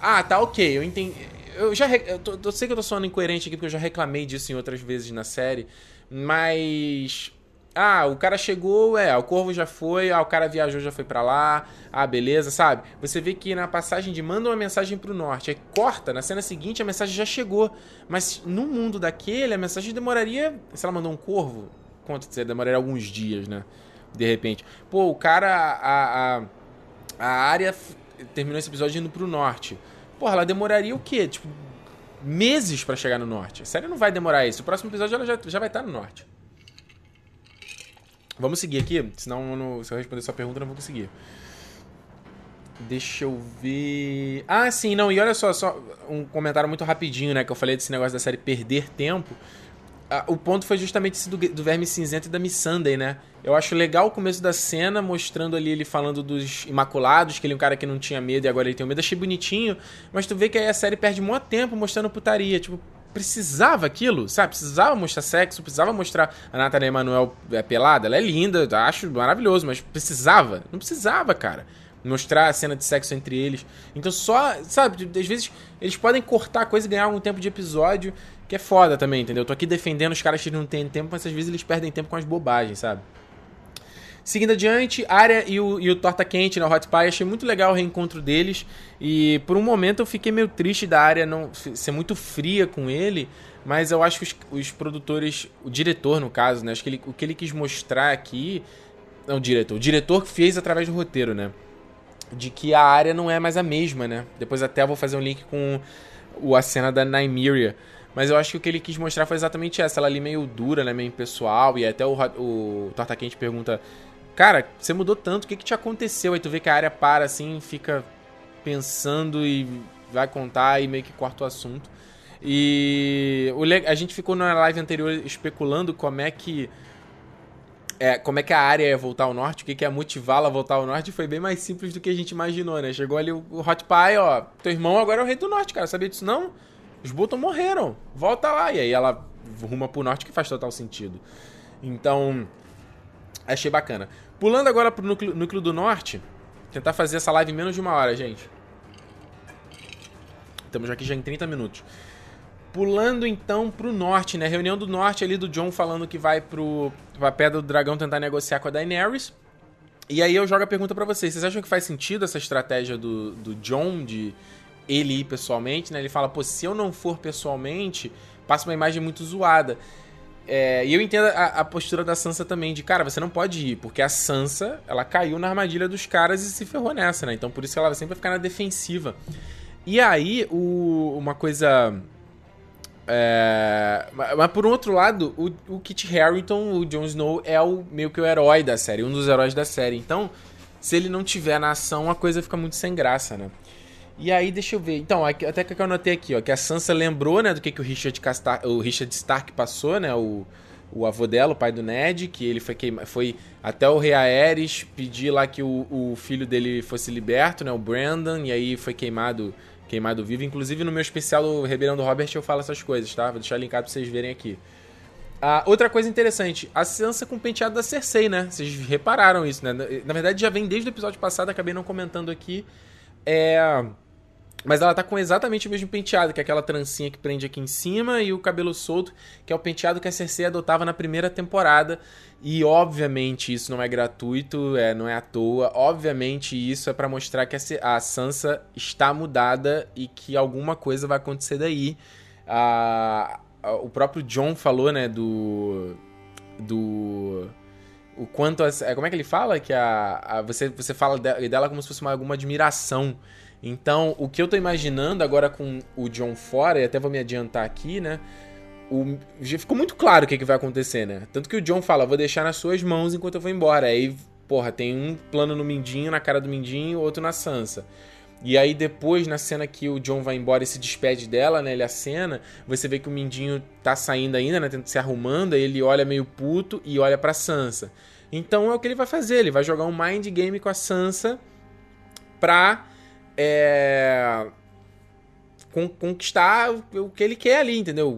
Ah, 0.00 0.22
tá 0.22 0.38
ok, 0.40 0.76
eu 0.76 0.82
entendi. 0.82 1.14
Eu 1.54 1.74
já. 1.74 1.88
Eu, 1.88 2.18
tô, 2.18 2.38
eu 2.42 2.52
sei 2.52 2.68
que 2.68 2.72
eu 2.72 2.76
tô 2.76 2.82
soando 2.82 3.06
incoerente 3.06 3.48
aqui 3.48 3.56
porque 3.56 3.66
eu 3.66 3.70
já 3.70 3.78
reclamei 3.78 4.26
disso 4.26 4.52
em 4.52 4.54
outras 4.54 4.80
vezes 4.80 5.10
na 5.10 5.24
série. 5.24 5.66
Mas 6.10 7.32
ah, 7.74 8.06
o 8.06 8.16
cara 8.16 8.38
chegou, 8.38 8.96
é, 8.96 9.16
o 9.16 9.22
corvo 9.22 9.52
já 9.52 9.66
foi, 9.66 10.12
ah, 10.12 10.20
o 10.20 10.26
cara 10.26 10.46
viajou, 10.46 10.80
já 10.80 10.92
foi 10.92 11.04
para 11.04 11.20
lá, 11.22 11.66
ah, 11.92 12.06
beleza, 12.06 12.50
sabe? 12.50 12.82
Você 13.00 13.20
vê 13.20 13.34
que 13.34 13.54
na 13.54 13.66
passagem 13.66 14.12
de 14.12 14.22
manda 14.22 14.48
uma 14.48 14.56
mensagem 14.56 14.96
pro 14.96 15.12
norte, 15.12 15.50
aí 15.50 15.58
corta, 15.74 16.12
na 16.12 16.22
cena 16.22 16.40
seguinte 16.40 16.80
a 16.80 16.84
mensagem 16.84 17.14
já 17.14 17.24
chegou. 17.26 17.74
Mas 18.08 18.42
no 18.46 18.66
mundo 18.66 18.98
daquele, 18.98 19.54
a 19.54 19.58
mensagem 19.58 19.92
demoraria. 19.92 20.54
Se 20.72 20.86
ela 20.86 20.92
mandou 20.92 21.10
um 21.10 21.16
corvo, 21.16 21.68
quanto 22.06 22.28
dizer, 22.28 22.44
demoraria 22.44 22.76
alguns 22.76 23.02
dias, 23.04 23.48
né? 23.48 23.64
De 24.16 24.24
repente. 24.24 24.64
Pô, 24.90 25.08
o 25.10 25.14
cara, 25.14 25.48
a, 25.54 26.36
a, 26.36 26.42
a 27.18 27.26
área 27.26 27.74
terminou 28.34 28.58
esse 28.58 28.68
episódio 28.68 29.00
indo 29.00 29.10
pro 29.10 29.26
norte. 29.26 29.76
Porra, 30.18 30.34
ela 30.34 30.46
demoraria 30.46 30.94
o 30.94 30.98
quê? 30.98 31.26
Tipo, 31.26 31.48
meses 32.22 32.84
para 32.84 32.94
chegar 32.94 33.18
no 33.18 33.26
norte. 33.26 33.62
A 33.62 33.66
série 33.66 33.88
não 33.88 33.96
vai 33.96 34.12
demorar 34.12 34.46
isso. 34.46 34.62
O 34.62 34.64
próximo 34.64 34.90
episódio 34.90 35.16
ela 35.16 35.26
já, 35.26 35.38
já 35.44 35.58
vai 35.58 35.68
estar 35.68 35.82
no 35.82 35.92
norte. 35.92 36.24
Vamos 38.38 38.58
seguir 38.58 38.78
aqui, 38.78 39.12
senão 39.16 39.56
no, 39.56 39.84
se 39.84 39.92
eu 39.92 39.98
responder 39.98 40.22
sua 40.22 40.34
pergunta 40.34 40.58
não 40.60 40.66
vou 40.66 40.76
conseguir. 40.76 41.08
Deixa 42.80 43.24
eu 43.24 43.40
ver. 43.62 44.44
Ah, 44.48 44.70
sim, 44.70 44.96
não, 44.96 45.10
e 45.10 45.20
olha 45.20 45.32
só, 45.32 45.52
só 45.52 45.80
um 46.08 46.24
comentário 46.24 46.68
muito 46.68 46.84
rapidinho, 46.84 47.32
né? 47.32 47.44
Que 47.44 47.52
eu 47.52 47.56
falei 47.56 47.76
desse 47.76 47.92
negócio 47.92 48.12
da 48.12 48.18
série 48.18 48.36
perder 48.36 48.90
tempo. 48.90 49.34
Ah, 50.10 50.24
o 50.26 50.36
ponto 50.36 50.66
foi 50.66 50.76
justamente 50.76 51.14
esse 51.14 51.30
do, 51.30 51.36
do 51.36 51.62
Verme 51.62 51.86
Cinzento 51.86 52.28
e 52.28 52.30
da 52.30 52.38
Miss 52.38 52.56
Sunday, 52.56 52.96
né? 52.96 53.18
Eu 53.42 53.54
acho 53.54 53.74
legal 53.74 54.08
o 54.08 54.10
começo 54.10 54.42
da 54.42 54.52
cena, 54.52 55.00
mostrando 55.00 55.56
ali 55.56 55.70
ele 55.70 55.84
falando 55.84 56.22
dos 56.22 56.66
Imaculados, 56.66 57.38
que 57.38 57.46
ele 57.46 57.54
é 57.54 57.56
um 57.56 57.58
cara 57.58 57.76
que 57.76 57.86
não 57.86 57.98
tinha 57.98 58.20
medo 58.20 58.46
e 58.46 58.48
agora 58.48 58.68
ele 58.68 58.74
tem 58.74 58.84
medo. 58.84 58.98
Achei 58.98 59.16
bonitinho, 59.16 59.76
mas 60.12 60.26
tu 60.26 60.34
vê 60.34 60.48
que 60.48 60.58
aí 60.58 60.66
a 60.66 60.74
série 60.74 60.96
perde 60.96 61.20
muito 61.20 61.44
tempo 61.44 61.76
mostrando 61.76 62.10
putaria. 62.10 62.58
Tipo, 62.58 62.78
precisava 63.14 63.86
aquilo, 63.86 64.28
sabe? 64.28 64.48
Precisava 64.48 64.94
mostrar 64.94 65.22
sexo, 65.22 65.62
precisava 65.62 65.92
mostrar 65.92 66.34
a 66.52 66.58
Nathalie 66.58 66.88
Emanuel 66.88 67.34
é, 67.50 67.62
pelada. 67.62 68.06
Ela 68.06 68.16
é 68.16 68.20
linda, 68.20 68.68
acho 68.86 69.10
maravilhoso, 69.10 69.66
mas 69.66 69.80
precisava? 69.80 70.64
Não 70.70 70.78
precisava, 70.78 71.32
cara 71.32 71.64
mostrar 72.04 72.48
a 72.48 72.52
cena 72.52 72.76
de 72.76 72.84
sexo 72.84 73.14
entre 73.14 73.36
eles. 73.36 73.64
Então 73.96 74.12
só, 74.12 74.62
sabe, 74.64 75.08
às 75.18 75.26
vezes 75.26 75.50
eles 75.80 75.96
podem 75.96 76.20
cortar 76.20 76.62
a 76.62 76.66
coisa 76.66 76.86
e 76.86 76.90
ganhar 76.90 77.04
algum 77.04 77.18
tempo 77.18 77.40
de 77.40 77.48
episódio, 77.48 78.12
que 78.46 78.54
é 78.54 78.58
foda 78.58 78.98
também, 78.98 79.22
entendeu? 79.22 79.40
Eu 79.40 79.46
tô 79.46 79.52
aqui 79.52 79.66
defendendo 79.66 80.12
os 80.12 80.20
caras 80.20 80.42
que 80.42 80.50
não 80.50 80.66
têm 80.66 80.88
tempo, 80.88 81.08
mas 81.10 81.26
às 81.26 81.32
vezes 81.32 81.48
eles 81.48 81.62
perdem 81.62 81.90
tempo 81.90 82.10
com 82.10 82.16
as 82.16 82.24
bobagens, 82.24 82.78
sabe? 82.78 83.00
Seguindo 84.24 84.52
adiante, 84.52 85.04
Arya 85.06 85.44
e 85.46 85.60
o, 85.60 85.78
e 85.78 85.90
o 85.90 85.96
Torta 85.96 86.24
Quente 86.24 86.58
na 86.58 86.66
Hot 86.66 86.88
Pie, 86.88 87.08
achei 87.08 87.26
muito 87.26 87.44
legal 87.44 87.72
o 87.72 87.74
reencontro 87.74 88.22
deles. 88.22 88.64
E 88.98 89.40
por 89.46 89.56
um 89.56 89.62
momento 89.62 90.00
eu 90.00 90.06
fiquei 90.06 90.32
meio 90.32 90.48
triste 90.48 90.86
da 90.86 91.00
Arya 91.00 91.26
não 91.26 91.52
ser 91.52 91.90
muito 91.90 92.16
fria 92.16 92.66
com 92.66 92.88
ele. 92.88 93.28
Mas 93.66 93.90
eu 93.90 94.02
acho 94.02 94.18
que 94.18 94.24
os, 94.24 94.36
os 94.50 94.70
produtores, 94.70 95.48
o 95.62 95.70
diretor 95.70 96.20
no 96.20 96.30
caso, 96.30 96.64
né? 96.64 96.72
Acho 96.72 96.82
que 96.82 96.88
ele, 96.88 97.00
o 97.06 97.12
que 97.12 97.24
ele 97.24 97.34
quis 97.34 97.52
mostrar 97.52 98.12
aqui. 98.12 98.62
Não, 99.26 99.36
o 99.36 99.40
diretor. 99.40 99.76
O 99.76 99.78
diretor 99.78 100.22
que 100.22 100.28
fez 100.28 100.56
através 100.58 100.88
do 100.88 100.94
roteiro, 100.94 101.34
né? 101.34 101.50
de 102.32 102.50
que 102.50 102.74
a 102.74 102.82
área 102.82 103.14
não 103.14 103.30
é 103.30 103.38
mais 103.38 103.56
a 103.56 103.62
mesma, 103.62 104.06
né? 104.08 104.24
Depois 104.38 104.62
até 104.62 104.86
vou 104.86 104.96
fazer 104.96 105.16
um 105.16 105.20
link 105.20 105.44
com 105.44 105.80
o, 106.40 106.56
a 106.56 106.62
cena 106.62 106.90
da 106.90 107.04
Nymeria. 107.04 107.76
Mas 108.14 108.30
eu 108.30 108.36
acho 108.36 108.52
que 108.52 108.56
o 108.56 108.60
que 108.60 108.68
ele 108.68 108.80
quis 108.80 108.96
mostrar 108.96 109.26
foi 109.26 109.36
exatamente 109.36 109.82
essa. 109.82 110.00
Ela 110.00 110.06
ali 110.06 110.20
meio 110.20 110.46
dura, 110.46 110.84
né? 110.84 110.92
Meio 110.92 111.08
impessoal. 111.08 111.78
E 111.78 111.86
até 111.86 112.06
o, 112.06 112.12
o 112.38 112.92
Torta 112.94 113.16
Quente 113.16 113.36
pergunta... 113.36 113.80
Cara, 114.36 114.66
você 114.78 114.92
mudou 114.92 115.14
tanto, 115.14 115.44
o 115.44 115.48
que, 115.48 115.56
que 115.56 115.64
te 115.64 115.74
aconteceu? 115.74 116.34
Aí 116.34 116.40
tu 116.40 116.50
vê 116.50 116.58
que 116.58 116.68
a 116.68 116.74
área 116.74 116.90
para 116.90 117.24
assim, 117.24 117.60
fica 117.60 118.04
pensando 118.64 119.46
e 119.46 119.68
vai 120.12 120.26
contar 120.26 120.80
e 120.80 120.88
meio 120.88 121.04
que 121.04 121.12
corta 121.12 121.44
o 121.44 121.46
assunto. 121.46 121.88
E 122.42 123.52
a 123.86 123.94
gente 123.94 124.14
ficou 124.14 124.34
na 124.34 124.52
live 124.54 124.80
anterior 124.80 125.10
especulando 125.10 125.94
como 125.94 126.20
é 126.20 126.30
que 126.30 126.68
é, 127.98 128.18
como 128.18 128.38
é 128.38 128.42
que 128.42 128.52
a 128.52 128.60
área 128.60 128.84
ia 128.84 128.98
voltar 128.98 129.24
ao 129.24 129.32
norte, 129.32 129.62
o 129.62 129.66
que, 129.66 129.74
que 129.74 129.84
ia 129.84 129.90
motivá-la 129.90 130.48
a 130.48 130.50
voltar 130.50 130.74
ao 130.74 130.84
norte, 130.84 131.12
foi 131.12 131.26
bem 131.26 131.38
mais 131.38 131.60
simples 131.60 131.92
do 131.94 132.00
que 132.00 132.10
a 132.10 132.14
gente 132.14 132.32
imaginou, 132.32 132.82
né? 132.82 132.92
Chegou 132.92 133.16
ali 133.16 133.30
o, 133.30 133.42
o 133.50 133.60
Hot 133.60 133.84
Pie, 133.84 134.18
ó, 134.18 134.42
teu 134.62 134.72
irmão 134.72 134.98
agora 134.98 135.20
é 135.20 135.24
o 135.24 135.26
rei 135.26 135.36
do 135.36 135.48
norte, 135.48 135.72
cara, 135.72 135.86
sabia 135.86 136.08
disso 136.08 136.24
não? 136.24 136.52
Os 137.04 137.12
Bolton 137.12 137.36
morreram, 137.36 137.96
volta 138.14 138.50
lá. 138.50 138.72
E 138.72 138.80
aí 138.80 138.92
ela 138.92 139.24
ruma 139.62 139.86
pro 139.86 140.02
norte, 140.02 140.26
que 140.26 140.32
faz 140.32 140.48
total 140.48 140.72
sentido. 140.72 141.20
Então, 141.82 142.48
achei 143.46 143.70
bacana. 143.70 144.08
Pulando 144.38 144.68
agora 144.68 144.90
pro 144.90 145.06
núcleo, 145.06 145.34
núcleo 145.34 145.60
do 145.60 145.72
norte, 145.72 146.20
tentar 146.72 146.92
fazer 146.92 147.16
essa 147.16 147.30
live 147.32 147.52
em 147.52 147.54
menos 147.54 147.74
de 147.74 147.80
uma 147.80 147.92
hora, 147.92 148.14
gente. 148.16 148.48
Estamos 150.66 150.90
aqui 150.90 151.04
já 151.04 151.14
em 151.14 151.22
30 151.22 151.46
minutos. 151.46 151.84
Pulando 152.72 153.24
então 153.26 153.70
pro 153.70 153.92
norte, 153.92 154.36
né? 154.36 154.48
Reunião 154.48 154.76
do 154.76 154.86
norte 154.86 155.22
ali 155.22 155.36
do 155.36 155.48
John 155.48 155.70
falando 155.70 156.08
que 156.08 156.18
vai 156.18 156.40
pro 156.40 156.92
Pedra 157.36 157.62
do 157.62 157.66
Dragão 157.66 157.96
tentar 157.96 158.18
negociar 158.18 158.58
com 158.58 158.66
a 158.66 158.70
Daenerys. 158.72 159.32
E 160.08 160.22
aí 160.22 160.34
eu 160.34 160.46
jogo 160.46 160.64
a 160.64 160.66
pergunta 160.66 160.94
para 160.94 161.04
vocês. 161.04 161.32
Vocês 161.32 161.44
acham 161.44 161.62
que 161.62 161.68
faz 161.68 161.84
sentido 161.84 162.24
essa 162.24 162.36
estratégia 162.36 162.98
do, 162.98 163.30
do 163.30 163.54
John 163.54 164.04
de 164.04 164.34
ele 164.88 165.20
ir 165.20 165.24
pessoalmente, 165.24 165.92
né? 165.92 166.00
Ele 166.00 166.08
fala, 166.08 166.28
pô, 166.28 166.42
se 166.42 166.66
eu 166.66 166.74
não 166.74 166.92
for 166.92 167.18
pessoalmente, 167.18 168.12
passa 168.46 168.68
uma 168.68 168.74
imagem 168.74 169.02
muito 169.02 169.24
zoada. 169.24 169.78
É, 170.46 170.84
e 170.84 170.92
eu 170.92 171.00
entendo 171.00 171.26
a, 171.26 171.46
a, 171.46 171.64
postura 171.64 172.04
da 172.04 172.14
Sansa 172.14 172.44
também, 172.44 172.74
de 172.74 172.82
cara, 172.82 173.02
você 173.02 173.18
não 173.18 173.30
pode 173.30 173.66
ir, 173.66 173.76
porque 173.76 174.02
a 174.02 174.08
Sansa, 174.08 174.80
ela 174.86 175.04
caiu 175.04 175.38
na 175.38 175.48
armadilha 175.48 175.88
dos 175.88 176.04
caras 176.04 176.42
e 176.42 176.50
se 176.50 176.66
ferrou 176.66 176.92
nessa, 176.92 177.24
né? 177.24 177.32
Então 177.32 177.50
por 177.50 177.64
isso 177.64 177.72
que 177.72 177.78
ela 177.78 177.94
sempre 177.94 178.14
vai 178.14 178.16
ficar 178.16 178.30
na 178.30 178.38
defensiva. 178.38 179.16
E 179.86 180.00
aí, 180.00 180.46
o, 180.50 181.16
uma 181.18 181.34
coisa 181.34 181.94
é, 183.06 184.06
mas 184.36 184.50
por 184.50 184.66
um 184.66 184.70
outro 184.70 184.92
lado, 184.92 185.34
o, 185.36 185.74
o 185.74 185.80
Kit 185.80 186.18
Harington, 186.18 186.72
o 186.72 186.84
Jon 186.86 187.04
Snow, 187.04 187.42
é 187.44 187.60
o 187.60 187.84
meio 187.90 188.10
que 188.10 188.20
o 188.20 188.26
herói 188.26 188.62
da 188.62 188.76
série, 188.76 189.02
um 189.02 189.12
dos 189.12 189.28
heróis 189.28 189.52
da 189.52 189.64
série. 189.64 189.96
Então, 189.96 190.30
se 190.80 190.96
ele 190.96 191.08
não 191.08 191.22
tiver 191.22 191.58
na 191.58 191.70
ação, 191.70 192.10
a 192.10 192.14
coisa 192.14 192.42
fica 192.42 192.56
muito 192.56 192.76
sem 192.76 192.94
graça, 192.94 193.36
né? 193.36 193.50
E 194.18 194.30
aí, 194.30 194.52
deixa 194.52 194.76
eu 194.76 194.80
ver. 194.80 194.96
Então, 194.96 195.24
até 195.24 195.64
que 195.64 195.74
eu 195.80 195.84
anotei 195.84 196.12
aqui, 196.12 196.34
ó, 196.34 196.40
que 196.40 196.52
a 196.52 196.56
Sansa 196.56 196.92
lembrou, 196.92 197.42
né, 197.42 197.52
do 197.52 197.60
que, 197.60 197.72
que 197.72 197.80
o 197.80 197.84
Richard, 197.84 198.20
Castar, 198.20 198.64
o 198.64 198.78
Richard 198.78 199.12
Stark 199.12 199.52
passou, 199.52 199.98
né, 199.98 200.14
o, 200.14 200.46
o 200.92 201.04
avô 201.04 201.26
dela, 201.26 201.52
o 201.52 201.56
pai 201.56 201.72
do 201.72 201.82
Ned, 201.82 202.28
que 202.28 202.46
ele 202.46 202.60
foi, 202.60 202.74
queima, 202.76 203.04
foi 203.04 203.34
até 203.62 203.88
o 203.88 203.98
rei 203.98 204.14
Aerys 204.14 204.84
pedir 204.96 205.32
lá 205.32 205.46
que 205.46 205.62
o, 205.62 205.86
o 205.90 206.14
filho 206.16 206.46
dele 206.46 206.80
fosse 206.80 207.10
liberto, 207.10 207.64
né, 207.64 207.72
o 207.72 207.78
Brandon, 207.78 208.44
e 208.44 208.52
aí 208.52 208.76
foi 208.76 208.94
queimado 208.94 209.52
queimado 209.88 210.24
vivo. 210.24 210.42
Inclusive 210.42 210.82
no 210.84 210.92
meu 210.92 211.02
especial 211.02 211.42
do 211.42 211.62
Rebelião 211.62 211.96
do 211.96 212.02
Robert 212.02 212.28
eu 212.34 212.42
falo 212.42 212.60
essas 212.60 212.82
coisas, 212.82 213.14
tá? 213.14 213.30
Vou 213.30 213.40
deixar 213.40 213.56
linkado 213.56 213.84
pra 213.84 213.92
vocês 213.92 214.08
verem 214.08 214.30
aqui. 214.30 214.58
Ah, 215.42 215.62
outra 215.66 215.90
coisa 215.90 216.08
interessante, 216.08 216.70
a 216.74 216.84
Sansa 216.84 217.26
com 217.26 217.36
o 217.36 217.40
penteado 217.40 217.74
da 217.74 217.82
Cersei, 217.82 218.28
né? 218.28 218.46
Vocês 218.50 218.74
repararam 218.86 219.44
isso, 219.44 219.62
né? 219.64 219.72
Na 220.04 220.14
verdade 220.14 220.40
já 220.40 220.48
vem 220.48 220.66
desde 220.66 220.88
o 220.88 220.90
episódio 220.90 221.20
passado, 221.20 221.50
acabei 221.50 221.74
não 221.74 221.82
comentando 221.82 222.30
aqui. 222.30 222.64
É... 223.26 223.84
Mas 224.64 224.80
ela 224.80 224.94
tá 224.94 225.02
com 225.02 225.18
exatamente 225.18 225.68
o 225.68 225.70
mesmo 225.70 225.86
penteado, 225.88 226.32
que 226.32 226.40
é 226.40 226.42
aquela 226.42 226.62
trancinha 226.62 227.10
que 227.10 227.18
prende 227.18 227.44
aqui 227.44 227.60
em 227.60 227.66
cima 227.66 228.22
e 228.22 228.32
o 228.32 228.38
cabelo 228.38 228.72
solto, 228.72 229.12
que 229.44 229.52
é 229.52 229.56
o 229.56 229.58
penteado 229.58 230.00
que 230.00 230.08
a 230.08 230.12
Cersei 230.12 230.46
adotava 230.46 230.84
na 230.84 230.94
primeira 230.94 231.28
temporada. 231.28 231.98
E 232.42 232.64
obviamente 232.64 233.52
isso 233.52 233.70
não 233.70 233.80
é 233.82 233.88
gratuito, 233.88 234.76
é, 234.76 234.94
não 234.94 235.06
é 235.06 235.14
à 235.14 235.20
toa. 235.20 235.70
Obviamente 235.74 236.56
isso 236.56 236.88
é 236.88 236.92
para 236.92 237.08
mostrar 237.08 237.46
que 237.46 237.56
a, 237.80 238.00
Sansa 238.00 238.62
está 238.74 239.12
mudada 239.12 239.88
e 239.94 240.08
que 240.08 240.36
alguma 240.36 240.74
coisa 240.74 241.06
vai 241.06 241.18
acontecer 241.18 241.58
daí. 241.58 241.96
a, 242.46 243.40
o 243.82 243.88
próprio 243.88 244.22
John 244.22 244.54
falou, 244.54 244.92
né, 244.92 245.08
do. 245.08 245.96
Do. 246.58 247.50
O 248.16 248.26
quanto. 248.26 248.62
A, 248.62 248.68
é, 248.82 248.94
como 248.94 249.06
é 249.06 249.10
que 249.10 249.16
ele 249.16 249.24
fala? 249.24 249.58
Que 249.58 249.72
a, 249.72 250.20
a 250.22 250.42
você, 250.42 250.68
você 250.68 250.94
fala 250.94 251.18
dela 251.18 251.68
como 251.68 251.80
se 251.82 251.88
fosse 251.88 252.02
uma, 252.02 252.12
alguma 252.12 252.34
admiração. 252.34 253.16
Então, 253.66 254.14
o 254.18 254.28
que 254.28 254.42
eu 254.42 254.46
tô 254.46 254.56
imaginando 254.56 255.24
agora 255.24 255.48
com 255.48 255.80
o 255.96 256.08
John 256.08 256.36
fora, 256.36 256.80
e 256.80 256.84
até 256.84 257.00
vou 257.00 257.10
me 257.10 257.18
adiantar 257.18 257.64
aqui, 257.64 258.00
né? 258.00 258.20
o, 258.90 259.18
já 259.40 259.58
ficou 259.58 259.76
muito 259.76 259.94
claro 259.94 260.24
o 260.24 260.28
que, 260.28 260.38
que 260.38 260.44
vai 260.44 260.56
acontecer, 260.56 261.06
né? 261.06 261.22
Tanto 261.32 261.48
que 261.48 261.56
o 261.56 261.60
John 261.60 261.80
fala, 261.80 262.06
vou 262.06 262.16
deixar 262.16 262.44
nas 262.44 262.56
suas 262.56 262.82
mãos 262.82 263.14
enquanto 263.14 263.36
eu 263.36 263.40
vou 263.40 263.50
embora. 263.50 263.86
Aí, 263.86 264.14
porra, 264.46 264.70
tem 264.70 264.94
um 264.94 265.16
plano 265.30 265.56
no 265.56 265.64
Mindinho, 265.64 266.10
na 266.10 266.20
cara 266.20 266.40
do 266.40 266.48
Mindinho, 266.48 267.00
outro 267.00 267.22
na 267.22 267.32
Sansa. 267.32 267.86
E 268.42 268.58
aí 268.58 268.74
depois, 268.74 269.26
na 269.26 269.38
cena 269.38 269.66
que 269.66 269.88
o 269.88 269.98
John 269.98 270.22
vai 270.22 270.36
embora 270.36 270.62
e 270.62 270.66
se 270.66 270.78
despede 270.78 271.28
dela, 271.28 271.62
né? 271.62 271.72
Ele 271.72 271.82
acena, 271.82 272.40
você 272.66 272.86
vê 272.86 272.98
que 272.98 273.08
o 273.08 273.12
Mindinho 273.12 273.62
tá 273.82 273.96
saindo 273.96 274.36
ainda, 274.36 274.60
né? 274.60 274.68
Tenta 274.68 274.86
se 274.86 274.98
arrumando, 274.98 275.54
aí 275.54 275.62
ele 275.62 275.82
olha 275.82 276.04
meio 276.04 276.24
puto 276.24 276.82
e 276.84 276.98
olha 276.98 277.16
pra 277.16 277.32
Sansa. 277.32 277.90
Então 278.30 278.70
é 278.70 278.74
o 278.74 278.78
que 278.78 278.86
ele 278.86 278.94
vai 278.94 279.06
fazer, 279.06 279.36
ele 279.36 279.50
vai 279.50 279.64
jogar 279.64 279.84
um 279.84 279.96
mind 279.96 280.26
game 280.28 280.60
com 280.60 280.68
a 280.68 280.74
Sansa 280.74 281.38
pra... 282.38 282.86
É 283.36 284.46
conquistar 285.98 286.70
o 286.70 287.10
que 287.10 287.24
ele 287.24 287.34
quer 287.34 287.58
ali, 287.58 287.80
entendeu? 287.80 288.16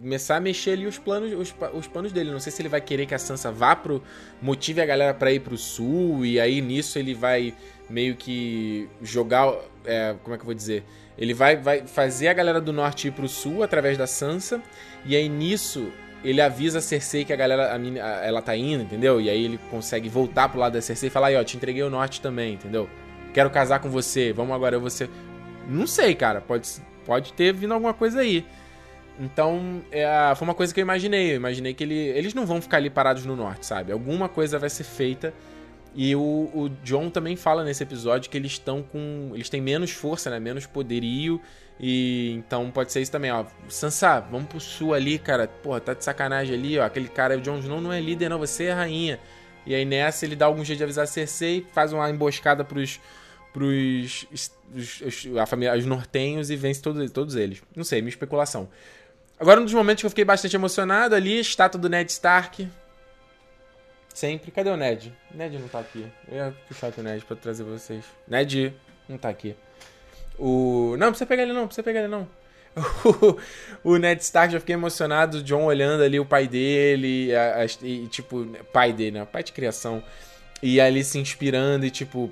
Começar 0.00 0.36
a 0.36 0.40
mexer 0.40 0.70
ali 0.70 0.86
os 0.86 0.96
planos, 0.96 1.32
os, 1.34 1.54
os 1.74 1.86
planos 1.86 2.10
dele. 2.10 2.30
Não 2.30 2.40
sei 2.40 2.50
se 2.50 2.62
ele 2.62 2.70
vai 2.70 2.80
querer 2.80 3.04
que 3.04 3.14
a 3.14 3.18
Sansa 3.18 3.52
vá 3.52 3.76
pro. 3.76 4.02
motive 4.40 4.80
a 4.80 4.86
galera 4.86 5.12
para 5.12 5.30
ir 5.30 5.40
pro 5.40 5.58
sul, 5.58 6.24
e 6.24 6.40
aí 6.40 6.62
nisso 6.62 6.98
ele 6.98 7.12
vai 7.12 7.52
meio 7.90 8.16
que 8.16 8.88
jogar. 9.02 9.54
É, 9.84 10.14
como 10.22 10.34
é 10.34 10.38
que 10.38 10.42
eu 10.42 10.46
vou 10.46 10.54
dizer? 10.54 10.84
Ele 11.18 11.34
vai, 11.34 11.56
vai 11.56 11.86
fazer 11.86 12.28
a 12.28 12.32
galera 12.32 12.60
do 12.60 12.72
norte 12.72 13.08
ir 13.08 13.10
pro 13.10 13.28
sul 13.28 13.62
através 13.62 13.98
da 13.98 14.06
Sansa, 14.06 14.62
e 15.04 15.14
aí 15.14 15.28
nisso 15.28 15.92
ele 16.24 16.40
avisa 16.40 16.78
a 16.78 16.82
Cersei 16.82 17.24
que 17.24 17.32
a 17.32 17.36
galera, 17.36 17.74
a 17.74 17.78
mina, 17.78 18.00
ela 18.00 18.40
tá 18.40 18.56
indo, 18.56 18.82
entendeu? 18.82 19.20
E 19.20 19.28
aí 19.28 19.44
ele 19.44 19.60
consegue 19.70 20.08
voltar 20.08 20.48
pro 20.48 20.58
lado 20.58 20.72
da 20.72 20.80
Cersei 20.80 21.08
e 21.08 21.10
falar: 21.10 21.26
aí, 21.28 21.36
ó, 21.36 21.44
te 21.44 21.58
entreguei 21.58 21.82
o 21.82 21.90
norte 21.90 22.22
também, 22.22 22.54
entendeu? 22.54 22.88
Quero 23.36 23.50
casar 23.50 23.80
com 23.80 23.90
você, 23.90 24.32
vamos 24.32 24.56
agora, 24.56 24.76
eu 24.76 24.88
ser 24.88 25.10
não 25.68 25.86
sei, 25.86 26.14
cara. 26.14 26.40
Pode, 26.40 26.66
pode 27.04 27.34
ter 27.34 27.52
vindo 27.52 27.74
alguma 27.74 27.92
coisa 27.92 28.20
aí. 28.20 28.46
Então, 29.20 29.82
é, 29.92 30.32
foi 30.34 30.48
uma 30.48 30.54
coisa 30.54 30.72
que 30.72 30.80
eu 30.80 30.82
imaginei. 30.82 31.32
Eu 31.32 31.36
imaginei 31.36 31.74
que 31.74 31.84
ele, 31.84 31.94
eles 31.94 32.32
não 32.32 32.46
vão 32.46 32.62
ficar 32.62 32.78
ali 32.78 32.88
parados 32.88 33.26
no 33.26 33.36
norte, 33.36 33.66
sabe? 33.66 33.92
Alguma 33.92 34.26
coisa 34.26 34.58
vai 34.58 34.70
ser 34.70 34.84
feita. 34.84 35.34
E 35.94 36.16
o, 36.16 36.50
o 36.54 36.70
John 36.82 37.10
também 37.10 37.36
fala 37.36 37.62
nesse 37.62 37.82
episódio 37.82 38.30
que 38.30 38.38
eles 38.38 38.52
estão 38.52 38.82
com. 38.82 39.32
Eles 39.34 39.50
têm 39.50 39.60
menos 39.60 39.90
força, 39.90 40.30
né? 40.30 40.40
Menos 40.40 40.64
poderio. 40.64 41.38
E 41.78 42.32
então 42.38 42.70
pode 42.70 42.90
ser 42.90 43.02
isso 43.02 43.12
também, 43.12 43.30
ó. 43.30 43.44
Sansa, 43.68 44.18
vamos 44.18 44.48
pro 44.48 44.58
sul 44.58 44.94
ali, 44.94 45.18
cara. 45.18 45.46
Porra, 45.46 45.78
tá 45.78 45.92
de 45.92 46.02
sacanagem 46.02 46.54
ali, 46.54 46.78
ó. 46.78 46.86
Aquele 46.86 47.08
cara, 47.08 47.36
o 47.36 47.40
Jon 47.42 47.58
Snow 47.58 47.82
não 47.82 47.92
é 47.92 48.00
líder, 48.00 48.30
não. 48.30 48.38
Você 48.38 48.64
é 48.64 48.72
rainha. 48.72 49.20
E 49.66 49.74
aí 49.74 49.84
nessa 49.84 50.24
ele 50.24 50.36
dá 50.36 50.46
algum 50.46 50.64
jeito 50.64 50.78
de 50.78 50.84
avisar 50.84 51.04
a 51.04 51.06
Cersei, 51.06 51.66
faz 51.72 51.92
uma 51.92 52.08
emboscada 52.08 52.64
pros. 52.64 53.00
Pros. 53.56 54.26
Os, 54.30 54.52
os, 55.00 55.36
a 55.38 55.46
família, 55.46 55.74
os 55.74 55.86
nortenhos 55.86 56.50
e 56.50 56.56
vence 56.56 56.82
todos, 56.82 57.10
todos 57.10 57.34
eles. 57.34 57.62
Não 57.74 57.84
sei, 57.84 58.02
minha 58.02 58.10
especulação. 58.10 58.68
Agora, 59.40 59.60
um 59.60 59.64
dos 59.64 59.72
momentos 59.72 60.02
que 60.02 60.06
eu 60.06 60.10
fiquei 60.10 60.24
bastante 60.26 60.54
emocionado 60.54 61.14
ali, 61.14 61.40
estátua 61.40 61.80
do 61.80 61.88
Ned 61.88 62.10
Stark. 62.10 62.68
Sempre. 64.12 64.50
Cadê 64.50 64.68
o 64.68 64.76
Ned? 64.76 65.12
Ned 65.34 65.58
não 65.58 65.68
tá 65.68 65.78
aqui. 65.78 66.06
Eu 66.28 66.36
ia 66.36 66.54
puxar 66.68 66.88
aqui 66.88 67.00
o 67.00 67.02
Ned 67.02 67.24
pra 67.24 67.34
trazer 67.36 67.64
vocês. 67.64 68.04
Ned 68.28 68.74
não 69.08 69.16
tá 69.16 69.30
aqui. 69.30 69.56
O. 70.38 70.94
Não, 70.98 71.08
precisa 71.08 71.26
pegar 71.26 71.42
ele 71.42 71.54
não 71.54 71.66
precisa 71.66 71.82
pegar 71.82 72.00
ele 72.00 72.08
não. 72.08 72.28
o 73.82 73.96
Ned 73.96 74.22
Stark 74.22 74.52
já 74.52 74.60
fiquei 74.60 74.74
emocionado, 74.74 75.38
o 75.38 75.42
John 75.42 75.64
olhando 75.64 76.02
ali 76.02 76.20
o 76.20 76.26
pai 76.26 76.46
dele, 76.46 77.34
a, 77.34 77.62
a, 77.62 77.64
e, 77.82 78.06
tipo, 78.08 78.44
pai 78.70 78.92
dele, 78.92 79.12
né? 79.12 79.24
Pai 79.24 79.42
de 79.42 79.52
criação. 79.52 80.02
E 80.62 80.78
ali 80.78 81.02
se 81.02 81.18
inspirando 81.18 81.86
e, 81.86 81.90
tipo, 81.90 82.30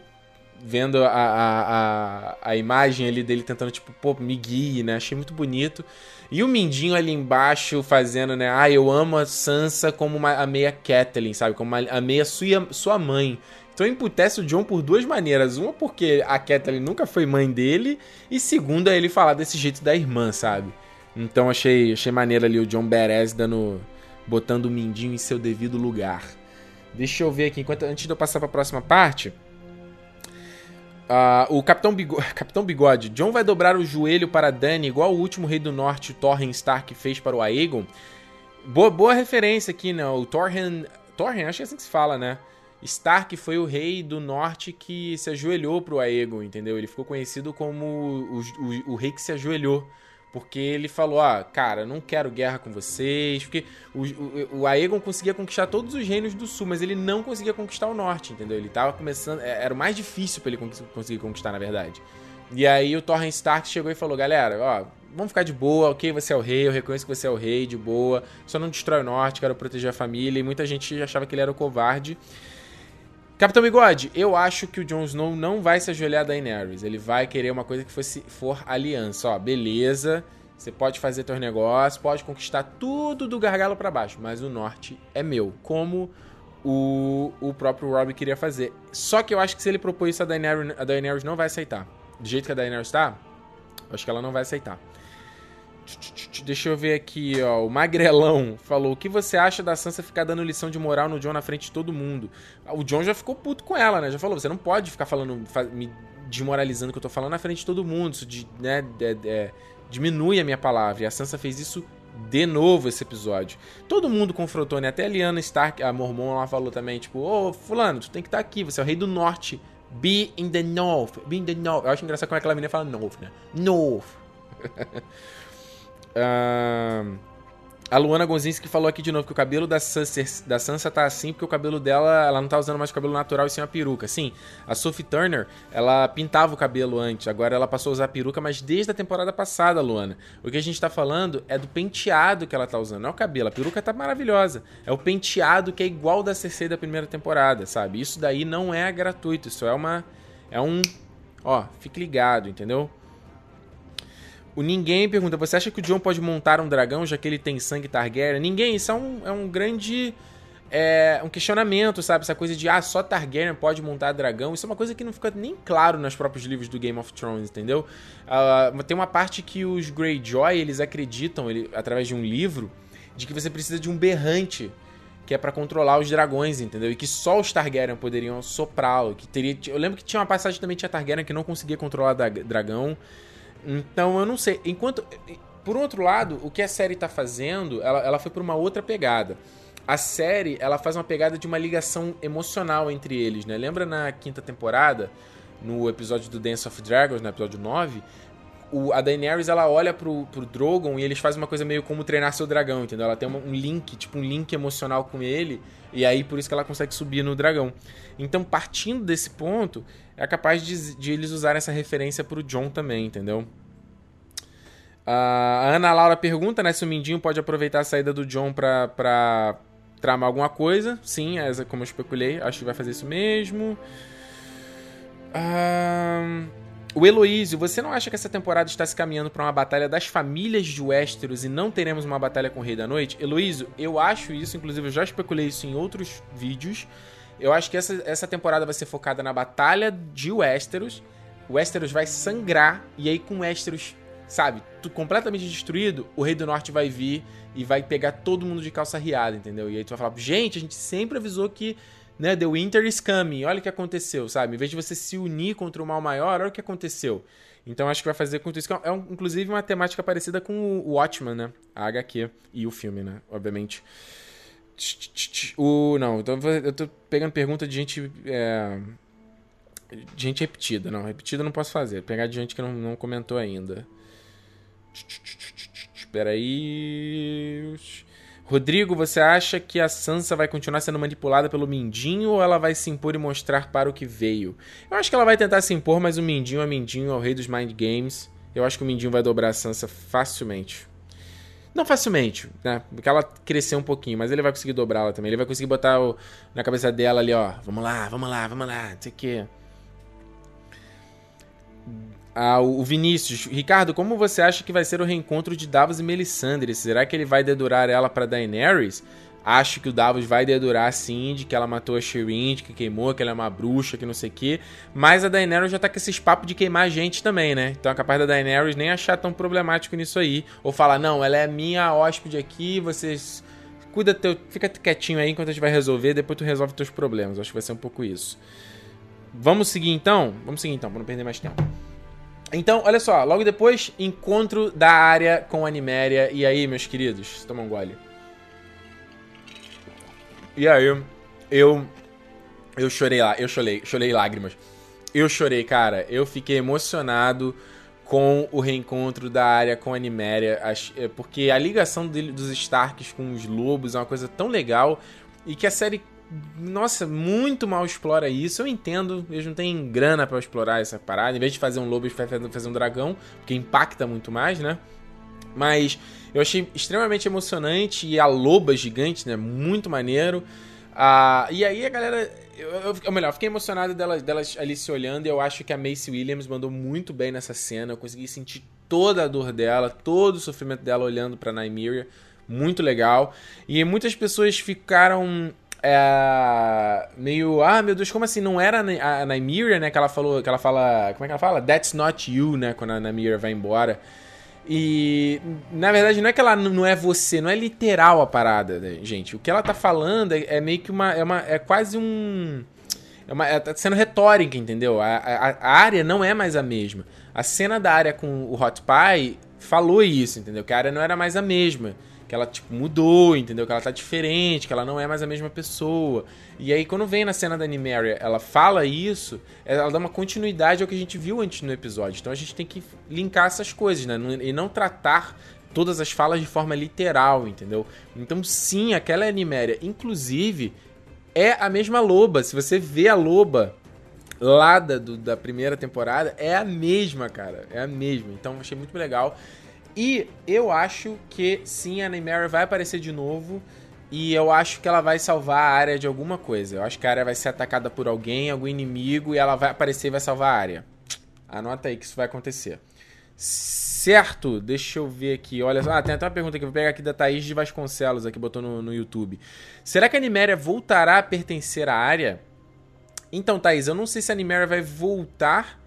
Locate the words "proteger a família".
69.55-70.41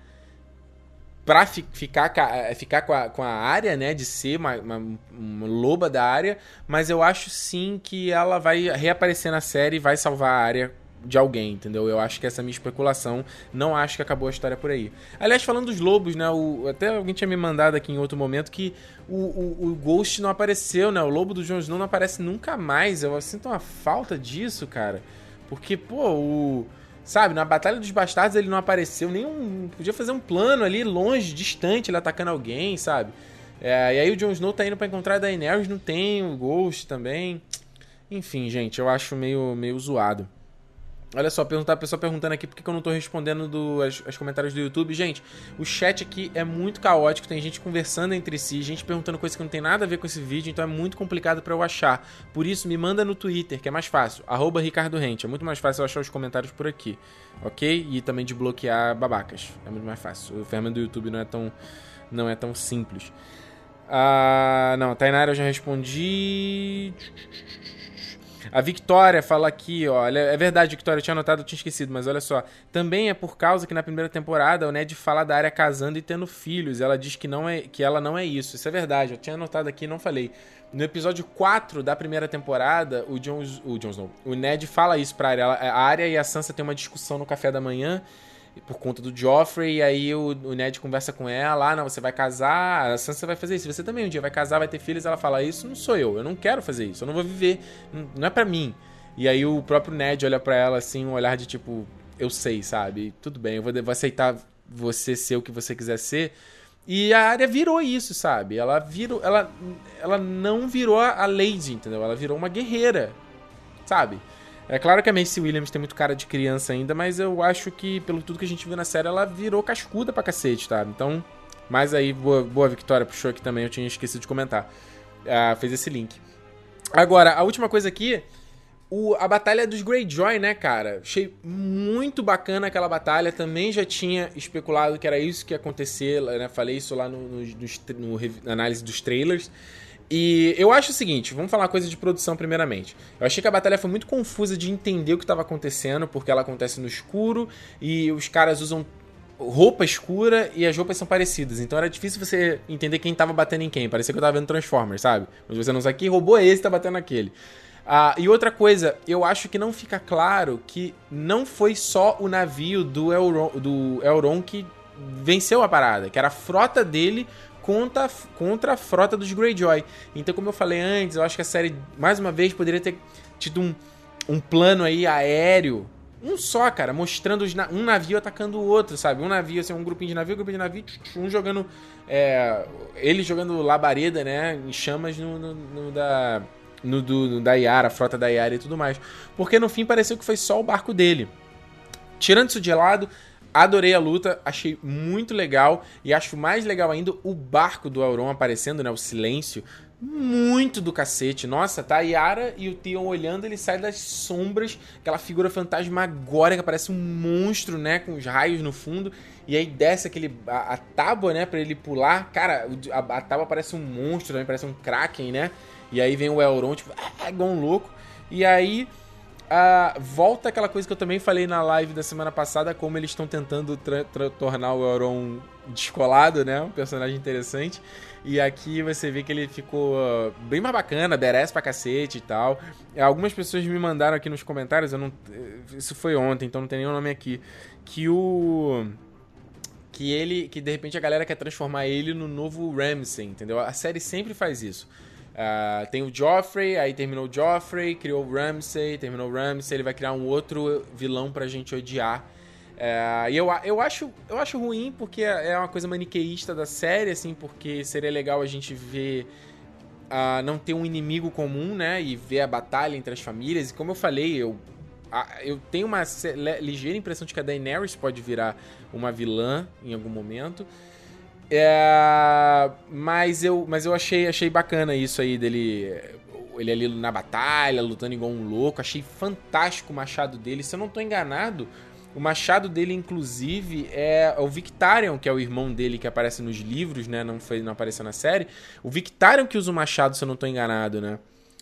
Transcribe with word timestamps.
pra 1.27 1.45
fi, 1.45 1.65
ficar, 1.73 2.13
eh, 2.17 2.55
ficar 2.55 2.83
com, 2.83 2.93
a, 2.93 3.09
com 3.09 3.21
a 3.21 3.27
área, 3.27 3.75
né? 3.75 3.93
De 3.93 4.05
ser 4.05 4.39
uma, 4.39 4.55
uma, 4.55 4.77
uma, 5.11 5.45
loba 5.45 5.89
da 5.89 6.01
área. 6.01 6.37
Mas 6.65 6.89
eu 6.89 7.03
acho 7.03 7.29
sim 7.29 7.81
que 7.83 8.09
ela 8.11 8.39
vai 8.39 8.69
reaparecer 8.69 9.29
na 9.29 9.41
série 9.41 9.75
e 9.75 9.79
vai 9.79 9.97
salvar 9.97 10.29
a 10.29 10.37
área 10.37 10.71
de 11.03 11.17
alguém, 11.17 11.53
entendeu? 11.53 11.87
Eu 11.89 11.99
acho 11.99 12.19
que 12.19 12.25
essa 12.25 12.39
é 12.39 12.41
a 12.41 12.45
minha 12.45 12.53
especulação. 12.53 13.25
Não 13.53 13.75
acho 13.75 13.97
que 13.97 14.01
acabou 14.01 14.27
a 14.27 14.31
história 14.31 14.55
por 14.55 14.71
aí. 14.71 14.89
Aliás, 15.19 15.43
falando 15.43 15.65
dos 15.65 15.81
lobos, 15.81 16.15
né? 16.15 16.29
O, 16.29 16.65
até 16.69 16.95
alguém 16.95 17.13
tinha 17.13 17.27
me 17.27 17.35
mandado 17.35 17.75
aqui 17.75 17.91
em 17.91 17.97
outro 17.97 18.17
momento 18.17 18.49
que 18.49 18.73
o, 19.09 19.17
o, 19.17 19.67
o 19.67 19.75
Ghost 19.75 20.21
não 20.21 20.29
apareceu, 20.29 20.93
né? 20.93 21.01
O 21.01 21.09
lobo 21.09 21.33
do 21.33 21.43
Jon 21.43 21.59
Snow 21.59 21.77
não 21.77 21.85
aparece 21.85 22.21
nunca 22.21 22.55
mais. 22.55 23.03
Eu 23.03 23.19
sinto 23.19 23.49
uma 23.49 23.59
falta 23.59 24.17
disso, 24.17 24.65
cara. 24.65 25.03
Porque, 25.49 25.75
pô, 25.75 26.13
o 26.13 26.67
Sabe, 27.07 27.33
na 27.33 27.45
Batalha 27.45 27.79
dos 27.79 27.89
Bastardos 27.89 28.35
ele 28.35 28.49
não 28.49 28.57
apareceu, 28.57 29.09
nenhum. 29.09 29.69
Podia 29.77 29.93
fazer 29.93 30.11
um 30.11 30.19
plano 30.19 30.65
ali, 30.65 30.83
longe, 30.83 31.33
distante, 31.33 31.89
ele 31.89 31.95
atacando 31.95 32.31
alguém, 32.31 32.75
sabe? 32.75 33.13
É, 33.61 33.95
e 33.95 33.99
aí 34.01 34.11
o 34.11 34.17
Jon 34.17 34.29
Snow 34.31 34.51
tá 34.51 34.67
indo 34.67 34.75
pra 34.75 34.87
encontrar 34.87 35.15
a 35.15 35.19
Daenerys, 35.19 35.69
não 35.69 35.79
tem 35.79 36.21
o 36.21 36.35
Ghost 36.35 36.85
também. 36.85 37.41
Enfim, 38.11 38.49
gente, 38.49 38.79
eu 38.79 38.89
acho 38.89 39.15
meio, 39.15 39.55
meio 39.55 39.79
zoado. 39.79 40.27
Olha 41.15 41.29
só, 41.29 41.41
a 41.41 41.75
pessoa 41.77 41.97
perguntando 41.97 42.33
aqui 42.33 42.45
por 42.45 42.53
que 42.53 42.69
eu 42.69 42.73
não 42.73 42.81
tô 42.81 42.89
respondendo 42.89 43.47
do, 43.47 43.81
as, 43.81 44.03
as, 44.05 44.17
comentários 44.17 44.53
do 44.53 44.59
YouTube. 44.59 44.93
Gente, 44.93 45.23
o 45.57 45.63
chat 45.63 46.03
aqui 46.03 46.29
é 46.35 46.43
muito 46.43 46.81
caótico, 46.81 47.27
tem 47.27 47.41
gente 47.41 47.61
conversando 47.61 48.13
entre 48.13 48.37
si, 48.37 48.61
gente 48.61 48.83
perguntando 48.83 49.17
coisas 49.17 49.35
que 49.35 49.41
não 49.41 49.49
tem 49.49 49.61
nada 49.61 49.85
a 49.85 49.87
ver 49.87 49.97
com 49.97 50.05
esse 50.05 50.19
vídeo, 50.19 50.51
então 50.51 50.63
é 50.63 50.67
muito 50.67 50.97
complicado 50.97 51.41
para 51.41 51.53
eu 51.53 51.63
achar. 51.63 52.05
Por 52.33 52.45
isso, 52.45 52.67
me 52.67 52.77
manda 52.77 53.05
no 53.05 53.15
Twitter, 53.15 53.61
que 53.61 53.69
é 53.69 53.71
mais 53.71 53.85
fácil, 53.85 54.21
arroba 54.27 54.59
Ricardo 54.59 54.97
Rente. 54.97 55.25
É 55.25 55.29
muito 55.29 55.45
mais 55.45 55.59
fácil 55.59 55.81
eu 55.81 55.85
achar 55.85 56.01
os 56.01 56.09
comentários 56.09 56.51
por 56.51 56.67
aqui, 56.67 56.99
ok? 57.41 57.87
E 57.89 58.01
também 58.01 58.25
de 58.25 58.33
bloquear 58.33 58.93
babacas. 58.93 59.49
É 59.65 59.69
muito 59.69 59.85
mais 59.85 59.99
fácil. 59.99 60.41
O 60.41 60.45
ferramenta 60.45 60.73
do 60.73 60.81
YouTube 60.81 61.09
não 61.09 61.19
é 61.19 61.25
tão, 61.25 61.51
não 62.11 62.29
é 62.29 62.35
tão 62.35 62.53
simples. 62.53 63.13
Ah, 63.89 64.75
não, 64.77 64.93
Tainara 64.93 65.31
eu 65.31 65.35
já 65.35 65.45
respondi. 65.45 66.93
A 68.51 68.61
Victoria 68.61 69.21
fala 69.21 69.47
aqui, 69.47 69.87
ó. 69.87 70.07
É 70.07 70.37
verdade, 70.37 70.75
Victoria, 70.75 70.99
eu 70.99 71.03
tinha 71.03 71.13
anotado, 71.13 71.41
eu 71.41 71.45
tinha 71.45 71.57
esquecido, 71.57 71.91
mas 71.91 72.07
olha 72.07 72.21
só. 72.21 72.43
Também 72.71 73.09
é 73.09 73.13
por 73.13 73.37
causa 73.37 73.65
que 73.67 73.73
na 73.73 73.83
primeira 73.83 74.09
temporada 74.09 74.67
o 74.67 74.71
Ned 74.71 74.93
fala 74.95 75.23
da 75.23 75.35
área 75.35 75.51
casando 75.51 75.97
e 75.97 76.01
tendo 76.01 76.27
filhos. 76.27 76.81
Ela 76.81 76.97
diz 76.97 77.15
que, 77.15 77.27
não 77.27 77.47
é, 77.47 77.61
que 77.61 77.83
ela 77.83 77.99
não 78.01 78.17
é 78.17 78.25
isso. 78.25 78.55
Isso 78.55 78.67
é 78.67 78.71
verdade, 78.71 79.13
eu 79.13 79.17
tinha 79.17 79.35
anotado 79.35 79.69
aqui 79.69 79.85
e 79.85 79.87
não 79.87 79.99
falei. 79.99 80.31
No 80.71 80.83
episódio 80.83 81.23
4 81.23 81.81
da 81.81 81.95
primeira 81.95 82.27
temporada, 82.27 83.05
o 83.07 83.17
Jon, 83.17 83.39
o 83.63 83.77
Snow, 83.77 84.11
o 84.25 84.35
Ned 84.35 84.67
fala 84.67 84.97
isso 84.97 85.15
pra 85.15 85.29
área. 85.29 85.45
A 85.45 85.79
área 85.79 86.07
e 86.07 86.17
a 86.17 86.23
Sansa 86.23 86.51
têm 86.51 86.63
uma 86.63 86.75
discussão 86.75 87.17
no 87.17 87.25
café 87.25 87.51
da 87.51 87.61
manhã 87.61 88.01
por 88.65 88.77
conta 88.77 89.01
do 89.01 89.15
Joffrey, 89.15 89.77
e 89.77 89.81
aí 89.81 90.15
o, 90.15 90.29
o, 90.43 90.53
Ned 90.53 90.79
conversa 90.79 91.13
com 91.13 91.27
ela, 91.27 91.71
ah, 91.71 91.75
não, 91.75 91.83
você 91.83 92.01
vai 92.01 92.11
casar, 92.11 92.91
a 92.91 92.97
Sansa 92.97 93.27
vai 93.27 93.35
fazer 93.35 93.55
isso, 93.55 93.71
você 93.71 93.83
também 93.83 94.05
um 94.05 94.09
dia 94.09 94.21
vai 94.21 94.31
casar, 94.31 94.59
vai 94.59 94.67
ter 94.67 94.79
filhos, 94.79 95.05
ela 95.05 95.17
fala, 95.17 95.43
isso 95.43 95.67
não 95.67 95.75
sou 95.75 95.97
eu, 95.97 96.17
eu 96.17 96.23
não 96.23 96.35
quero 96.35 96.61
fazer 96.61 96.85
isso, 96.85 97.03
eu 97.03 97.05
não 97.05 97.13
vou 97.13 97.23
viver, 97.23 97.59
não 98.15 98.27
é 98.27 98.29
para 98.29 98.45
mim. 98.45 98.73
E 99.17 99.27
aí 99.27 99.45
o 99.45 99.61
próprio 99.61 99.93
Ned 99.93 100.25
olha 100.25 100.39
para 100.39 100.55
ela 100.55 100.77
assim, 100.77 101.05
um 101.05 101.13
olhar 101.13 101.35
de 101.35 101.45
tipo, 101.45 101.87
eu 102.17 102.29
sei, 102.29 102.63
sabe, 102.63 103.13
tudo 103.21 103.39
bem, 103.39 103.55
eu 103.55 103.63
vou, 103.63 103.73
vou 103.73 103.91
aceitar 103.91 104.35
você 104.67 105.15
ser 105.15 105.35
o 105.35 105.41
que 105.41 105.51
você 105.51 105.75
quiser 105.75 105.97
ser. 105.97 106.33
E 106.87 107.13
a 107.13 107.29
área 107.29 107.47
virou 107.47 107.81
isso, 107.81 108.13
sabe? 108.13 108.57
Ela 108.57 108.79
virou, 108.79 109.21
ela, 109.21 109.51
ela 109.99 110.17
não 110.17 110.69
virou 110.69 110.99
a 110.99 111.25
Lady, 111.25 111.73
entendeu? 111.73 112.01
Ela 112.01 112.15
virou 112.15 112.37
uma 112.37 112.47
guerreira, 112.47 113.11
sabe? 113.85 114.17
É 114.69 114.77
claro 114.77 115.01
que 115.01 115.09
a 115.09 115.13
Macy 115.13 115.39
Williams 115.39 115.71
tem 115.71 115.79
muito 115.79 115.95
cara 115.95 116.15
de 116.15 116.25
criança 116.25 116.73
ainda, 116.73 116.93
mas 116.93 117.19
eu 117.19 117.41
acho 117.41 117.71
que, 117.71 118.01
pelo 118.01 118.21
tudo 118.21 118.37
que 118.37 118.45
a 118.45 118.47
gente 118.47 118.67
viu 118.67 118.75
na 118.75 118.83
série, 118.83 119.07
ela 119.07 119.23
virou 119.25 119.63
cascuda 119.63 120.11
pra 120.11 120.21
cacete, 120.21 120.67
tá? 120.67 120.85
Então, 120.87 121.23
mas 121.69 121.93
aí, 121.93 122.11
boa, 122.11 122.43
boa 122.43 122.67
Victoria 122.67 123.05
puxou 123.05 123.31
aqui 123.31 123.41
também, 123.41 123.63
eu 123.63 123.69
tinha 123.69 123.87
esquecido 123.87 124.21
de 124.21 124.27
comentar. 124.27 124.69
Uh, 125.23 125.55
fez 125.57 125.71
esse 125.71 125.89
link. 125.89 126.15
Agora, 126.91 127.33
a 127.33 127.43
última 127.43 127.67
coisa 127.69 127.87
aqui, 127.87 128.21
o, 128.89 129.15
a 129.15 129.27
batalha 129.27 129.67
dos 129.67 129.81
Greyjoy, 129.81 130.39
né, 130.39 130.53
cara? 130.53 130.99
Achei 131.01 131.33
muito 131.43 132.23
bacana 132.23 132.67
aquela 132.67 132.87
batalha. 132.87 133.31
Também 133.31 133.71
já 133.71 133.83
tinha 133.83 134.29
especulado 134.35 134.97
que 134.97 135.05
era 135.05 135.19
isso 135.19 135.45
que 135.45 135.53
ia 135.53 135.57
acontecer, 135.57 136.21
né? 136.21 136.47
Falei 136.47 136.77
isso 136.77 136.95
lá 136.95 137.09
no, 137.09 137.17
no, 137.17 137.45
no, 137.45 138.17
no 138.17 138.51
análise 138.51 138.83
dos 138.83 139.01
trailers. 139.01 139.51
E 140.09 140.55
eu 140.57 140.71
acho 140.71 140.91
o 140.91 140.93
seguinte, 140.93 141.33
vamos 141.33 141.51
falar 141.51 141.67
coisa 141.67 141.89
de 141.89 141.97
produção 141.97 142.35
primeiramente. 142.35 142.95
Eu 143.19 143.27
achei 143.27 143.41
que 143.41 143.47
a 143.47 143.51
batalha 143.51 143.77
foi 143.77 143.89
muito 143.89 144.07
confusa 144.07 144.57
de 144.57 144.71
entender 144.71 145.13
o 145.13 145.17
que 145.17 145.23
estava 145.25 145.41
acontecendo, 145.41 146.07
porque 146.07 146.31
ela 146.31 146.41
acontece 146.41 146.79
no 146.79 146.87
escuro 146.87 147.49
e 147.81 148.11
os 148.11 148.27
caras 148.27 148.61
usam 148.61 148.85
roupa 149.39 149.85
escura 149.85 150.49
e 150.55 150.65
as 150.65 150.75
roupas 150.75 150.97
são 150.97 151.05
parecidas. 151.05 151.59
Então 151.59 151.77
era 151.77 151.89
difícil 151.89 152.23
você 152.23 152.59
entender 152.67 152.99
quem 152.99 153.13
tava 153.13 153.33
batendo 153.33 153.63
em 153.63 153.69
quem. 153.69 153.89
Parecia 153.89 154.13
que 154.13 154.17
eu 154.17 154.21
tava 154.21 154.39
vendo 154.39 154.47
Transformers, 154.47 155.01
sabe? 155.01 155.27
Mas 155.47 155.57
você 155.57 155.71
não 155.71 155.81
sabe 155.81 155.97
que 155.97 156.07
robô 156.07 156.37
é 156.37 156.45
esse 156.45 156.61
tá 156.61 156.69
batendo 156.69 156.93
naquele. 156.93 157.31
Ah, 157.85 158.15
e 158.17 158.27
outra 158.27 158.51
coisa, 158.51 158.97
eu 159.07 159.23
acho 159.23 159.47
que 159.47 159.57
não 159.57 159.71
fica 159.71 159.99
claro 159.99 160.61
que 160.67 160.93
não 161.09 161.45
foi 161.45 161.75
só 161.75 162.17
o 162.19 162.27
navio 162.27 162.83
do 162.83 163.13
Elron, 163.13 163.49
do 163.55 164.01
Elron 164.03 164.41
que 164.41 164.65
venceu 165.23 165.61
a 165.61 165.69
parada, 165.69 166.09
que 166.09 166.17
era 166.17 166.27
a 166.27 166.31
frota 166.31 166.83
dele 166.83 167.27
contra, 167.67 168.09
contra 168.37 168.73
a 168.73 168.77
frota 168.77 169.17
dos 169.17 169.33
Greyjoy. 169.33 169.83
Então, 170.15 170.33
como 170.33 170.47
eu 170.47 170.53
falei 170.53 170.79
antes, 170.79 171.17
eu 171.17 171.21
acho 171.21 171.35
que 171.35 171.41
a 171.41 171.45
série, 171.45 171.75
mais 171.99 172.17
uma 172.17 172.31
vez, 172.31 172.53
poderia 172.53 172.79
ter 172.79 172.97
tido 173.37 173.59
um, 173.59 173.75
um 174.29 174.39
plano 174.39 174.85
aí 174.85 175.05
aéreo. 175.05 175.85
Um 176.23 176.37
só, 176.37 176.71
cara, 176.71 176.93
mostrando 176.93 177.45
um 177.69 177.83
navio 177.83 178.17
atacando 178.17 178.57
o 178.57 178.65
outro, 178.65 178.95
sabe? 178.95 179.21
Um 179.21 179.27
navio, 179.27 179.59
assim, 179.59 179.73
um 179.73 179.83
grupinho 179.83 180.07
de 180.07 180.15
navio, 180.15 180.33
um 180.33 180.37
grupinho 180.37 180.53
de 180.53 180.63
navio, 180.63 180.85
um 181.17 181.29
jogando. 181.29 181.65
É, 182.07 182.65
ele 182.95 183.21
jogando 183.21 183.61
labareda, 183.61 184.23
né? 184.23 184.57
Em 184.65 184.71
chamas 184.71 185.17
no, 185.17 185.37
no, 185.37 185.53
no 185.53 185.91
da. 185.91 186.41
No, 186.83 187.01
do, 187.01 187.27
no 187.27 187.41
da 187.41 187.53
Yara, 187.55 187.87
a 187.87 187.91
frota 187.91 188.17
da 188.17 188.27
Yara 188.27 188.55
e 188.55 188.59
tudo 188.59 188.77
mais. 188.77 188.99
Porque 189.35 189.59
no 189.59 189.67
fim 189.67 189.85
pareceu 189.85 190.15
que 190.15 190.23
foi 190.23 190.37
só 190.37 190.59
o 190.59 190.63
barco 190.63 190.93
dele. 190.93 191.27
Tirando 192.17 192.49
isso 192.49 192.61
de 192.61 192.73
lado, 192.73 193.09
Adorei 193.63 193.91
a 193.91 193.99
luta, 193.99 194.39
achei 194.45 194.77
muito 194.83 195.33
legal 195.33 195.83
e 196.03 196.13
acho 196.13 196.37
mais 196.37 196.63
legal 196.63 196.91
ainda 196.91 197.11
o 197.23 197.33
barco 197.33 197.89
do 197.89 198.03
Auron 198.03 198.29
aparecendo, 198.29 198.83
né? 198.83 198.91
O 198.91 198.97
silêncio. 198.97 199.63
Muito 199.99 200.79
do 200.79 200.93
cacete. 200.93 201.47
Nossa, 201.47 201.81
tá 201.81 201.97
a 201.97 202.01
Yara 202.01 202.53
e 202.55 202.69
o 202.69 202.75
Theon 202.75 203.03
olhando, 203.03 203.45
ele 203.45 203.57
sai 203.57 203.79
das 203.79 203.95
sombras, 203.95 204.77
aquela 204.99 205.17
figura 205.17 205.49
fantasmagórica, 205.49 206.61
parece 206.61 206.91
um 206.91 206.95
monstro, 206.95 207.79
né? 207.79 207.97
Com 207.97 208.13
os 208.13 208.25
raios 208.27 208.61
no 208.61 208.71
fundo. 208.71 209.11
E 209.47 209.57
aí 209.57 209.65
desce 209.65 210.05
aquele. 210.05 210.31
a, 210.45 210.73
a 210.73 210.77
tábua, 210.77 211.33
né? 211.33 211.47
Pra 211.47 211.59
ele 211.59 211.73
pular. 211.73 212.31
Cara, 212.31 212.69
a, 212.91 212.99
a 212.99 213.21
tábua 213.21 213.47
parece 213.47 213.75
um 213.75 213.79
monstro 213.79 214.33
também, 214.33 214.45
parece 214.45 214.67
um 214.67 214.73
Kraken, 214.73 215.31
né? 215.31 215.49
E 215.91 215.99
aí 215.99 216.15
vem 216.15 216.29
o 216.29 216.39
Elrond, 216.39 216.75
tipo, 216.75 216.93
é 217.25 217.29
igual 217.29 217.49
um 217.49 217.59
louco. 217.59 217.89
E 218.29 218.45
aí 218.45 218.87
Uh, 219.47 219.97
volta 220.01 220.49
aquela 220.49 220.67
coisa 220.67 220.85
que 220.85 220.91
eu 220.91 220.97
também 220.97 221.19
falei 221.19 221.47
na 221.47 221.61
live 221.61 221.93
da 221.93 222.03
semana 222.03 222.31
passada, 222.31 222.73
como 222.73 222.97
eles 222.97 223.11
estão 223.11 223.25
tentando 223.25 223.79
tornar 224.37 224.73
o 224.73 224.83
Euron 224.83 225.39
descolado, 225.67 226.43
né? 226.43 226.61
Um 226.61 226.69
personagem 226.69 227.15
interessante. 227.15 227.81
E 228.25 228.41
aqui 228.41 228.81
você 228.81 229.09
vê 229.09 229.23
que 229.23 229.31
ele 229.31 229.47
ficou 229.47 229.95
uh, 229.95 230.33
bem 230.49 230.59
mais 230.59 230.73
bacana, 230.73 231.15
merece 231.15 231.53
pra 231.53 231.61
cacete 231.61 232.17
e 232.17 232.21
tal. 232.21 232.59
Algumas 232.99 233.31
pessoas 233.31 233.63
me 233.63 233.79
mandaram 233.79 234.17
aqui 234.17 234.29
nos 234.29 234.43
comentários, 234.43 234.91
eu 234.91 234.99
não, 234.99 235.13
isso 235.77 235.95
foi 235.95 236.15
ontem, 236.17 236.45
então 236.45 236.59
não 236.59 236.67
tem 236.67 236.79
nenhum 236.79 236.91
nome 236.91 237.09
aqui, 237.09 237.39
que 237.85 238.09
o 238.09 238.85
que 239.93 240.11
ele, 240.11 240.47
que 240.47 240.61
de 240.61 240.71
repente 240.71 240.95
a 240.97 240.99
galera 240.99 241.25
quer 241.25 241.35
transformar 241.35 241.87
ele 241.87 242.13
no 242.13 242.27
novo 242.27 242.69
Ramsay, 242.69 243.25
entendeu? 243.25 243.59
A 243.59 243.73
série 243.73 243.99
sempre 243.99 244.33
faz 244.33 244.61
isso. 244.61 244.87
Uh, 245.37 245.85
tem 245.91 246.01
o 246.01 246.11
Joffrey, 246.11 246.77
aí 246.77 246.95
terminou 246.95 247.27
o 247.27 247.31
Joffrey, 247.31 247.93
criou 247.93 248.25
o 248.25 248.33
Ramsay, 248.33 248.97
terminou 248.97 249.29
o 249.29 249.31
Ramsay, 249.31 249.75
ele 249.75 249.83
vai 249.83 249.93
criar 249.93 250.11
um 250.11 250.25
outro 250.25 250.83
vilão 250.95 251.31
pra 251.31 251.45
gente 251.47 251.75
odiar. 251.75 252.25
Uh, 252.75 253.29
e 253.29 253.37
eu, 253.37 253.47
eu, 253.63 253.79
acho, 253.79 254.11
eu 254.27 254.39
acho 254.39 254.57
ruim 254.57 254.91
porque 254.97 255.21
é 255.21 255.55
uma 255.55 255.67
coisa 255.67 255.87
maniqueísta 255.87 256.55
da 256.55 256.65
série, 256.65 257.11
assim, 257.11 257.35
porque 257.35 257.85
seria 257.85 258.09
legal 258.09 258.41
a 258.41 258.47
gente 258.47 258.73
ver. 258.73 259.27
Uh, 260.07 260.41
não 260.41 260.57
ter 260.57 260.73
um 260.73 260.85
inimigo 260.85 261.29
comum, 261.29 261.75
né? 261.75 262.01
E 262.01 262.15
ver 262.15 262.39
a 262.41 262.47
batalha 262.47 262.95
entre 262.95 263.13
as 263.13 263.19
famílias. 263.19 263.69
E 263.69 263.73
como 263.73 263.91
eu 263.91 263.95
falei, 263.95 264.37
eu, 264.37 264.55
eu 265.43 265.59
tenho 265.69 265.85
uma 265.85 266.01
ligeira 266.61 266.97
impressão 266.97 267.27
de 267.27 267.33
que 267.33 267.39
a 267.39 267.43
Daenerys 267.43 267.95
pode 267.95 268.21
virar 268.21 268.55
uma 268.93 269.11
vilã 269.11 269.67
em 269.83 269.93
algum 269.93 270.09
momento. 270.09 270.65
É, 271.49 272.69
mas 272.89 273.43
eu, 273.43 273.65
mas 273.67 273.85
eu 273.85 273.93
achei, 273.93 274.27
achei 274.27 274.49
bacana 274.49 274.95
isso 274.95 275.21
aí 275.21 275.37
dele. 275.37 275.93
Ele 276.57 276.71
ali 276.71 276.87
na 276.87 277.11
batalha, 277.11 277.81
lutando 277.81 278.13
igual 278.13 278.31
um 278.31 278.49
louco. 278.49 278.81
Achei 278.81 279.01
fantástico 279.01 279.93
o 279.93 279.95
machado 279.95 280.37
dele. 280.37 280.63
Se 280.63 280.75
eu 280.75 280.79
não 280.79 280.89
tô 280.89 280.99
enganado, 280.99 281.67
o 282.15 282.19
machado 282.19 282.67
dele, 282.67 282.93
inclusive, 282.93 283.87
é 283.91 284.35
o 284.39 284.47
Victarion, 284.47 285.19
que 285.19 285.29
é 285.29 285.31
o 285.31 285.39
irmão 285.39 285.71
dele 285.71 285.99
que 285.99 286.07
aparece 286.07 286.41
nos 286.41 286.57
livros, 286.57 287.07
né? 287.07 287.23
Não, 287.23 287.39
foi, 287.39 287.61
não 287.61 287.73
apareceu 287.73 288.03
na 288.03 288.11
série. 288.11 288.47
O 288.81 288.89
Victarion 288.89 289.45
que 289.45 289.55
usa 289.55 289.69
o 289.69 289.73
machado, 289.73 290.17
se 290.17 290.23
eu 290.23 290.27
não 290.27 290.35
tô 290.35 290.47
enganado, 290.47 290.99
né? 290.99 291.19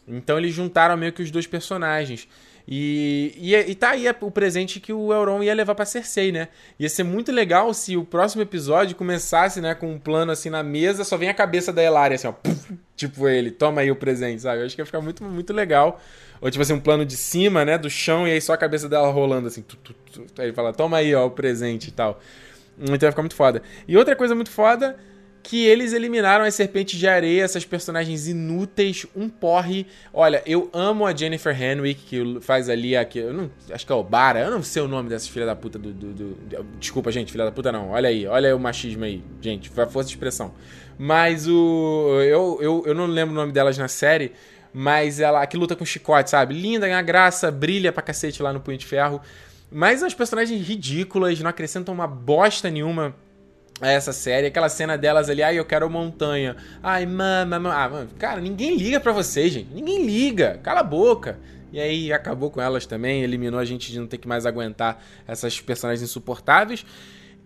Então 0.07 0.37
eles 0.37 0.53
juntaram 0.53 0.95
meio 0.95 1.11
que 1.11 1.21
os 1.21 1.29
dois 1.29 1.45
personagens. 1.45 2.27
E, 2.67 3.33
e, 3.37 3.55
e 3.55 3.75
tá 3.75 3.91
aí 3.91 4.05
o 4.21 4.31
presente 4.31 4.79
que 4.79 4.91
o 4.91 5.13
Elron 5.13 5.43
ia 5.43 5.53
levar 5.53 5.75
pra 5.75 5.85
Cersei, 5.85 6.31
né? 6.31 6.47
Ia 6.79 6.89
ser 6.89 7.03
muito 7.03 7.31
legal 7.31 7.73
se 7.73 7.95
o 7.95 8.03
próximo 8.03 8.41
episódio 8.41 8.95
começasse, 8.95 9.61
né, 9.61 9.75
com 9.75 9.93
um 9.93 9.99
plano 9.99 10.31
assim 10.31 10.49
na 10.49 10.63
mesa, 10.63 11.03
só 11.03 11.15
vem 11.15 11.29
a 11.29 11.33
cabeça 11.33 11.71
da 11.71 11.83
Elaria, 11.83 12.15
assim, 12.15 12.27
ó. 12.27 12.33
tipo 12.95 13.27
ele, 13.27 13.51
toma 13.51 13.81
aí 13.81 13.91
o 13.91 13.95
presente, 13.95 14.41
sabe? 14.41 14.61
Eu 14.61 14.65
acho 14.65 14.75
que 14.75 14.81
ia 14.81 14.85
ficar 14.85 15.01
muito, 15.01 15.23
muito 15.23 15.53
legal. 15.53 16.01
Ou 16.41 16.49
tipo 16.49 16.61
assim, 16.61 16.73
um 16.73 16.79
plano 16.79 17.05
de 17.05 17.15
cima, 17.15 17.63
né, 17.63 17.77
do 17.77 17.89
chão, 17.89 18.27
e 18.27 18.31
aí 18.31 18.41
só 18.41 18.53
a 18.53 18.57
cabeça 18.57 18.89
dela 18.89 19.09
rolando 19.11 19.47
assim. 19.47 19.61
Tu, 19.61 19.77
tu, 19.77 19.93
tu, 20.11 20.25
aí 20.39 20.47
ele 20.47 20.53
fala, 20.53 20.73
toma 20.73 20.97
aí, 20.97 21.13
ó, 21.13 21.25
o 21.27 21.31
presente 21.31 21.89
e 21.89 21.91
tal. 21.91 22.19
Então 22.79 23.07
ia 23.07 23.11
ficar 23.11 23.21
muito 23.21 23.35
foda. 23.35 23.61
E 23.87 23.95
outra 23.95 24.15
coisa 24.15 24.33
muito 24.33 24.49
foda 24.49 24.97
que 25.45 25.63
eles 25.63 25.93
eliminaram 25.93 26.43
as 26.43 26.55
serpentes 26.55 26.97
de 26.97 27.07
areia, 27.07 27.43
essas 27.43 27.63
personagens 27.63 28.27
inúteis, 28.27 29.05
um 29.15 29.29
porre. 29.29 29.85
Olha, 30.11 30.41
eu 30.43 30.71
amo 30.73 31.05
a 31.05 31.15
Jennifer 31.15 31.55
Henwick, 31.55 32.01
que 32.03 32.41
faz 32.41 32.67
ali 32.67 32.97
aqui. 32.97 33.19
Eu 33.19 33.31
não, 33.31 33.51
acho 33.69 33.85
que 33.85 33.91
é 33.91 33.95
o 33.95 34.03
Bara, 34.03 34.39
eu 34.39 34.49
não 34.49 34.63
sei 34.63 34.81
o 34.81 34.87
nome 34.87 35.07
dessas 35.07 35.27
filha 35.27 35.45
da 35.45 35.55
puta 35.55 35.77
do, 35.77 35.93
do, 35.93 36.13
do, 36.13 36.63
Desculpa, 36.79 37.11
gente, 37.11 37.31
filha 37.31 37.45
da 37.45 37.51
puta 37.51 37.71
não. 37.71 37.91
Olha 37.91 38.09
aí, 38.09 38.25
olha 38.25 38.47
aí 38.47 38.53
o 38.55 38.59
machismo 38.59 39.03
aí, 39.03 39.23
gente, 39.39 39.69
força 39.69 40.05
de 40.05 40.15
expressão. 40.15 40.51
Mas 40.97 41.47
o. 41.47 42.19
Eu, 42.23 42.57
eu, 42.59 42.83
eu 42.87 42.95
não 42.95 43.05
lembro 43.05 43.31
o 43.31 43.37
nome 43.37 43.51
delas 43.51 43.77
na 43.77 43.87
série, 43.87 44.31
mas 44.73 45.19
ela 45.19 45.45
que 45.45 45.55
luta 45.55 45.75
com 45.75 45.85
chicote, 45.85 46.31
sabe? 46.31 46.55
Linda, 46.55 46.87
ganha 46.87 47.03
graça, 47.03 47.51
brilha 47.51 47.93
pra 47.93 48.01
cacete 48.01 48.41
lá 48.41 48.51
no 48.51 48.59
Punho 48.59 48.79
de 48.79 48.85
Ferro. 48.87 49.21
Mas 49.71 50.01
as 50.01 50.13
personagens 50.15 50.67
ridículas, 50.67 51.39
não 51.39 51.51
acrescentam 51.51 51.93
uma 51.93 52.07
bosta 52.07 52.71
nenhuma 52.71 53.13
a 53.81 53.89
essa 53.89 54.13
série. 54.13 54.47
Aquela 54.47 54.69
cena 54.69 54.97
delas 54.97 55.29
ali, 55.29 55.43
ai, 55.43 55.59
eu 55.59 55.65
quero 55.65 55.89
montanha. 55.89 56.55
Ai, 56.81 57.05
mama, 57.05 57.59
mama. 57.59 57.75
Ah, 57.75 57.89
mano, 57.89 58.09
cara, 58.17 58.39
ninguém 58.41 58.77
liga 58.77 58.99
pra 58.99 59.11
vocês, 59.11 59.51
gente. 59.53 59.73
Ninguém 59.73 60.05
liga. 60.05 60.59
Cala 60.63 60.79
a 60.79 60.83
boca. 60.83 61.39
E 61.73 61.79
aí 61.79 62.13
acabou 62.13 62.49
com 62.49 62.61
elas 62.61 62.85
também, 62.85 63.21
eliminou 63.21 63.59
a 63.59 63.65
gente 63.65 63.91
de 63.91 63.99
não 63.99 64.07
ter 64.07 64.17
que 64.17 64.27
mais 64.27 64.45
aguentar 64.45 65.03
essas 65.27 65.59
personagens 65.59 66.01
insuportáveis. 66.09 66.85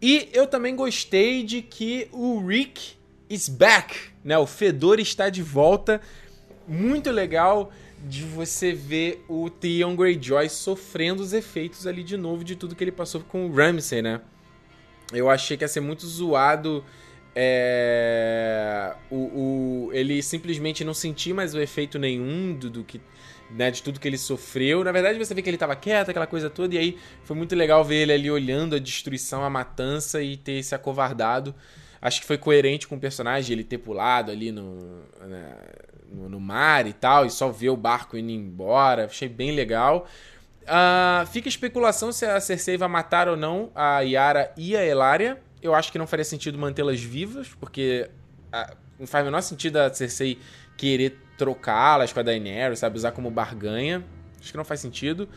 E 0.02 0.30
eu 0.32 0.46
também 0.46 0.76
gostei 0.76 1.44
de 1.44 1.62
que 1.64 2.08
o 2.12 2.46
Rick 2.46 2.94
is 3.30 3.50
back, 3.50 3.96
né? 4.24 4.38
O 4.38 4.46
Fedor 4.46 5.00
está 5.00 5.30
de 5.30 5.42
volta. 5.42 6.00
Muito 6.68 7.10
legal. 7.10 7.72
de 8.08 8.24
você 8.24 8.72
ver 8.72 9.24
o 9.28 9.50
Theon 9.50 9.96
Greyjoy 9.96 10.48
sofrendo 10.50 11.22
os 11.22 11.34
efeitos 11.34 11.86
ali 11.86 12.04
de 12.04 12.16
novo 12.16 12.44
de 12.44 12.56
tudo 12.56 12.76
que 12.76 12.84
ele 12.84 12.92
passou 12.92 13.22
com 13.22 13.48
o 13.48 13.54
Ramsay, 13.54 14.02
né? 14.02 14.22
Eu 15.14 15.30
achei 15.30 15.58
que 15.58 15.64
ia 15.64 15.68
ser 15.68 15.80
muito 15.80 16.06
zoado 16.06 16.84
é, 17.36 18.96
o, 19.10 19.16
o, 19.16 19.90
ele 19.94 20.22
simplesmente 20.22 20.84
não 20.84 20.94
sentir 20.94 21.34
mais 21.34 21.54
o 21.54 21.60
efeito 21.62 22.00
nenhum 22.00 22.54
do, 22.54 22.70
do 22.70 22.84
que 22.84 23.00
né, 23.52 23.72
de 23.72 23.82
tudo 23.82 24.00
que 24.00 24.08
ele 24.08 24.18
sofreu. 24.18 24.84
Na 24.84 24.92
verdade, 24.92 25.18
você 25.18 25.34
vê 25.34 25.42
que 25.42 25.50
ele 25.50 25.56
estava 25.56 25.76
quieto, 25.76 26.10
aquela 26.10 26.28
coisa 26.28 26.50
toda, 26.50 26.76
e 26.76 26.78
aí 26.78 26.98
foi 27.24 27.36
muito 27.36 27.56
legal 27.56 27.84
ver 27.84 28.04
ele 28.04 28.14
ali 28.14 28.32
olhando 28.32 28.76
a 28.76 28.80
destruição, 28.80 29.44
a 29.44 29.50
matança 29.50 30.22
e 30.22 30.38
ter 30.38 30.62
se 30.64 30.76
acovardado. 30.76 31.56
Acho 32.02 32.22
que 32.22 32.28
foi 32.28 32.38
coerente 32.38 32.88
com 32.88 32.96
o 32.96 33.00
personagem, 33.00 33.54
ele 33.54 33.64
ter 33.64 33.78
pulado 33.78 34.32
ali 34.32 34.52
no, 34.52 35.02
né, 35.22 35.54
no, 36.12 36.30
no, 36.30 36.40
mar 36.40 36.88
e 36.88 36.94
tal, 36.94 37.26
e 37.26 37.30
só 37.30 37.50
ver 37.50 37.70
o 37.70 37.78
barco 37.78 38.18
indo 38.18 38.32
embora. 38.32 39.06
Achei 39.06 39.28
bem 39.28 39.52
legal. 39.52 40.08
Uh, 40.70 41.26
fica 41.26 41.50
especulação 41.50 42.12
se 42.12 42.26
a 42.26 42.40
Cersei 42.40 42.78
vai 42.78 42.88
matar 42.88 43.28
ou 43.28 43.36
não 43.36 43.72
a 43.74 44.02
Yara 44.02 44.54
e 44.56 44.78
a 44.78 44.86
Elaria. 44.86 45.42
Eu 45.62 45.74
acho 45.74 45.92
que 45.92 45.98
não 45.98 46.06
faria 46.06 46.24
sentido 46.24 46.60
mantê-las 46.60 47.02
vivas, 47.02 47.50
porque 47.60 48.08
uh, 48.54 48.78
não 49.00 49.08
faz 49.08 49.24
o 49.24 49.26
menor 49.26 49.42
sentido 49.42 49.78
a 49.78 49.92
Cersei 49.92 50.40
querer 50.78 51.20
trocá-las 51.38 52.14
com 52.14 52.20
a 52.20 52.24
Daenerys, 52.24 52.80
sabe? 52.80 52.98
Usar 52.98 53.12
como 53.14 53.32
barganha. 53.32 54.06
Acho 54.40 54.52
que 54.52 54.58
não 54.58 54.64
faz 54.64 54.80
sentido. 54.80 55.28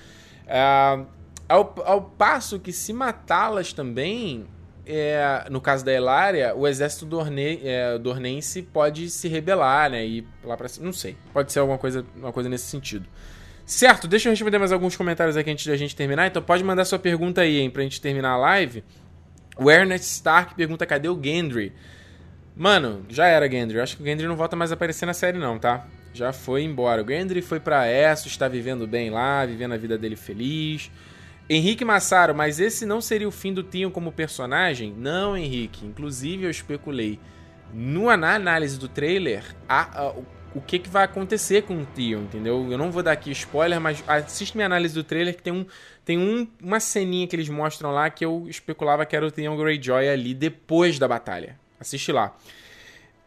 Uh, 0.44 1.06
ao, 1.48 1.74
ao 1.84 2.02
passo 2.02 2.60
que 2.60 2.72
se 2.72 2.92
matá-las 2.92 3.72
também, 3.72 4.46
é, 4.84 5.46
no 5.50 5.60
caso 5.60 5.84
da 5.84 5.92
Elária, 5.92 6.54
o 6.54 6.66
exército 6.66 7.06
dorne, 7.06 7.60
é, 7.62 7.98
dornense 7.98 8.62
pode 8.62 9.08
se 9.10 9.28
rebelar, 9.28 9.90
né? 9.90 10.04
E 10.04 10.26
lá 10.44 10.56
cima. 10.68 10.86
Não 10.86 10.92
sei. 10.92 11.16
Pode 11.32 11.52
ser 11.52 11.60
alguma 11.60 11.78
coisa, 11.78 12.04
uma 12.16 12.32
coisa 12.32 12.48
nesse 12.48 12.66
sentido. 12.66 13.06
Certo, 13.72 14.06
deixa 14.06 14.28
eu 14.28 14.32
responder 14.32 14.58
mais 14.58 14.70
alguns 14.70 14.94
comentários 14.94 15.34
aqui 15.34 15.50
antes 15.50 15.64
de 15.64 15.72
a 15.72 15.76
gente 15.78 15.96
terminar. 15.96 16.26
Então 16.26 16.42
pode 16.42 16.62
mandar 16.62 16.84
sua 16.84 16.98
pergunta 16.98 17.40
aí, 17.40 17.58
hein, 17.58 17.70
pra 17.70 17.82
gente 17.82 18.02
terminar 18.02 18.32
a 18.32 18.36
live. 18.36 18.84
O 19.56 19.70
Ernest 19.70 20.06
Stark 20.12 20.54
pergunta: 20.54 20.84
cadê 20.84 21.08
o 21.08 21.18
Gendry? 21.20 21.72
Mano, 22.54 23.02
já 23.08 23.26
era 23.26 23.50
Gendry. 23.50 23.78
Eu 23.78 23.82
acho 23.82 23.96
que 23.96 24.02
o 24.02 24.04
Gendry 24.04 24.26
não 24.26 24.36
volta 24.36 24.54
mais 24.54 24.70
a 24.70 24.74
aparecer 24.74 25.06
na 25.06 25.14
série, 25.14 25.38
não, 25.38 25.58
tá? 25.58 25.86
Já 26.12 26.34
foi 26.34 26.64
embora. 26.64 27.02
O 27.02 27.08
Gendry 27.08 27.40
foi 27.40 27.58
pra 27.58 27.90
Essos, 27.90 28.32
está 28.32 28.46
vivendo 28.46 28.86
bem 28.86 29.08
lá, 29.08 29.46
vivendo 29.46 29.72
a 29.72 29.78
vida 29.78 29.96
dele 29.96 30.16
feliz. 30.16 30.90
Henrique 31.48 31.82
Massaro, 31.82 32.34
mas 32.34 32.60
esse 32.60 32.84
não 32.84 33.00
seria 33.00 33.26
o 33.26 33.32
fim 33.32 33.54
do 33.54 33.62
Tion 33.62 33.90
como 33.90 34.12
personagem? 34.12 34.94
Não, 34.94 35.34
Henrique. 35.34 35.86
Inclusive, 35.86 36.44
eu 36.44 36.50
especulei 36.50 37.18
na 37.72 38.34
análise 38.34 38.78
do 38.78 38.86
trailer 38.86 39.42
a, 39.66 40.08
a, 40.08 40.14
o 40.54 40.60
que, 40.60 40.78
que 40.78 40.88
vai 40.88 41.04
acontecer 41.04 41.62
com 41.62 41.74
o 41.80 41.86
Tion, 41.86 42.20
entendeu? 42.20 42.70
Eu 42.70 42.76
não 42.76 42.90
vou 42.90 43.02
dar 43.02 43.12
aqui 43.12 43.30
spoiler, 43.30 43.80
mas 43.80 44.04
assiste 44.06 44.54
minha 44.54 44.66
análise 44.66 44.94
do 44.94 45.02
trailer 45.02 45.34
que 45.34 45.42
tem, 45.42 45.52
um, 45.52 45.66
tem 46.04 46.18
um, 46.18 46.46
uma 46.62 46.78
ceninha 46.78 47.26
que 47.26 47.34
eles 47.34 47.48
mostram 47.48 47.90
lá 47.90 48.10
que 48.10 48.24
eu 48.24 48.46
especulava 48.48 49.06
que 49.06 49.16
era 49.16 49.26
o 49.26 49.30
Tion 49.30 49.56
Greyjoy 49.56 50.08
ali 50.08 50.34
depois 50.34 50.98
da 50.98 51.08
batalha. 51.08 51.58
Assiste 51.80 52.12
lá. 52.12 52.36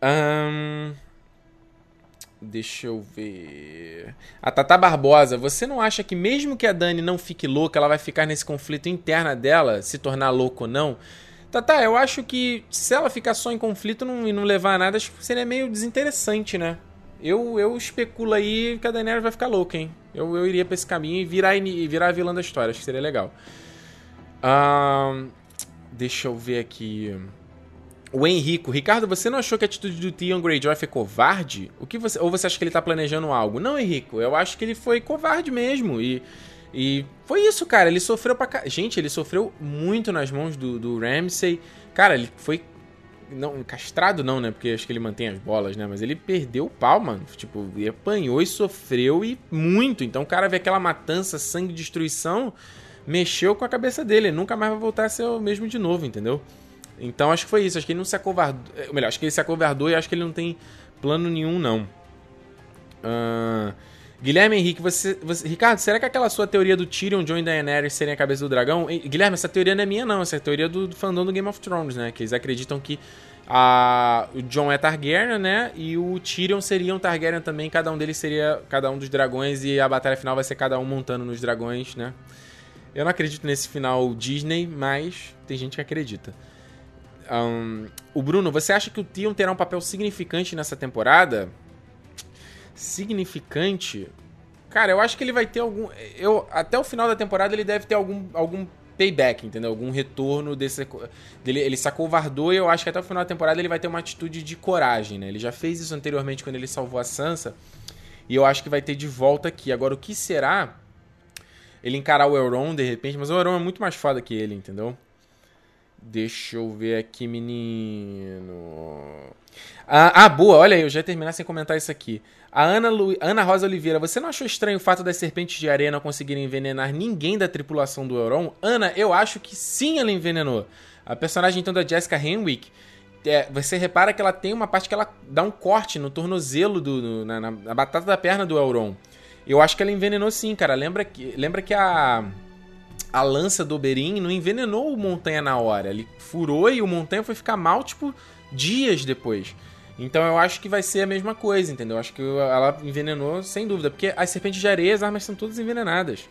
Um... 0.04 0.94
Deixa 2.42 2.88
eu 2.88 3.02
ver. 3.16 4.14
A 4.40 4.52
Tata 4.52 4.78
Barbosa, 4.78 5.36
você 5.36 5.66
não 5.66 5.82
acha 5.82 6.04
que 6.04 6.16
mesmo 6.16 6.56
que 6.56 6.68
a 6.68 6.74
Dani 6.74 7.02
não 7.02 7.18
fique 7.18 7.48
louca, 7.48 7.80
ela 7.80 7.88
vai 7.88 7.98
ficar 7.98 8.28
nesse 8.28 8.46
conflito 8.46 8.88
interna 8.88 9.36
dela, 9.36 9.82
se 9.82 9.98
tornar 9.98 10.30
louca 10.30 10.66
ou 10.66 10.68
não? 10.68 10.98
Tata, 11.50 11.82
eu 11.82 11.96
acho 11.96 12.24
que 12.24 12.64
se 12.70 12.94
ela 12.94 13.10
ficar 13.10 13.34
só 13.34 13.52
em 13.52 13.58
conflito 13.58 14.06
não, 14.06 14.28
e 14.28 14.34
não 14.34 14.44
levar 14.44 14.76
a 14.76 14.78
nada, 14.78 14.98
acho 14.98 15.12
que 15.12 15.26
seria 15.26 15.46
meio 15.46 15.70
desinteressante, 15.70 16.58
né? 16.58 16.78
Eu, 17.26 17.60
eu 17.60 17.76
especulo 17.76 18.34
aí 18.34 18.78
que 18.80 18.86
a 18.86 18.92
Daenerys 18.92 19.24
vai 19.24 19.32
ficar 19.32 19.48
louca, 19.48 19.78
hein? 19.78 19.90
Eu, 20.14 20.38
eu 20.38 20.46
iria 20.46 20.64
pra 20.64 20.76
esse 20.76 20.86
caminho 20.86 21.22
e 21.22 21.26
virar, 21.26 21.60
virar 21.60 22.10
a 22.10 22.12
vilã 22.12 22.32
da 22.32 22.40
história, 22.40 22.70
acho 22.70 22.80
que 22.80 22.86
seria 22.86 23.02
legal. 23.02 23.34
Deixa 25.92 26.28
eu 26.28 26.36
ver 26.36 26.60
aqui. 26.60 27.20
O 28.12 28.28
Henrico, 28.28 28.70
Ricardo, 28.70 29.08
você 29.08 29.28
não 29.28 29.40
achou 29.40 29.58
que 29.58 29.66
a 29.66 29.68
atitude 29.68 30.00
do 30.00 30.12
Theon 30.12 30.40
Greyjoy 30.40 30.76
foi 30.76 30.88
covarde? 30.88 31.72
O 31.80 31.88
que 31.88 31.98
você, 31.98 32.20
ou 32.20 32.30
você 32.30 32.46
acha 32.46 32.60
que 32.60 32.64
ele 32.64 32.72
tá 32.72 32.82
planejando 32.82 33.32
algo? 33.32 33.60
Não, 33.60 33.78
Henrico, 33.78 34.22
eu 34.22 34.36
acho 34.36 34.56
que 34.56 34.64
ele 34.64 34.76
foi 34.76 35.02
covarde 35.02 35.50
mesmo 35.50 36.00
e 36.00 36.22
e 36.78 37.06
foi 37.26 37.42
isso, 37.48 37.66
cara. 37.66 37.90
Ele 37.90 38.02
sofreu 38.02 38.36
pra. 38.36 38.64
Gente, 38.66 39.00
ele 39.00 39.10
sofreu 39.10 39.54
muito 39.62 40.12
nas 40.12 40.30
mãos 40.30 40.58
do, 40.58 40.78
do 40.78 41.00
Ramsey. 41.00 41.62
Cara, 41.94 42.16
ele 42.16 42.30
foi. 42.36 42.62
Não, 43.30 43.64
castrado 43.64 44.24
não, 44.24 44.40
né? 44.40 44.52
Porque 44.52 44.70
acho 44.70 44.86
que 44.86 44.92
ele 44.92 45.00
mantém 45.00 45.28
as 45.28 45.40
bolas, 45.40 45.76
né? 45.76 45.88
Mas 45.88 46.02
ele 46.02 46.16
perdeu 46.16 46.66
o 46.66 46.70
pau, 46.70 47.00
mano. 47.00 47.24
Tipo, 47.36 47.68
ele 47.76 47.90
apanhou 47.90 48.42
e 48.42 48.46
sofreu 48.46 49.26
e 49.26 49.38
muito. 49.52 50.04
Então 50.04 50.22
o 50.22 50.26
cara 50.26 50.48
vê 50.48 50.58
aquela 50.58 50.80
matança, 50.80 51.40
sangue 51.40 51.72
e 51.72 51.76
destruição. 51.76 52.54
Mexeu 53.06 53.56
com 53.56 53.66
a 53.66 53.70
cabeça 53.70 54.06
dele. 54.06 54.28
Ele 54.28 54.36
nunca 54.38 54.56
mais 54.56 54.72
vai 54.72 54.80
voltar 54.80 55.06
a 55.06 55.10
ser 55.10 55.24
o 55.24 55.40
mesmo 55.40 55.68
de 55.68 55.80
novo, 55.80 56.06
entendeu? 56.06 56.42
Então 57.00 57.32
acho 57.32 57.46
que 57.46 57.50
foi 57.50 57.66
isso. 57.66 57.78
Acho 57.78 57.86
que 57.86 57.94
ele 57.94 57.98
não 57.98 58.06
se 58.06 58.16
acovardou. 58.16 58.74
Ou 58.88 58.94
melhor, 58.94 59.08
acho 59.08 59.20
que 59.20 59.26
ele 59.26 59.32
se 59.32 59.42
acovardou 59.42 59.90
e 59.90 59.96
acho 59.96 60.08
que 60.08 60.16
ele 60.16 60.24
não 60.24 60.32
tem 60.32 60.58
plano 61.02 61.30
nenhum, 61.30 61.58
não. 61.60 61.88
Uh... 63.04 63.74
Guilherme 64.26 64.58
Henrique, 64.58 64.82
você, 64.82 65.14
você, 65.22 65.48
Ricardo, 65.48 65.78
será 65.78 66.00
que 66.00 66.06
aquela 66.06 66.28
sua 66.32 66.48
teoria 66.48 66.76
do 66.76 66.84
Tyrion, 66.84 67.24
Jon 67.24 67.38
e 67.38 67.44
Daenerys 67.44 67.94
serem 67.94 68.12
a 68.12 68.18
cabeça 68.18 68.44
do 68.44 68.50
dragão? 68.50 68.88
Guilherme, 68.88 69.36
essa 69.36 69.48
teoria 69.48 69.76
não 69.76 69.84
é 69.84 69.86
minha, 69.86 70.04
não. 70.04 70.24
Essa 70.24 70.38
é 70.38 70.38
a 70.38 70.40
teoria 70.40 70.68
do, 70.68 70.88
do 70.88 70.96
fandom 70.96 71.24
do 71.24 71.32
Game 71.32 71.48
of 71.48 71.60
Thrones, 71.60 71.96
né? 71.96 72.12
Que 72.12 72.24
eles 72.24 72.34
acreditam 72.34 72.80
que 72.80 73.00
a, 73.48 74.28
o 74.34 74.42
Jon 74.42 74.72
é 74.72 74.80
Targaryen, 74.80 75.38
né? 75.38 75.72
E 75.76 75.96
o 75.96 76.20
Tyrion 76.20 76.60
seria 76.60 76.96
um 76.96 76.98
Targaryen 76.98 77.40
também. 77.40 77.70
Cada 77.70 77.92
um 77.92 77.98
deles 78.00 78.18
seria 78.18 78.64
cada 78.68 78.90
um 78.90 78.98
dos 78.98 79.10
dragões. 79.10 79.64
E 79.64 79.80
a 79.80 79.88
batalha 79.88 80.18
final 80.18 80.34
vai 80.34 80.44
ser 80.44 80.56
cada 80.56 80.80
um 80.80 80.86
montando 80.86 81.24
nos 81.24 81.40
dragões, 81.40 81.96
né? 81.96 82.12
Eu 82.96 83.06
não 83.06 83.12
acredito 83.12 83.46
nesse 83.46 83.70
final 83.70 84.12
Disney, 84.16 84.66
mas 84.66 85.36
tem 85.46 85.56
gente 85.56 85.76
que 85.76 85.82
acredita. 85.82 86.34
Um, 87.32 87.86
o 88.12 88.24
Bruno, 88.24 88.52
você 88.52 88.74
acha 88.74 88.90
que 88.90 89.00
o 89.00 89.04
Tion 89.04 89.36
terá 89.36 89.52
um 89.52 89.56
papel 89.56 89.80
significante 89.82 90.56
nessa 90.56 90.76
temporada? 90.76 91.48
Significante? 92.76 94.10
Cara, 94.70 94.92
eu 94.92 95.00
acho 95.00 95.18
que 95.18 95.24
ele 95.24 95.32
vai 95.32 95.46
ter 95.46 95.62
algum. 95.62 95.88
Eu, 96.18 96.46
até 96.52 96.78
o 96.78 96.84
final 96.84 97.08
da 97.08 97.16
temporada 97.16 97.56
ele 97.56 97.64
deve 97.64 97.86
ter 97.86 97.96
algum, 97.96 98.26
algum 98.34 98.68
payback, 98.98 99.48
entendeu? 99.48 99.70
Algum 99.70 99.90
retorno 99.90 100.56
desse. 100.56 100.86
Dele, 101.44 101.62
ele 101.62 101.78
se 101.78 101.88
acovardou 101.88 102.54
e 102.54 102.58
eu 102.58 102.70
acho 102.70 102.84
que 102.84 102.90
até 102.90 103.00
o 103.00 103.04
final 103.04 103.24
da 103.24 103.28
temporada 103.28 103.60
ele 103.60 103.70
vai 103.70 103.80
ter 103.80 103.88
uma 103.88 104.00
atitude 104.00 104.44
de 104.44 104.56
coragem, 104.56 105.18
né? 105.18 105.30
Ele 105.30 105.40
já 105.40 105.52
fez 105.52 105.80
isso 105.80 105.96
anteriormente 105.96 106.44
quando 106.44 106.58
ele 106.58 106.68
salvou 106.68 107.00
a 107.00 107.04
Sansa. 107.04 107.56
E 108.28 108.36
eu 108.36 108.46
acho 108.46 108.64
que 108.64 108.70
vai 108.70 108.82
ter 108.82 108.96
de 108.96 109.08
volta 109.08 109.48
aqui. 109.48 109.72
Agora, 109.72 109.94
o 109.94 109.98
que 109.98 110.14
será? 110.14 110.76
Ele 111.84 111.98
encarar 111.98 112.28
o 112.28 112.36
Euron 112.36 112.76
de 112.76 112.84
repente, 112.84 113.18
mas 113.18 113.30
o 113.30 113.34
Euron 113.34 113.56
é 113.56 113.60
muito 113.60 113.80
mais 113.80 113.96
foda 113.96 114.20
que 114.20 114.34
ele, 114.34 114.56
entendeu? 114.56 114.98
Deixa 116.02 116.58
eu 116.58 116.72
ver 116.72 116.98
aqui, 116.98 117.28
menino. 117.28 119.34
Ah, 119.88 120.26
ah, 120.26 120.30
boa, 120.30 120.58
olha 120.58 120.76
aí, 120.76 120.82
eu 120.82 120.90
já 120.90 121.00
ia 121.00 121.04
terminar 121.04 121.32
sem 121.32 121.46
comentar 121.46 121.78
isso 121.78 121.92
aqui. 121.92 122.22
A 122.56 122.64
Ana, 122.64 122.90
Lu... 122.90 123.14
Ana 123.20 123.44
Rosa 123.44 123.68
Oliveira, 123.68 124.00
você 124.00 124.18
não 124.18 124.30
achou 124.30 124.48
estranho 124.48 124.78
o 124.78 124.80
fato 124.80 125.04
das 125.04 125.18
serpentes 125.18 125.60
de 125.60 125.70
areia 125.70 125.92
não 125.92 126.00
conseguirem 126.00 126.46
envenenar 126.46 126.94
ninguém 126.94 127.38
da 127.38 127.50
tripulação 127.50 128.08
do 128.08 128.16
Euron? 128.16 128.54
Ana, 128.62 128.94
eu 128.96 129.12
acho 129.12 129.42
que 129.42 129.54
sim 129.54 130.00
ela 130.00 130.10
envenenou. 130.10 130.66
A 131.06 131.18
personagem 131.18 131.60
então 131.60 131.74
da 131.74 131.86
Jessica 131.86 132.16
Henwick, 132.16 132.72
é, 133.26 133.50
você 133.52 133.76
repara 133.76 134.14
que 134.14 134.22
ela 134.22 134.32
tem 134.32 134.54
uma 134.54 134.68
parte 134.68 134.88
que 134.88 134.96
ela 134.96 135.14
dá 135.30 135.44
um 135.44 135.52
corte 135.52 136.00
no 136.00 136.10
tornozelo, 136.10 136.80
do, 136.80 137.02
no, 137.02 137.26
na, 137.26 137.42
na, 137.42 137.74
batata 137.74 138.06
da 138.06 138.16
perna 138.16 138.46
do 138.46 138.56
Euron. 138.56 138.96
Eu 139.46 139.62
acho 139.62 139.76
que 139.76 139.84
ela 139.84 139.92
envenenou 139.92 140.32
sim, 140.32 140.56
cara. 140.56 140.76
Lembra 140.76 141.04
que, 141.04 141.34
lembra 141.36 141.62
que 141.62 141.74
a 141.74 142.24
a 143.12 143.22
lança 143.22 143.66
do 143.66 143.76
Oberyn 143.76 144.22
não 144.22 144.32
envenenou 144.32 144.94
o 144.94 144.98
Montanha 144.98 145.42
na 145.42 145.58
hora. 145.58 145.90
Ele 145.90 146.08
furou 146.20 146.70
e 146.70 146.82
o 146.82 146.88
Montanha 146.88 147.22
foi 147.22 147.36
ficar 147.36 147.58
mal, 147.58 147.84
tipo, 147.84 148.16
dias 148.52 149.04
depois. 149.04 149.56
Então 149.98 150.26
eu 150.26 150.38
acho 150.38 150.60
que 150.60 150.68
vai 150.68 150.84
ser 150.84 151.02
a 151.02 151.06
mesma 151.06 151.34
coisa, 151.34 151.72
entendeu? 151.72 151.96
Eu 151.96 152.00
acho 152.00 152.14
que 152.14 152.22
ela 152.22 152.78
envenenou 152.84 153.42
sem 153.42 153.68
dúvida. 153.68 153.90
Porque 153.90 154.14
as 154.16 154.30
serpentes 154.30 154.60
de 154.60 154.68
areia, 154.68 154.94
as 154.94 155.02
armas 155.02 155.24
são 155.24 155.34
todas 155.34 155.58
envenenadas. 155.58 156.30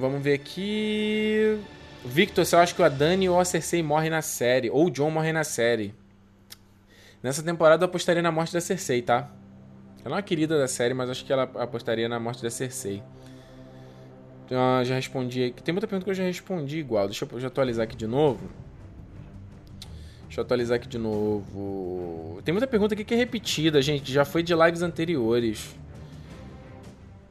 vamos 0.00 0.22
ver 0.22 0.34
aqui. 0.34 1.58
Victor, 2.04 2.44
você 2.44 2.54
acha 2.54 2.74
que 2.74 2.82
a 2.82 2.88
Dani 2.88 3.28
ou 3.28 3.40
a 3.40 3.44
Cersei 3.44 3.82
morre 3.82 4.10
na 4.10 4.22
série? 4.22 4.70
Ou 4.70 4.86
o 4.86 4.90
John 4.90 5.10
morre 5.10 5.32
na 5.32 5.44
série? 5.44 5.94
Nessa 7.22 7.42
temporada 7.42 7.84
eu 7.84 7.88
apostaria 7.88 8.22
na 8.22 8.30
morte 8.30 8.52
da 8.52 8.60
Cersei, 8.60 9.02
tá? 9.02 9.28
Ela 10.04 10.14
é 10.14 10.16
uma 10.16 10.22
querida 10.22 10.56
da 10.56 10.68
série, 10.68 10.94
mas 10.94 11.10
acho 11.10 11.24
que 11.24 11.32
ela 11.32 11.42
apostaria 11.42 12.08
na 12.08 12.20
morte 12.20 12.42
da 12.42 12.50
Cersei. 12.50 13.02
Ah, 14.50 14.84
já 14.84 14.94
respondi 14.94 15.44
aqui. 15.44 15.62
Tem 15.62 15.72
muita 15.72 15.88
pergunta 15.88 16.04
que 16.04 16.10
eu 16.10 16.14
já 16.14 16.22
respondi 16.22 16.78
igual. 16.78 17.06
Deixa 17.06 17.26
eu, 17.28 17.46
atualizar 17.46 17.84
aqui 17.84 17.96
de 17.96 18.06
novo. 18.06 18.48
Deixa 20.36 20.42
eu 20.42 20.44
atualizar 20.44 20.76
aqui 20.76 20.86
de 20.86 20.98
novo. 20.98 22.42
Tem 22.44 22.52
muita 22.52 22.66
pergunta 22.66 22.92
aqui 22.92 23.02
que 23.04 23.14
é 23.14 23.16
repetida, 23.16 23.80
gente. 23.80 24.12
Já 24.12 24.22
foi 24.22 24.42
de 24.42 24.54
lives 24.54 24.82
anteriores. 24.82 25.74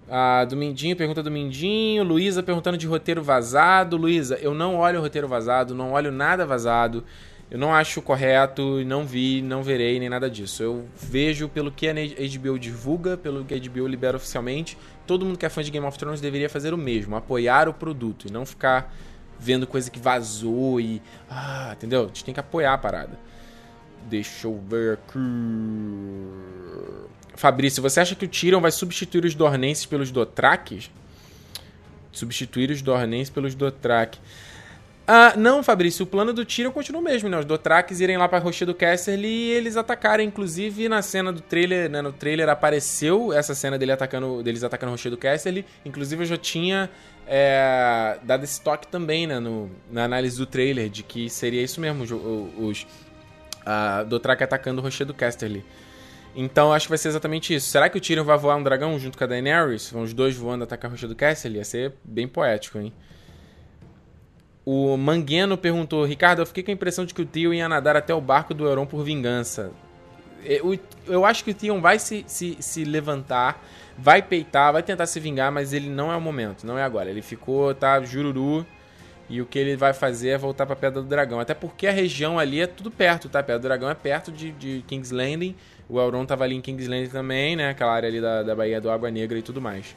Ah, 0.10 0.43
do 0.43 0.58
Mindinho, 0.58 0.95
pergunta 0.95 1.22
do 1.22 1.30
Mindinho. 1.30 2.03
Luísa 2.03 2.41
perguntando 2.41 2.80
de 2.80 2.88
roteiro 2.88 3.22
vazado. 3.22 3.95
Luísa, 3.95 4.39
eu 4.41 4.56
não 4.56 4.78
olho 4.78 4.99
roteiro 5.01 5.28
vazado, 5.28 5.76
não 5.76 5.91
olho 5.91 6.12
nada 6.12 6.47
vazado. 6.47 7.03
Eu 7.51 7.60
não 7.60 7.76
acho 7.76 8.01
correto, 8.01 8.84
não 8.88 9.06
vi, 9.06 9.39
não 9.39 9.62
verei, 9.62 9.99
nem 9.99 10.10
nada 10.10 10.28
disso. 10.28 10.64
Eu 10.64 10.86
vejo 10.99 11.47
pelo 11.47 11.72
que 11.72 11.88
a 11.88 11.93
HBO 11.93 12.58
divulga, 12.58 13.16
pelo 13.16 13.45
que 13.45 13.53
a 13.53 13.60
HBO 13.60 13.86
libera 13.86 14.18
oficialmente. 14.18 14.76
Todo 15.06 15.24
mundo 15.24 15.38
que 15.38 15.45
é 15.45 15.49
fã 15.49 15.62
de 15.62 15.70
Game 15.70 15.86
of 15.86 15.95
Thrones 15.95 16.22
deveria 16.22 16.49
fazer 16.49 16.74
o 16.74 16.78
mesmo, 16.78 17.16
apoiar 17.16 17.70
o 17.70 17.74
produto 17.74 18.28
e 18.28 18.32
não 18.32 18.47
ficar 18.47 18.91
vendo 19.40 19.68
coisa 19.68 19.90
que 19.90 20.00
vazou 20.00 20.80
e. 20.80 21.02
Ah, 21.30 21.72
entendeu? 21.74 22.04
A 22.04 22.08
gente 22.08 22.24
tem 22.24 22.34
que 22.34 22.40
apoiar 22.40 22.74
a 22.74 22.78
parada. 22.78 23.18
Deixa 24.08 24.48
eu 24.48 24.62
ver 24.68 24.94
aqui. 24.94 25.20
Fabrício, 27.36 27.82
você 27.82 28.00
acha 28.00 28.16
que 28.16 28.26
o 28.26 28.28
Tyrion 28.28 28.62
vai 28.62 28.72
substituir 28.72 29.26
os 29.26 29.36
Dornenses 29.36 29.86
pelos 29.86 30.12
Dothrakis? 30.12 30.90
Substituir 32.12 32.72
os 32.72 32.82
Dornenses 32.82 33.30
pelos 33.30 33.56
Dothraki. 33.56 34.20
Ah, 35.08 35.36
não, 35.38 35.62
Fabrício, 35.62 36.03
o 36.03 36.08
plano 36.08 36.34
do 36.34 36.43
Tyrion 36.43 36.72
continua 36.72 36.99
o 36.99 37.03
mesmo, 37.03 37.30
né? 37.30 37.38
Os 37.38 37.45
Dothrakis 37.45 37.99
irem 37.99 38.18
lá 38.18 38.28
pra 38.28 38.39
Rochedo 38.39 38.74
Casterly 38.74 39.28
e 39.28 39.51
eles 39.51 39.78
atacarem. 39.78 40.28
Inclusive, 40.28 40.89
na 40.89 41.01
cena 41.03 41.32
do 41.32 41.41
trailer, 41.41 41.89
né? 41.91 42.01
No 42.01 42.12
trailer 42.12 42.49
apareceu 42.49 43.32
essa 43.32 43.53
cena 43.53 43.78
dele 43.78 43.91
atacando, 43.91 44.41
deles 44.41 44.64
atacando 44.64 44.91
Rochedo 44.91 45.16
Casterly. 45.16 45.64
Inclusive, 45.86 46.24
eu 46.24 46.26
já 46.26 46.38
tinha 46.38 46.89
é, 47.28 48.18
dado 48.24 48.43
esse 48.43 48.60
toque 48.60 48.88
também, 48.88 49.28
né? 49.28 49.39
No, 49.39 49.70
na 49.91 50.06
análise 50.06 50.38
do 50.38 50.45
trailer, 50.47 50.89
de 50.89 51.03
que 51.03 51.30
seria 51.30 51.62
isso 51.62 51.80
mesmo, 51.80 52.03
os, 52.03 52.12
os 52.12 52.88
Dothraki 54.08 54.43
atacando 54.43 54.82
Rochedo 54.82 55.14
Casterly. 55.14 55.64
Então, 56.36 56.74
acho 56.74 56.88
que 56.88 56.89
vai 56.89 56.97
ser 56.97 57.10
exatamente 57.10 57.53
isso. 57.53 57.70
Será 57.70 57.89
que 57.89 57.97
o 57.97 58.01
Tyrion 58.01 58.24
vai 58.24 58.38
voar 58.39 58.56
um 58.56 58.64
dragão 58.64 58.97
junto 58.97 59.20
com 59.20 59.24
a 59.24 59.28
Daenerys? 59.28 59.91
Vão 59.91 60.01
os 60.01 60.14
dois 60.14 60.36
voando 60.36 60.64
atacar 60.64 60.89
Rochedo 60.89 61.16
Casterly? 61.16 61.60
Ia 61.60 61.64
ser 61.64 61.93
bem 62.03 62.28
poético, 62.28 62.80
hein? 62.80 62.91
O 64.66 64.97
Mangueno 64.97 65.57
perguntou: 65.57 66.03
Ricardo, 66.03 66.41
eu 66.41 66.45
fiquei 66.45 66.63
com 66.63 66.72
a 66.72 66.74
impressão 66.74 67.05
de 67.05 67.13
que 67.13 67.22
o 67.22 67.26
Theon 67.26 67.53
ia 67.53 67.70
nadar 67.70 67.95
até 67.95 68.13
o 68.13 68.20
barco 68.20 68.53
do 68.53 68.66
Euron 68.66 68.86
por 68.86 69.03
vingança. 69.03 69.72
Eu, 70.43 70.78
eu 71.07 71.26
acho 71.26 71.43
que 71.43 71.51
o 71.51 71.53
Theon 71.53 71.80
vai 71.80 71.99
se, 71.99 72.24
se, 72.28 72.57
se 72.59 72.84
levantar, 72.84 73.63
vai 73.97 74.22
peitar, 74.22 74.74
vai 74.74 74.84
tentar 74.84 75.05
se 75.05 75.20
vingar, 75.20 75.51
mas 75.51 75.74
ele 75.74 75.89
não 75.89 76.11
é 76.11 76.16
o 76.16 76.22
momento, 76.22 76.66
não 76.66 76.78
é 76.78 76.84
agora. 76.84 77.09
Ele 77.09 77.22
ficou, 77.22 77.74
tá, 77.74 78.01
jururu, 78.01 78.66
e 79.30 79.41
o 79.41 79.45
que 79.45 79.57
ele 79.57 79.76
vai 79.76 79.93
fazer 79.93 80.30
é 80.30 80.38
voltar 80.38 80.66
pra 80.66 80.76
Pedra 80.76 81.01
do 81.01 81.07
Dragão. 81.07 81.39
Até 81.39 81.53
porque 81.53 81.88
a 81.88 81.91
região 81.91 82.38
ali 82.38 82.61
é 82.61 82.68
tudo 82.68 82.91
perto, 82.91 83.28
tá? 83.28 83.39
A 83.39 83.43
Pedra 83.43 83.59
do 83.59 83.63
Dragão 83.63 83.89
é 83.89 83.95
perto 83.95 84.32
de, 84.32 84.51
de 84.51 84.84
King's 84.88 85.11
Landing. 85.11 85.55
O 85.89 85.99
Elrond 85.99 86.28
tava 86.28 86.43
ali 86.43 86.55
em 86.55 86.61
King's 86.61 86.88
Landing 86.88 87.09
também, 87.09 87.55
né? 87.55 87.70
Aquela 87.70 87.93
área 87.93 88.07
ali 88.07 88.22
da, 88.22 88.43
da 88.43 88.55
Baía 88.55 88.80
do 88.80 88.89
Água 88.89 89.09
Negra 89.09 89.38
e 89.38 89.41
tudo 89.41 89.59
mais. 89.59 89.95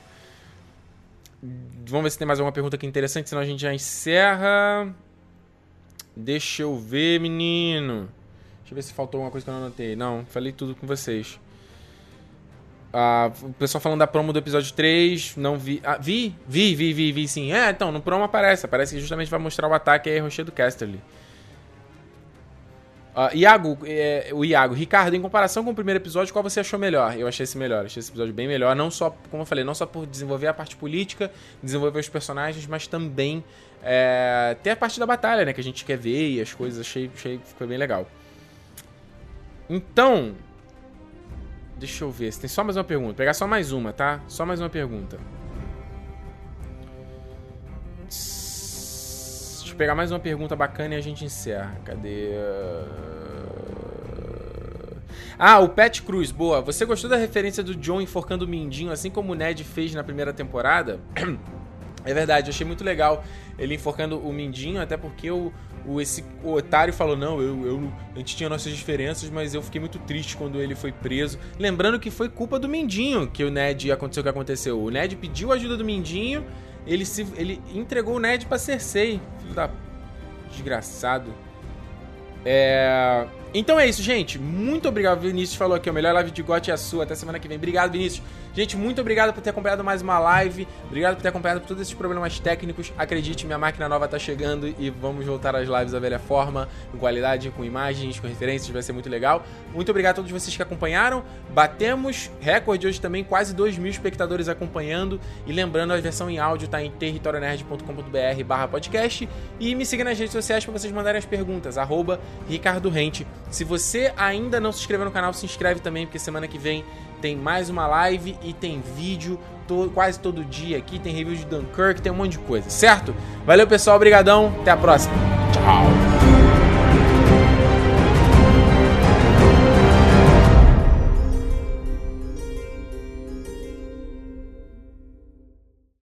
Vamos 1.42 2.04
ver 2.04 2.10
se 2.10 2.18
tem 2.18 2.26
mais 2.26 2.40
alguma 2.40 2.52
pergunta 2.52 2.76
aqui 2.76 2.86
interessante, 2.86 3.28
senão 3.28 3.42
a 3.42 3.44
gente 3.44 3.60
já 3.60 3.72
encerra. 3.72 4.94
Deixa 6.16 6.62
eu 6.62 6.76
ver, 6.76 7.20
menino. 7.20 8.08
Deixa 8.60 8.72
eu 8.72 8.74
ver 8.74 8.82
se 8.82 8.92
faltou 8.92 9.18
alguma 9.18 9.30
coisa 9.30 9.44
que 9.44 9.50
eu 9.50 9.54
não 9.54 9.62
anotei. 9.62 9.94
Não, 9.94 10.26
falei 10.26 10.52
tudo 10.52 10.74
com 10.74 10.86
vocês. 10.86 11.38
Ah, 12.92 13.30
o 13.42 13.52
pessoal 13.52 13.80
falando 13.80 14.00
da 14.00 14.06
promo 14.06 14.32
do 14.32 14.38
episódio 14.38 14.72
3, 14.72 15.36
não 15.36 15.56
vi. 15.58 15.80
Ah, 15.84 15.96
vi? 15.96 16.34
Vi, 16.46 16.74
vi, 16.74 16.92
vi, 16.92 17.12
vi 17.12 17.28
sim. 17.28 17.52
É, 17.52 17.70
então, 17.70 17.92
no 17.92 18.00
promo 18.00 18.24
aparece. 18.24 18.66
Aparece 18.66 18.94
que 18.94 19.00
justamente 19.00 19.30
vai 19.30 19.38
mostrar 19.38 19.68
o 19.68 19.74
ataque 19.74 20.10
aí, 20.10 20.18
Rocher 20.18 20.44
do 20.44 20.52
Casterly. 20.52 21.00
Uh, 23.18 23.34
Iago, 23.36 23.76
é, 23.84 24.30
o 24.32 24.44
Iago, 24.44 24.72
Ricardo, 24.74 25.16
em 25.16 25.20
comparação 25.20 25.64
com 25.64 25.72
o 25.72 25.74
primeiro 25.74 25.98
episódio, 25.98 26.32
qual 26.32 26.40
você 26.40 26.60
achou 26.60 26.78
melhor? 26.78 27.18
Eu 27.18 27.26
achei 27.26 27.42
esse 27.42 27.58
melhor, 27.58 27.84
achei 27.84 27.98
esse 27.98 28.12
episódio 28.12 28.32
bem 28.32 28.46
melhor. 28.46 28.76
Não 28.76 28.92
só, 28.92 29.10
como 29.28 29.42
eu 29.42 29.44
falei, 29.44 29.64
não 29.64 29.74
só 29.74 29.86
por 29.86 30.06
desenvolver 30.06 30.46
a 30.46 30.54
parte 30.54 30.76
política, 30.76 31.28
desenvolver 31.60 31.98
os 31.98 32.08
personagens, 32.08 32.64
mas 32.68 32.86
também 32.86 33.42
é, 33.82 34.56
ter 34.62 34.70
a 34.70 34.76
parte 34.76 35.00
da 35.00 35.06
batalha, 35.06 35.44
né? 35.44 35.52
Que 35.52 35.60
a 35.60 35.64
gente 35.64 35.84
quer 35.84 35.98
ver 35.98 36.30
e 36.30 36.40
as 36.40 36.54
coisas, 36.54 36.78
achei, 36.78 37.10
achei 37.12 37.40
ficou 37.44 37.66
bem 37.66 37.76
legal. 37.76 38.06
Então, 39.68 40.36
deixa 41.76 42.04
eu 42.04 42.12
ver, 42.12 42.32
tem 42.36 42.48
só 42.48 42.62
mais 42.62 42.76
uma 42.76 42.84
pergunta. 42.84 43.08
Vou 43.08 43.16
pegar 43.16 43.34
só 43.34 43.48
mais 43.48 43.72
uma, 43.72 43.92
tá? 43.92 44.20
Só 44.28 44.46
mais 44.46 44.60
uma 44.60 44.70
pergunta. 44.70 45.18
Pegar 49.78 49.94
mais 49.94 50.10
uma 50.10 50.18
pergunta 50.18 50.56
bacana 50.56 50.96
e 50.96 50.98
a 50.98 51.00
gente 51.00 51.24
encerra. 51.24 51.80
Cadê? 51.84 52.32
Ah, 55.38 55.60
o 55.60 55.68
Pet 55.68 56.02
Cruz, 56.02 56.32
boa. 56.32 56.60
Você 56.60 56.84
gostou 56.84 57.08
da 57.08 57.16
referência 57.16 57.62
do 57.62 57.74
John 57.76 58.00
enforcando 58.00 58.44
o 58.44 58.48
Mindinho, 58.48 58.90
assim 58.90 59.08
como 59.08 59.32
o 59.32 59.34
Ned 59.36 59.62
fez 59.62 59.94
na 59.94 60.02
primeira 60.02 60.32
temporada? 60.32 61.00
É 62.04 62.14
verdade, 62.14 62.48
eu 62.48 62.54
achei 62.54 62.66
muito 62.66 62.82
legal 62.82 63.22
ele 63.58 63.74
enforcando 63.74 64.18
o 64.18 64.32
Mindinho, 64.32 64.80
até 64.80 64.96
porque 64.96 65.30
o, 65.30 65.52
o, 65.84 66.00
esse, 66.00 66.24
o 66.42 66.52
otário 66.52 66.94
falou: 66.94 67.16
não, 67.16 67.42
eu, 67.42 67.66
eu, 67.66 67.92
a 68.14 68.18
gente 68.18 68.34
tinha 68.34 68.48
nossas 68.48 68.72
diferenças, 68.72 69.28
mas 69.28 69.52
eu 69.52 69.60
fiquei 69.60 69.78
muito 69.78 69.98
triste 69.98 70.34
quando 70.34 70.58
ele 70.58 70.74
foi 70.74 70.90
preso. 70.90 71.38
Lembrando 71.58 71.98
que 71.98 72.10
foi 72.10 72.30
culpa 72.30 72.58
do 72.58 72.66
Mindinho 72.66 73.26
que 73.26 73.44
o 73.44 73.50
Ned 73.50 73.92
aconteceu 73.92 74.22
o 74.22 74.24
que 74.24 74.30
aconteceu. 74.30 74.80
O 74.80 74.90
Ned 74.90 75.16
pediu 75.16 75.52
ajuda 75.52 75.76
do 75.76 75.84
Mindinho 75.84 76.46
ele, 76.86 77.04
se, 77.04 77.26
ele 77.36 77.60
entregou 77.74 78.16
o 78.16 78.18
Ned 78.18 78.46
pra 78.46 78.58
Cersei. 78.58 79.20
Filho 79.40 79.54
da. 79.54 79.70
Desgraçado. 80.50 81.32
É. 82.44 83.26
Então 83.52 83.78
é 83.78 83.86
isso, 83.86 84.02
gente. 84.02 84.38
Muito 84.38 84.88
obrigado. 84.88 85.20
Vinícius 85.20 85.56
falou 85.56 85.76
aqui, 85.76 85.88
o 85.88 85.92
melhor 85.92 86.14
live 86.14 86.30
de 86.30 86.42
GOT 86.42 86.70
é 86.70 86.74
a 86.74 86.76
sua. 86.76 87.04
Até 87.04 87.14
semana 87.14 87.38
que 87.38 87.48
vem. 87.48 87.56
Obrigado, 87.56 87.92
Vinícius. 87.92 88.22
Gente, 88.58 88.76
muito 88.76 89.00
obrigado 89.00 89.32
por 89.32 89.40
ter 89.40 89.50
acompanhado 89.50 89.84
mais 89.84 90.02
uma 90.02 90.18
live. 90.18 90.66
Obrigado 90.86 91.14
por 91.14 91.22
ter 91.22 91.28
acompanhado 91.28 91.60
todos 91.60 91.80
esses 91.80 91.94
problemas 91.94 92.40
técnicos. 92.40 92.92
Acredite, 92.98 93.46
minha 93.46 93.56
máquina 93.56 93.88
nova 93.88 94.08
tá 94.08 94.18
chegando 94.18 94.74
e 94.76 94.90
vamos 94.90 95.24
voltar 95.24 95.54
às 95.54 95.68
lives 95.68 95.92
da 95.92 96.00
velha 96.00 96.18
forma, 96.18 96.68
com 96.90 96.98
qualidade, 96.98 97.52
com 97.52 97.64
imagens, 97.64 98.18
com 98.18 98.26
referências, 98.26 98.68
vai 98.68 98.82
ser 98.82 98.92
muito 98.92 99.08
legal. 99.08 99.44
Muito 99.72 99.88
obrigado 99.90 100.14
a 100.14 100.16
todos 100.16 100.32
vocês 100.32 100.56
que 100.56 100.60
acompanharam. 100.60 101.22
Batemos 101.50 102.32
recorde 102.40 102.84
hoje 102.88 103.00
também, 103.00 103.22
quase 103.22 103.54
2 103.54 103.78
mil 103.78 103.92
espectadores 103.92 104.48
acompanhando. 104.48 105.20
E 105.46 105.52
lembrando, 105.52 105.92
a 105.92 106.00
versão 106.00 106.28
em 106.28 106.40
áudio 106.40 106.66
tá 106.66 106.82
em 106.82 106.90
territorionerd.com.br 106.90 108.44
barra 108.44 108.66
podcast. 108.66 109.28
E 109.60 109.72
me 109.76 109.86
siga 109.86 110.02
nas 110.02 110.18
redes 110.18 110.32
sociais 110.32 110.64
para 110.64 110.76
vocês 110.76 110.92
mandarem 110.92 111.20
as 111.20 111.24
perguntas, 111.24 111.78
arroba 111.78 112.18
Ricardo 112.48 112.90
Rente. 112.90 113.24
Se 113.52 113.62
você 113.62 114.12
ainda 114.16 114.58
não 114.58 114.72
se 114.72 114.80
inscreveu 114.80 115.04
no 115.04 115.12
canal, 115.12 115.32
se 115.32 115.46
inscreve 115.46 115.78
também, 115.78 116.06
porque 116.06 116.18
semana 116.18 116.48
que 116.48 116.58
vem 116.58 116.84
tem 117.20 117.36
mais 117.36 117.68
uma 117.68 117.86
live 117.86 118.36
e 118.42 118.52
tem 118.52 118.82
vídeo 118.96 119.38
quase 119.94 120.18
todo 120.18 120.42
dia 120.44 120.78
aqui, 120.78 120.98
tem 120.98 121.14
review 121.14 121.36
de 121.36 121.44
Dunkirk, 121.44 122.00
tem 122.00 122.10
um 122.10 122.14
monte 122.14 122.32
de 122.32 122.38
coisa, 122.38 122.70
certo? 122.70 123.14
Valeu 123.44 123.66
pessoal, 123.66 123.96
obrigadão, 123.96 124.54
até 124.60 124.70
a 124.70 124.76
próxima. 124.76 125.14
Tchau. 125.52 126.37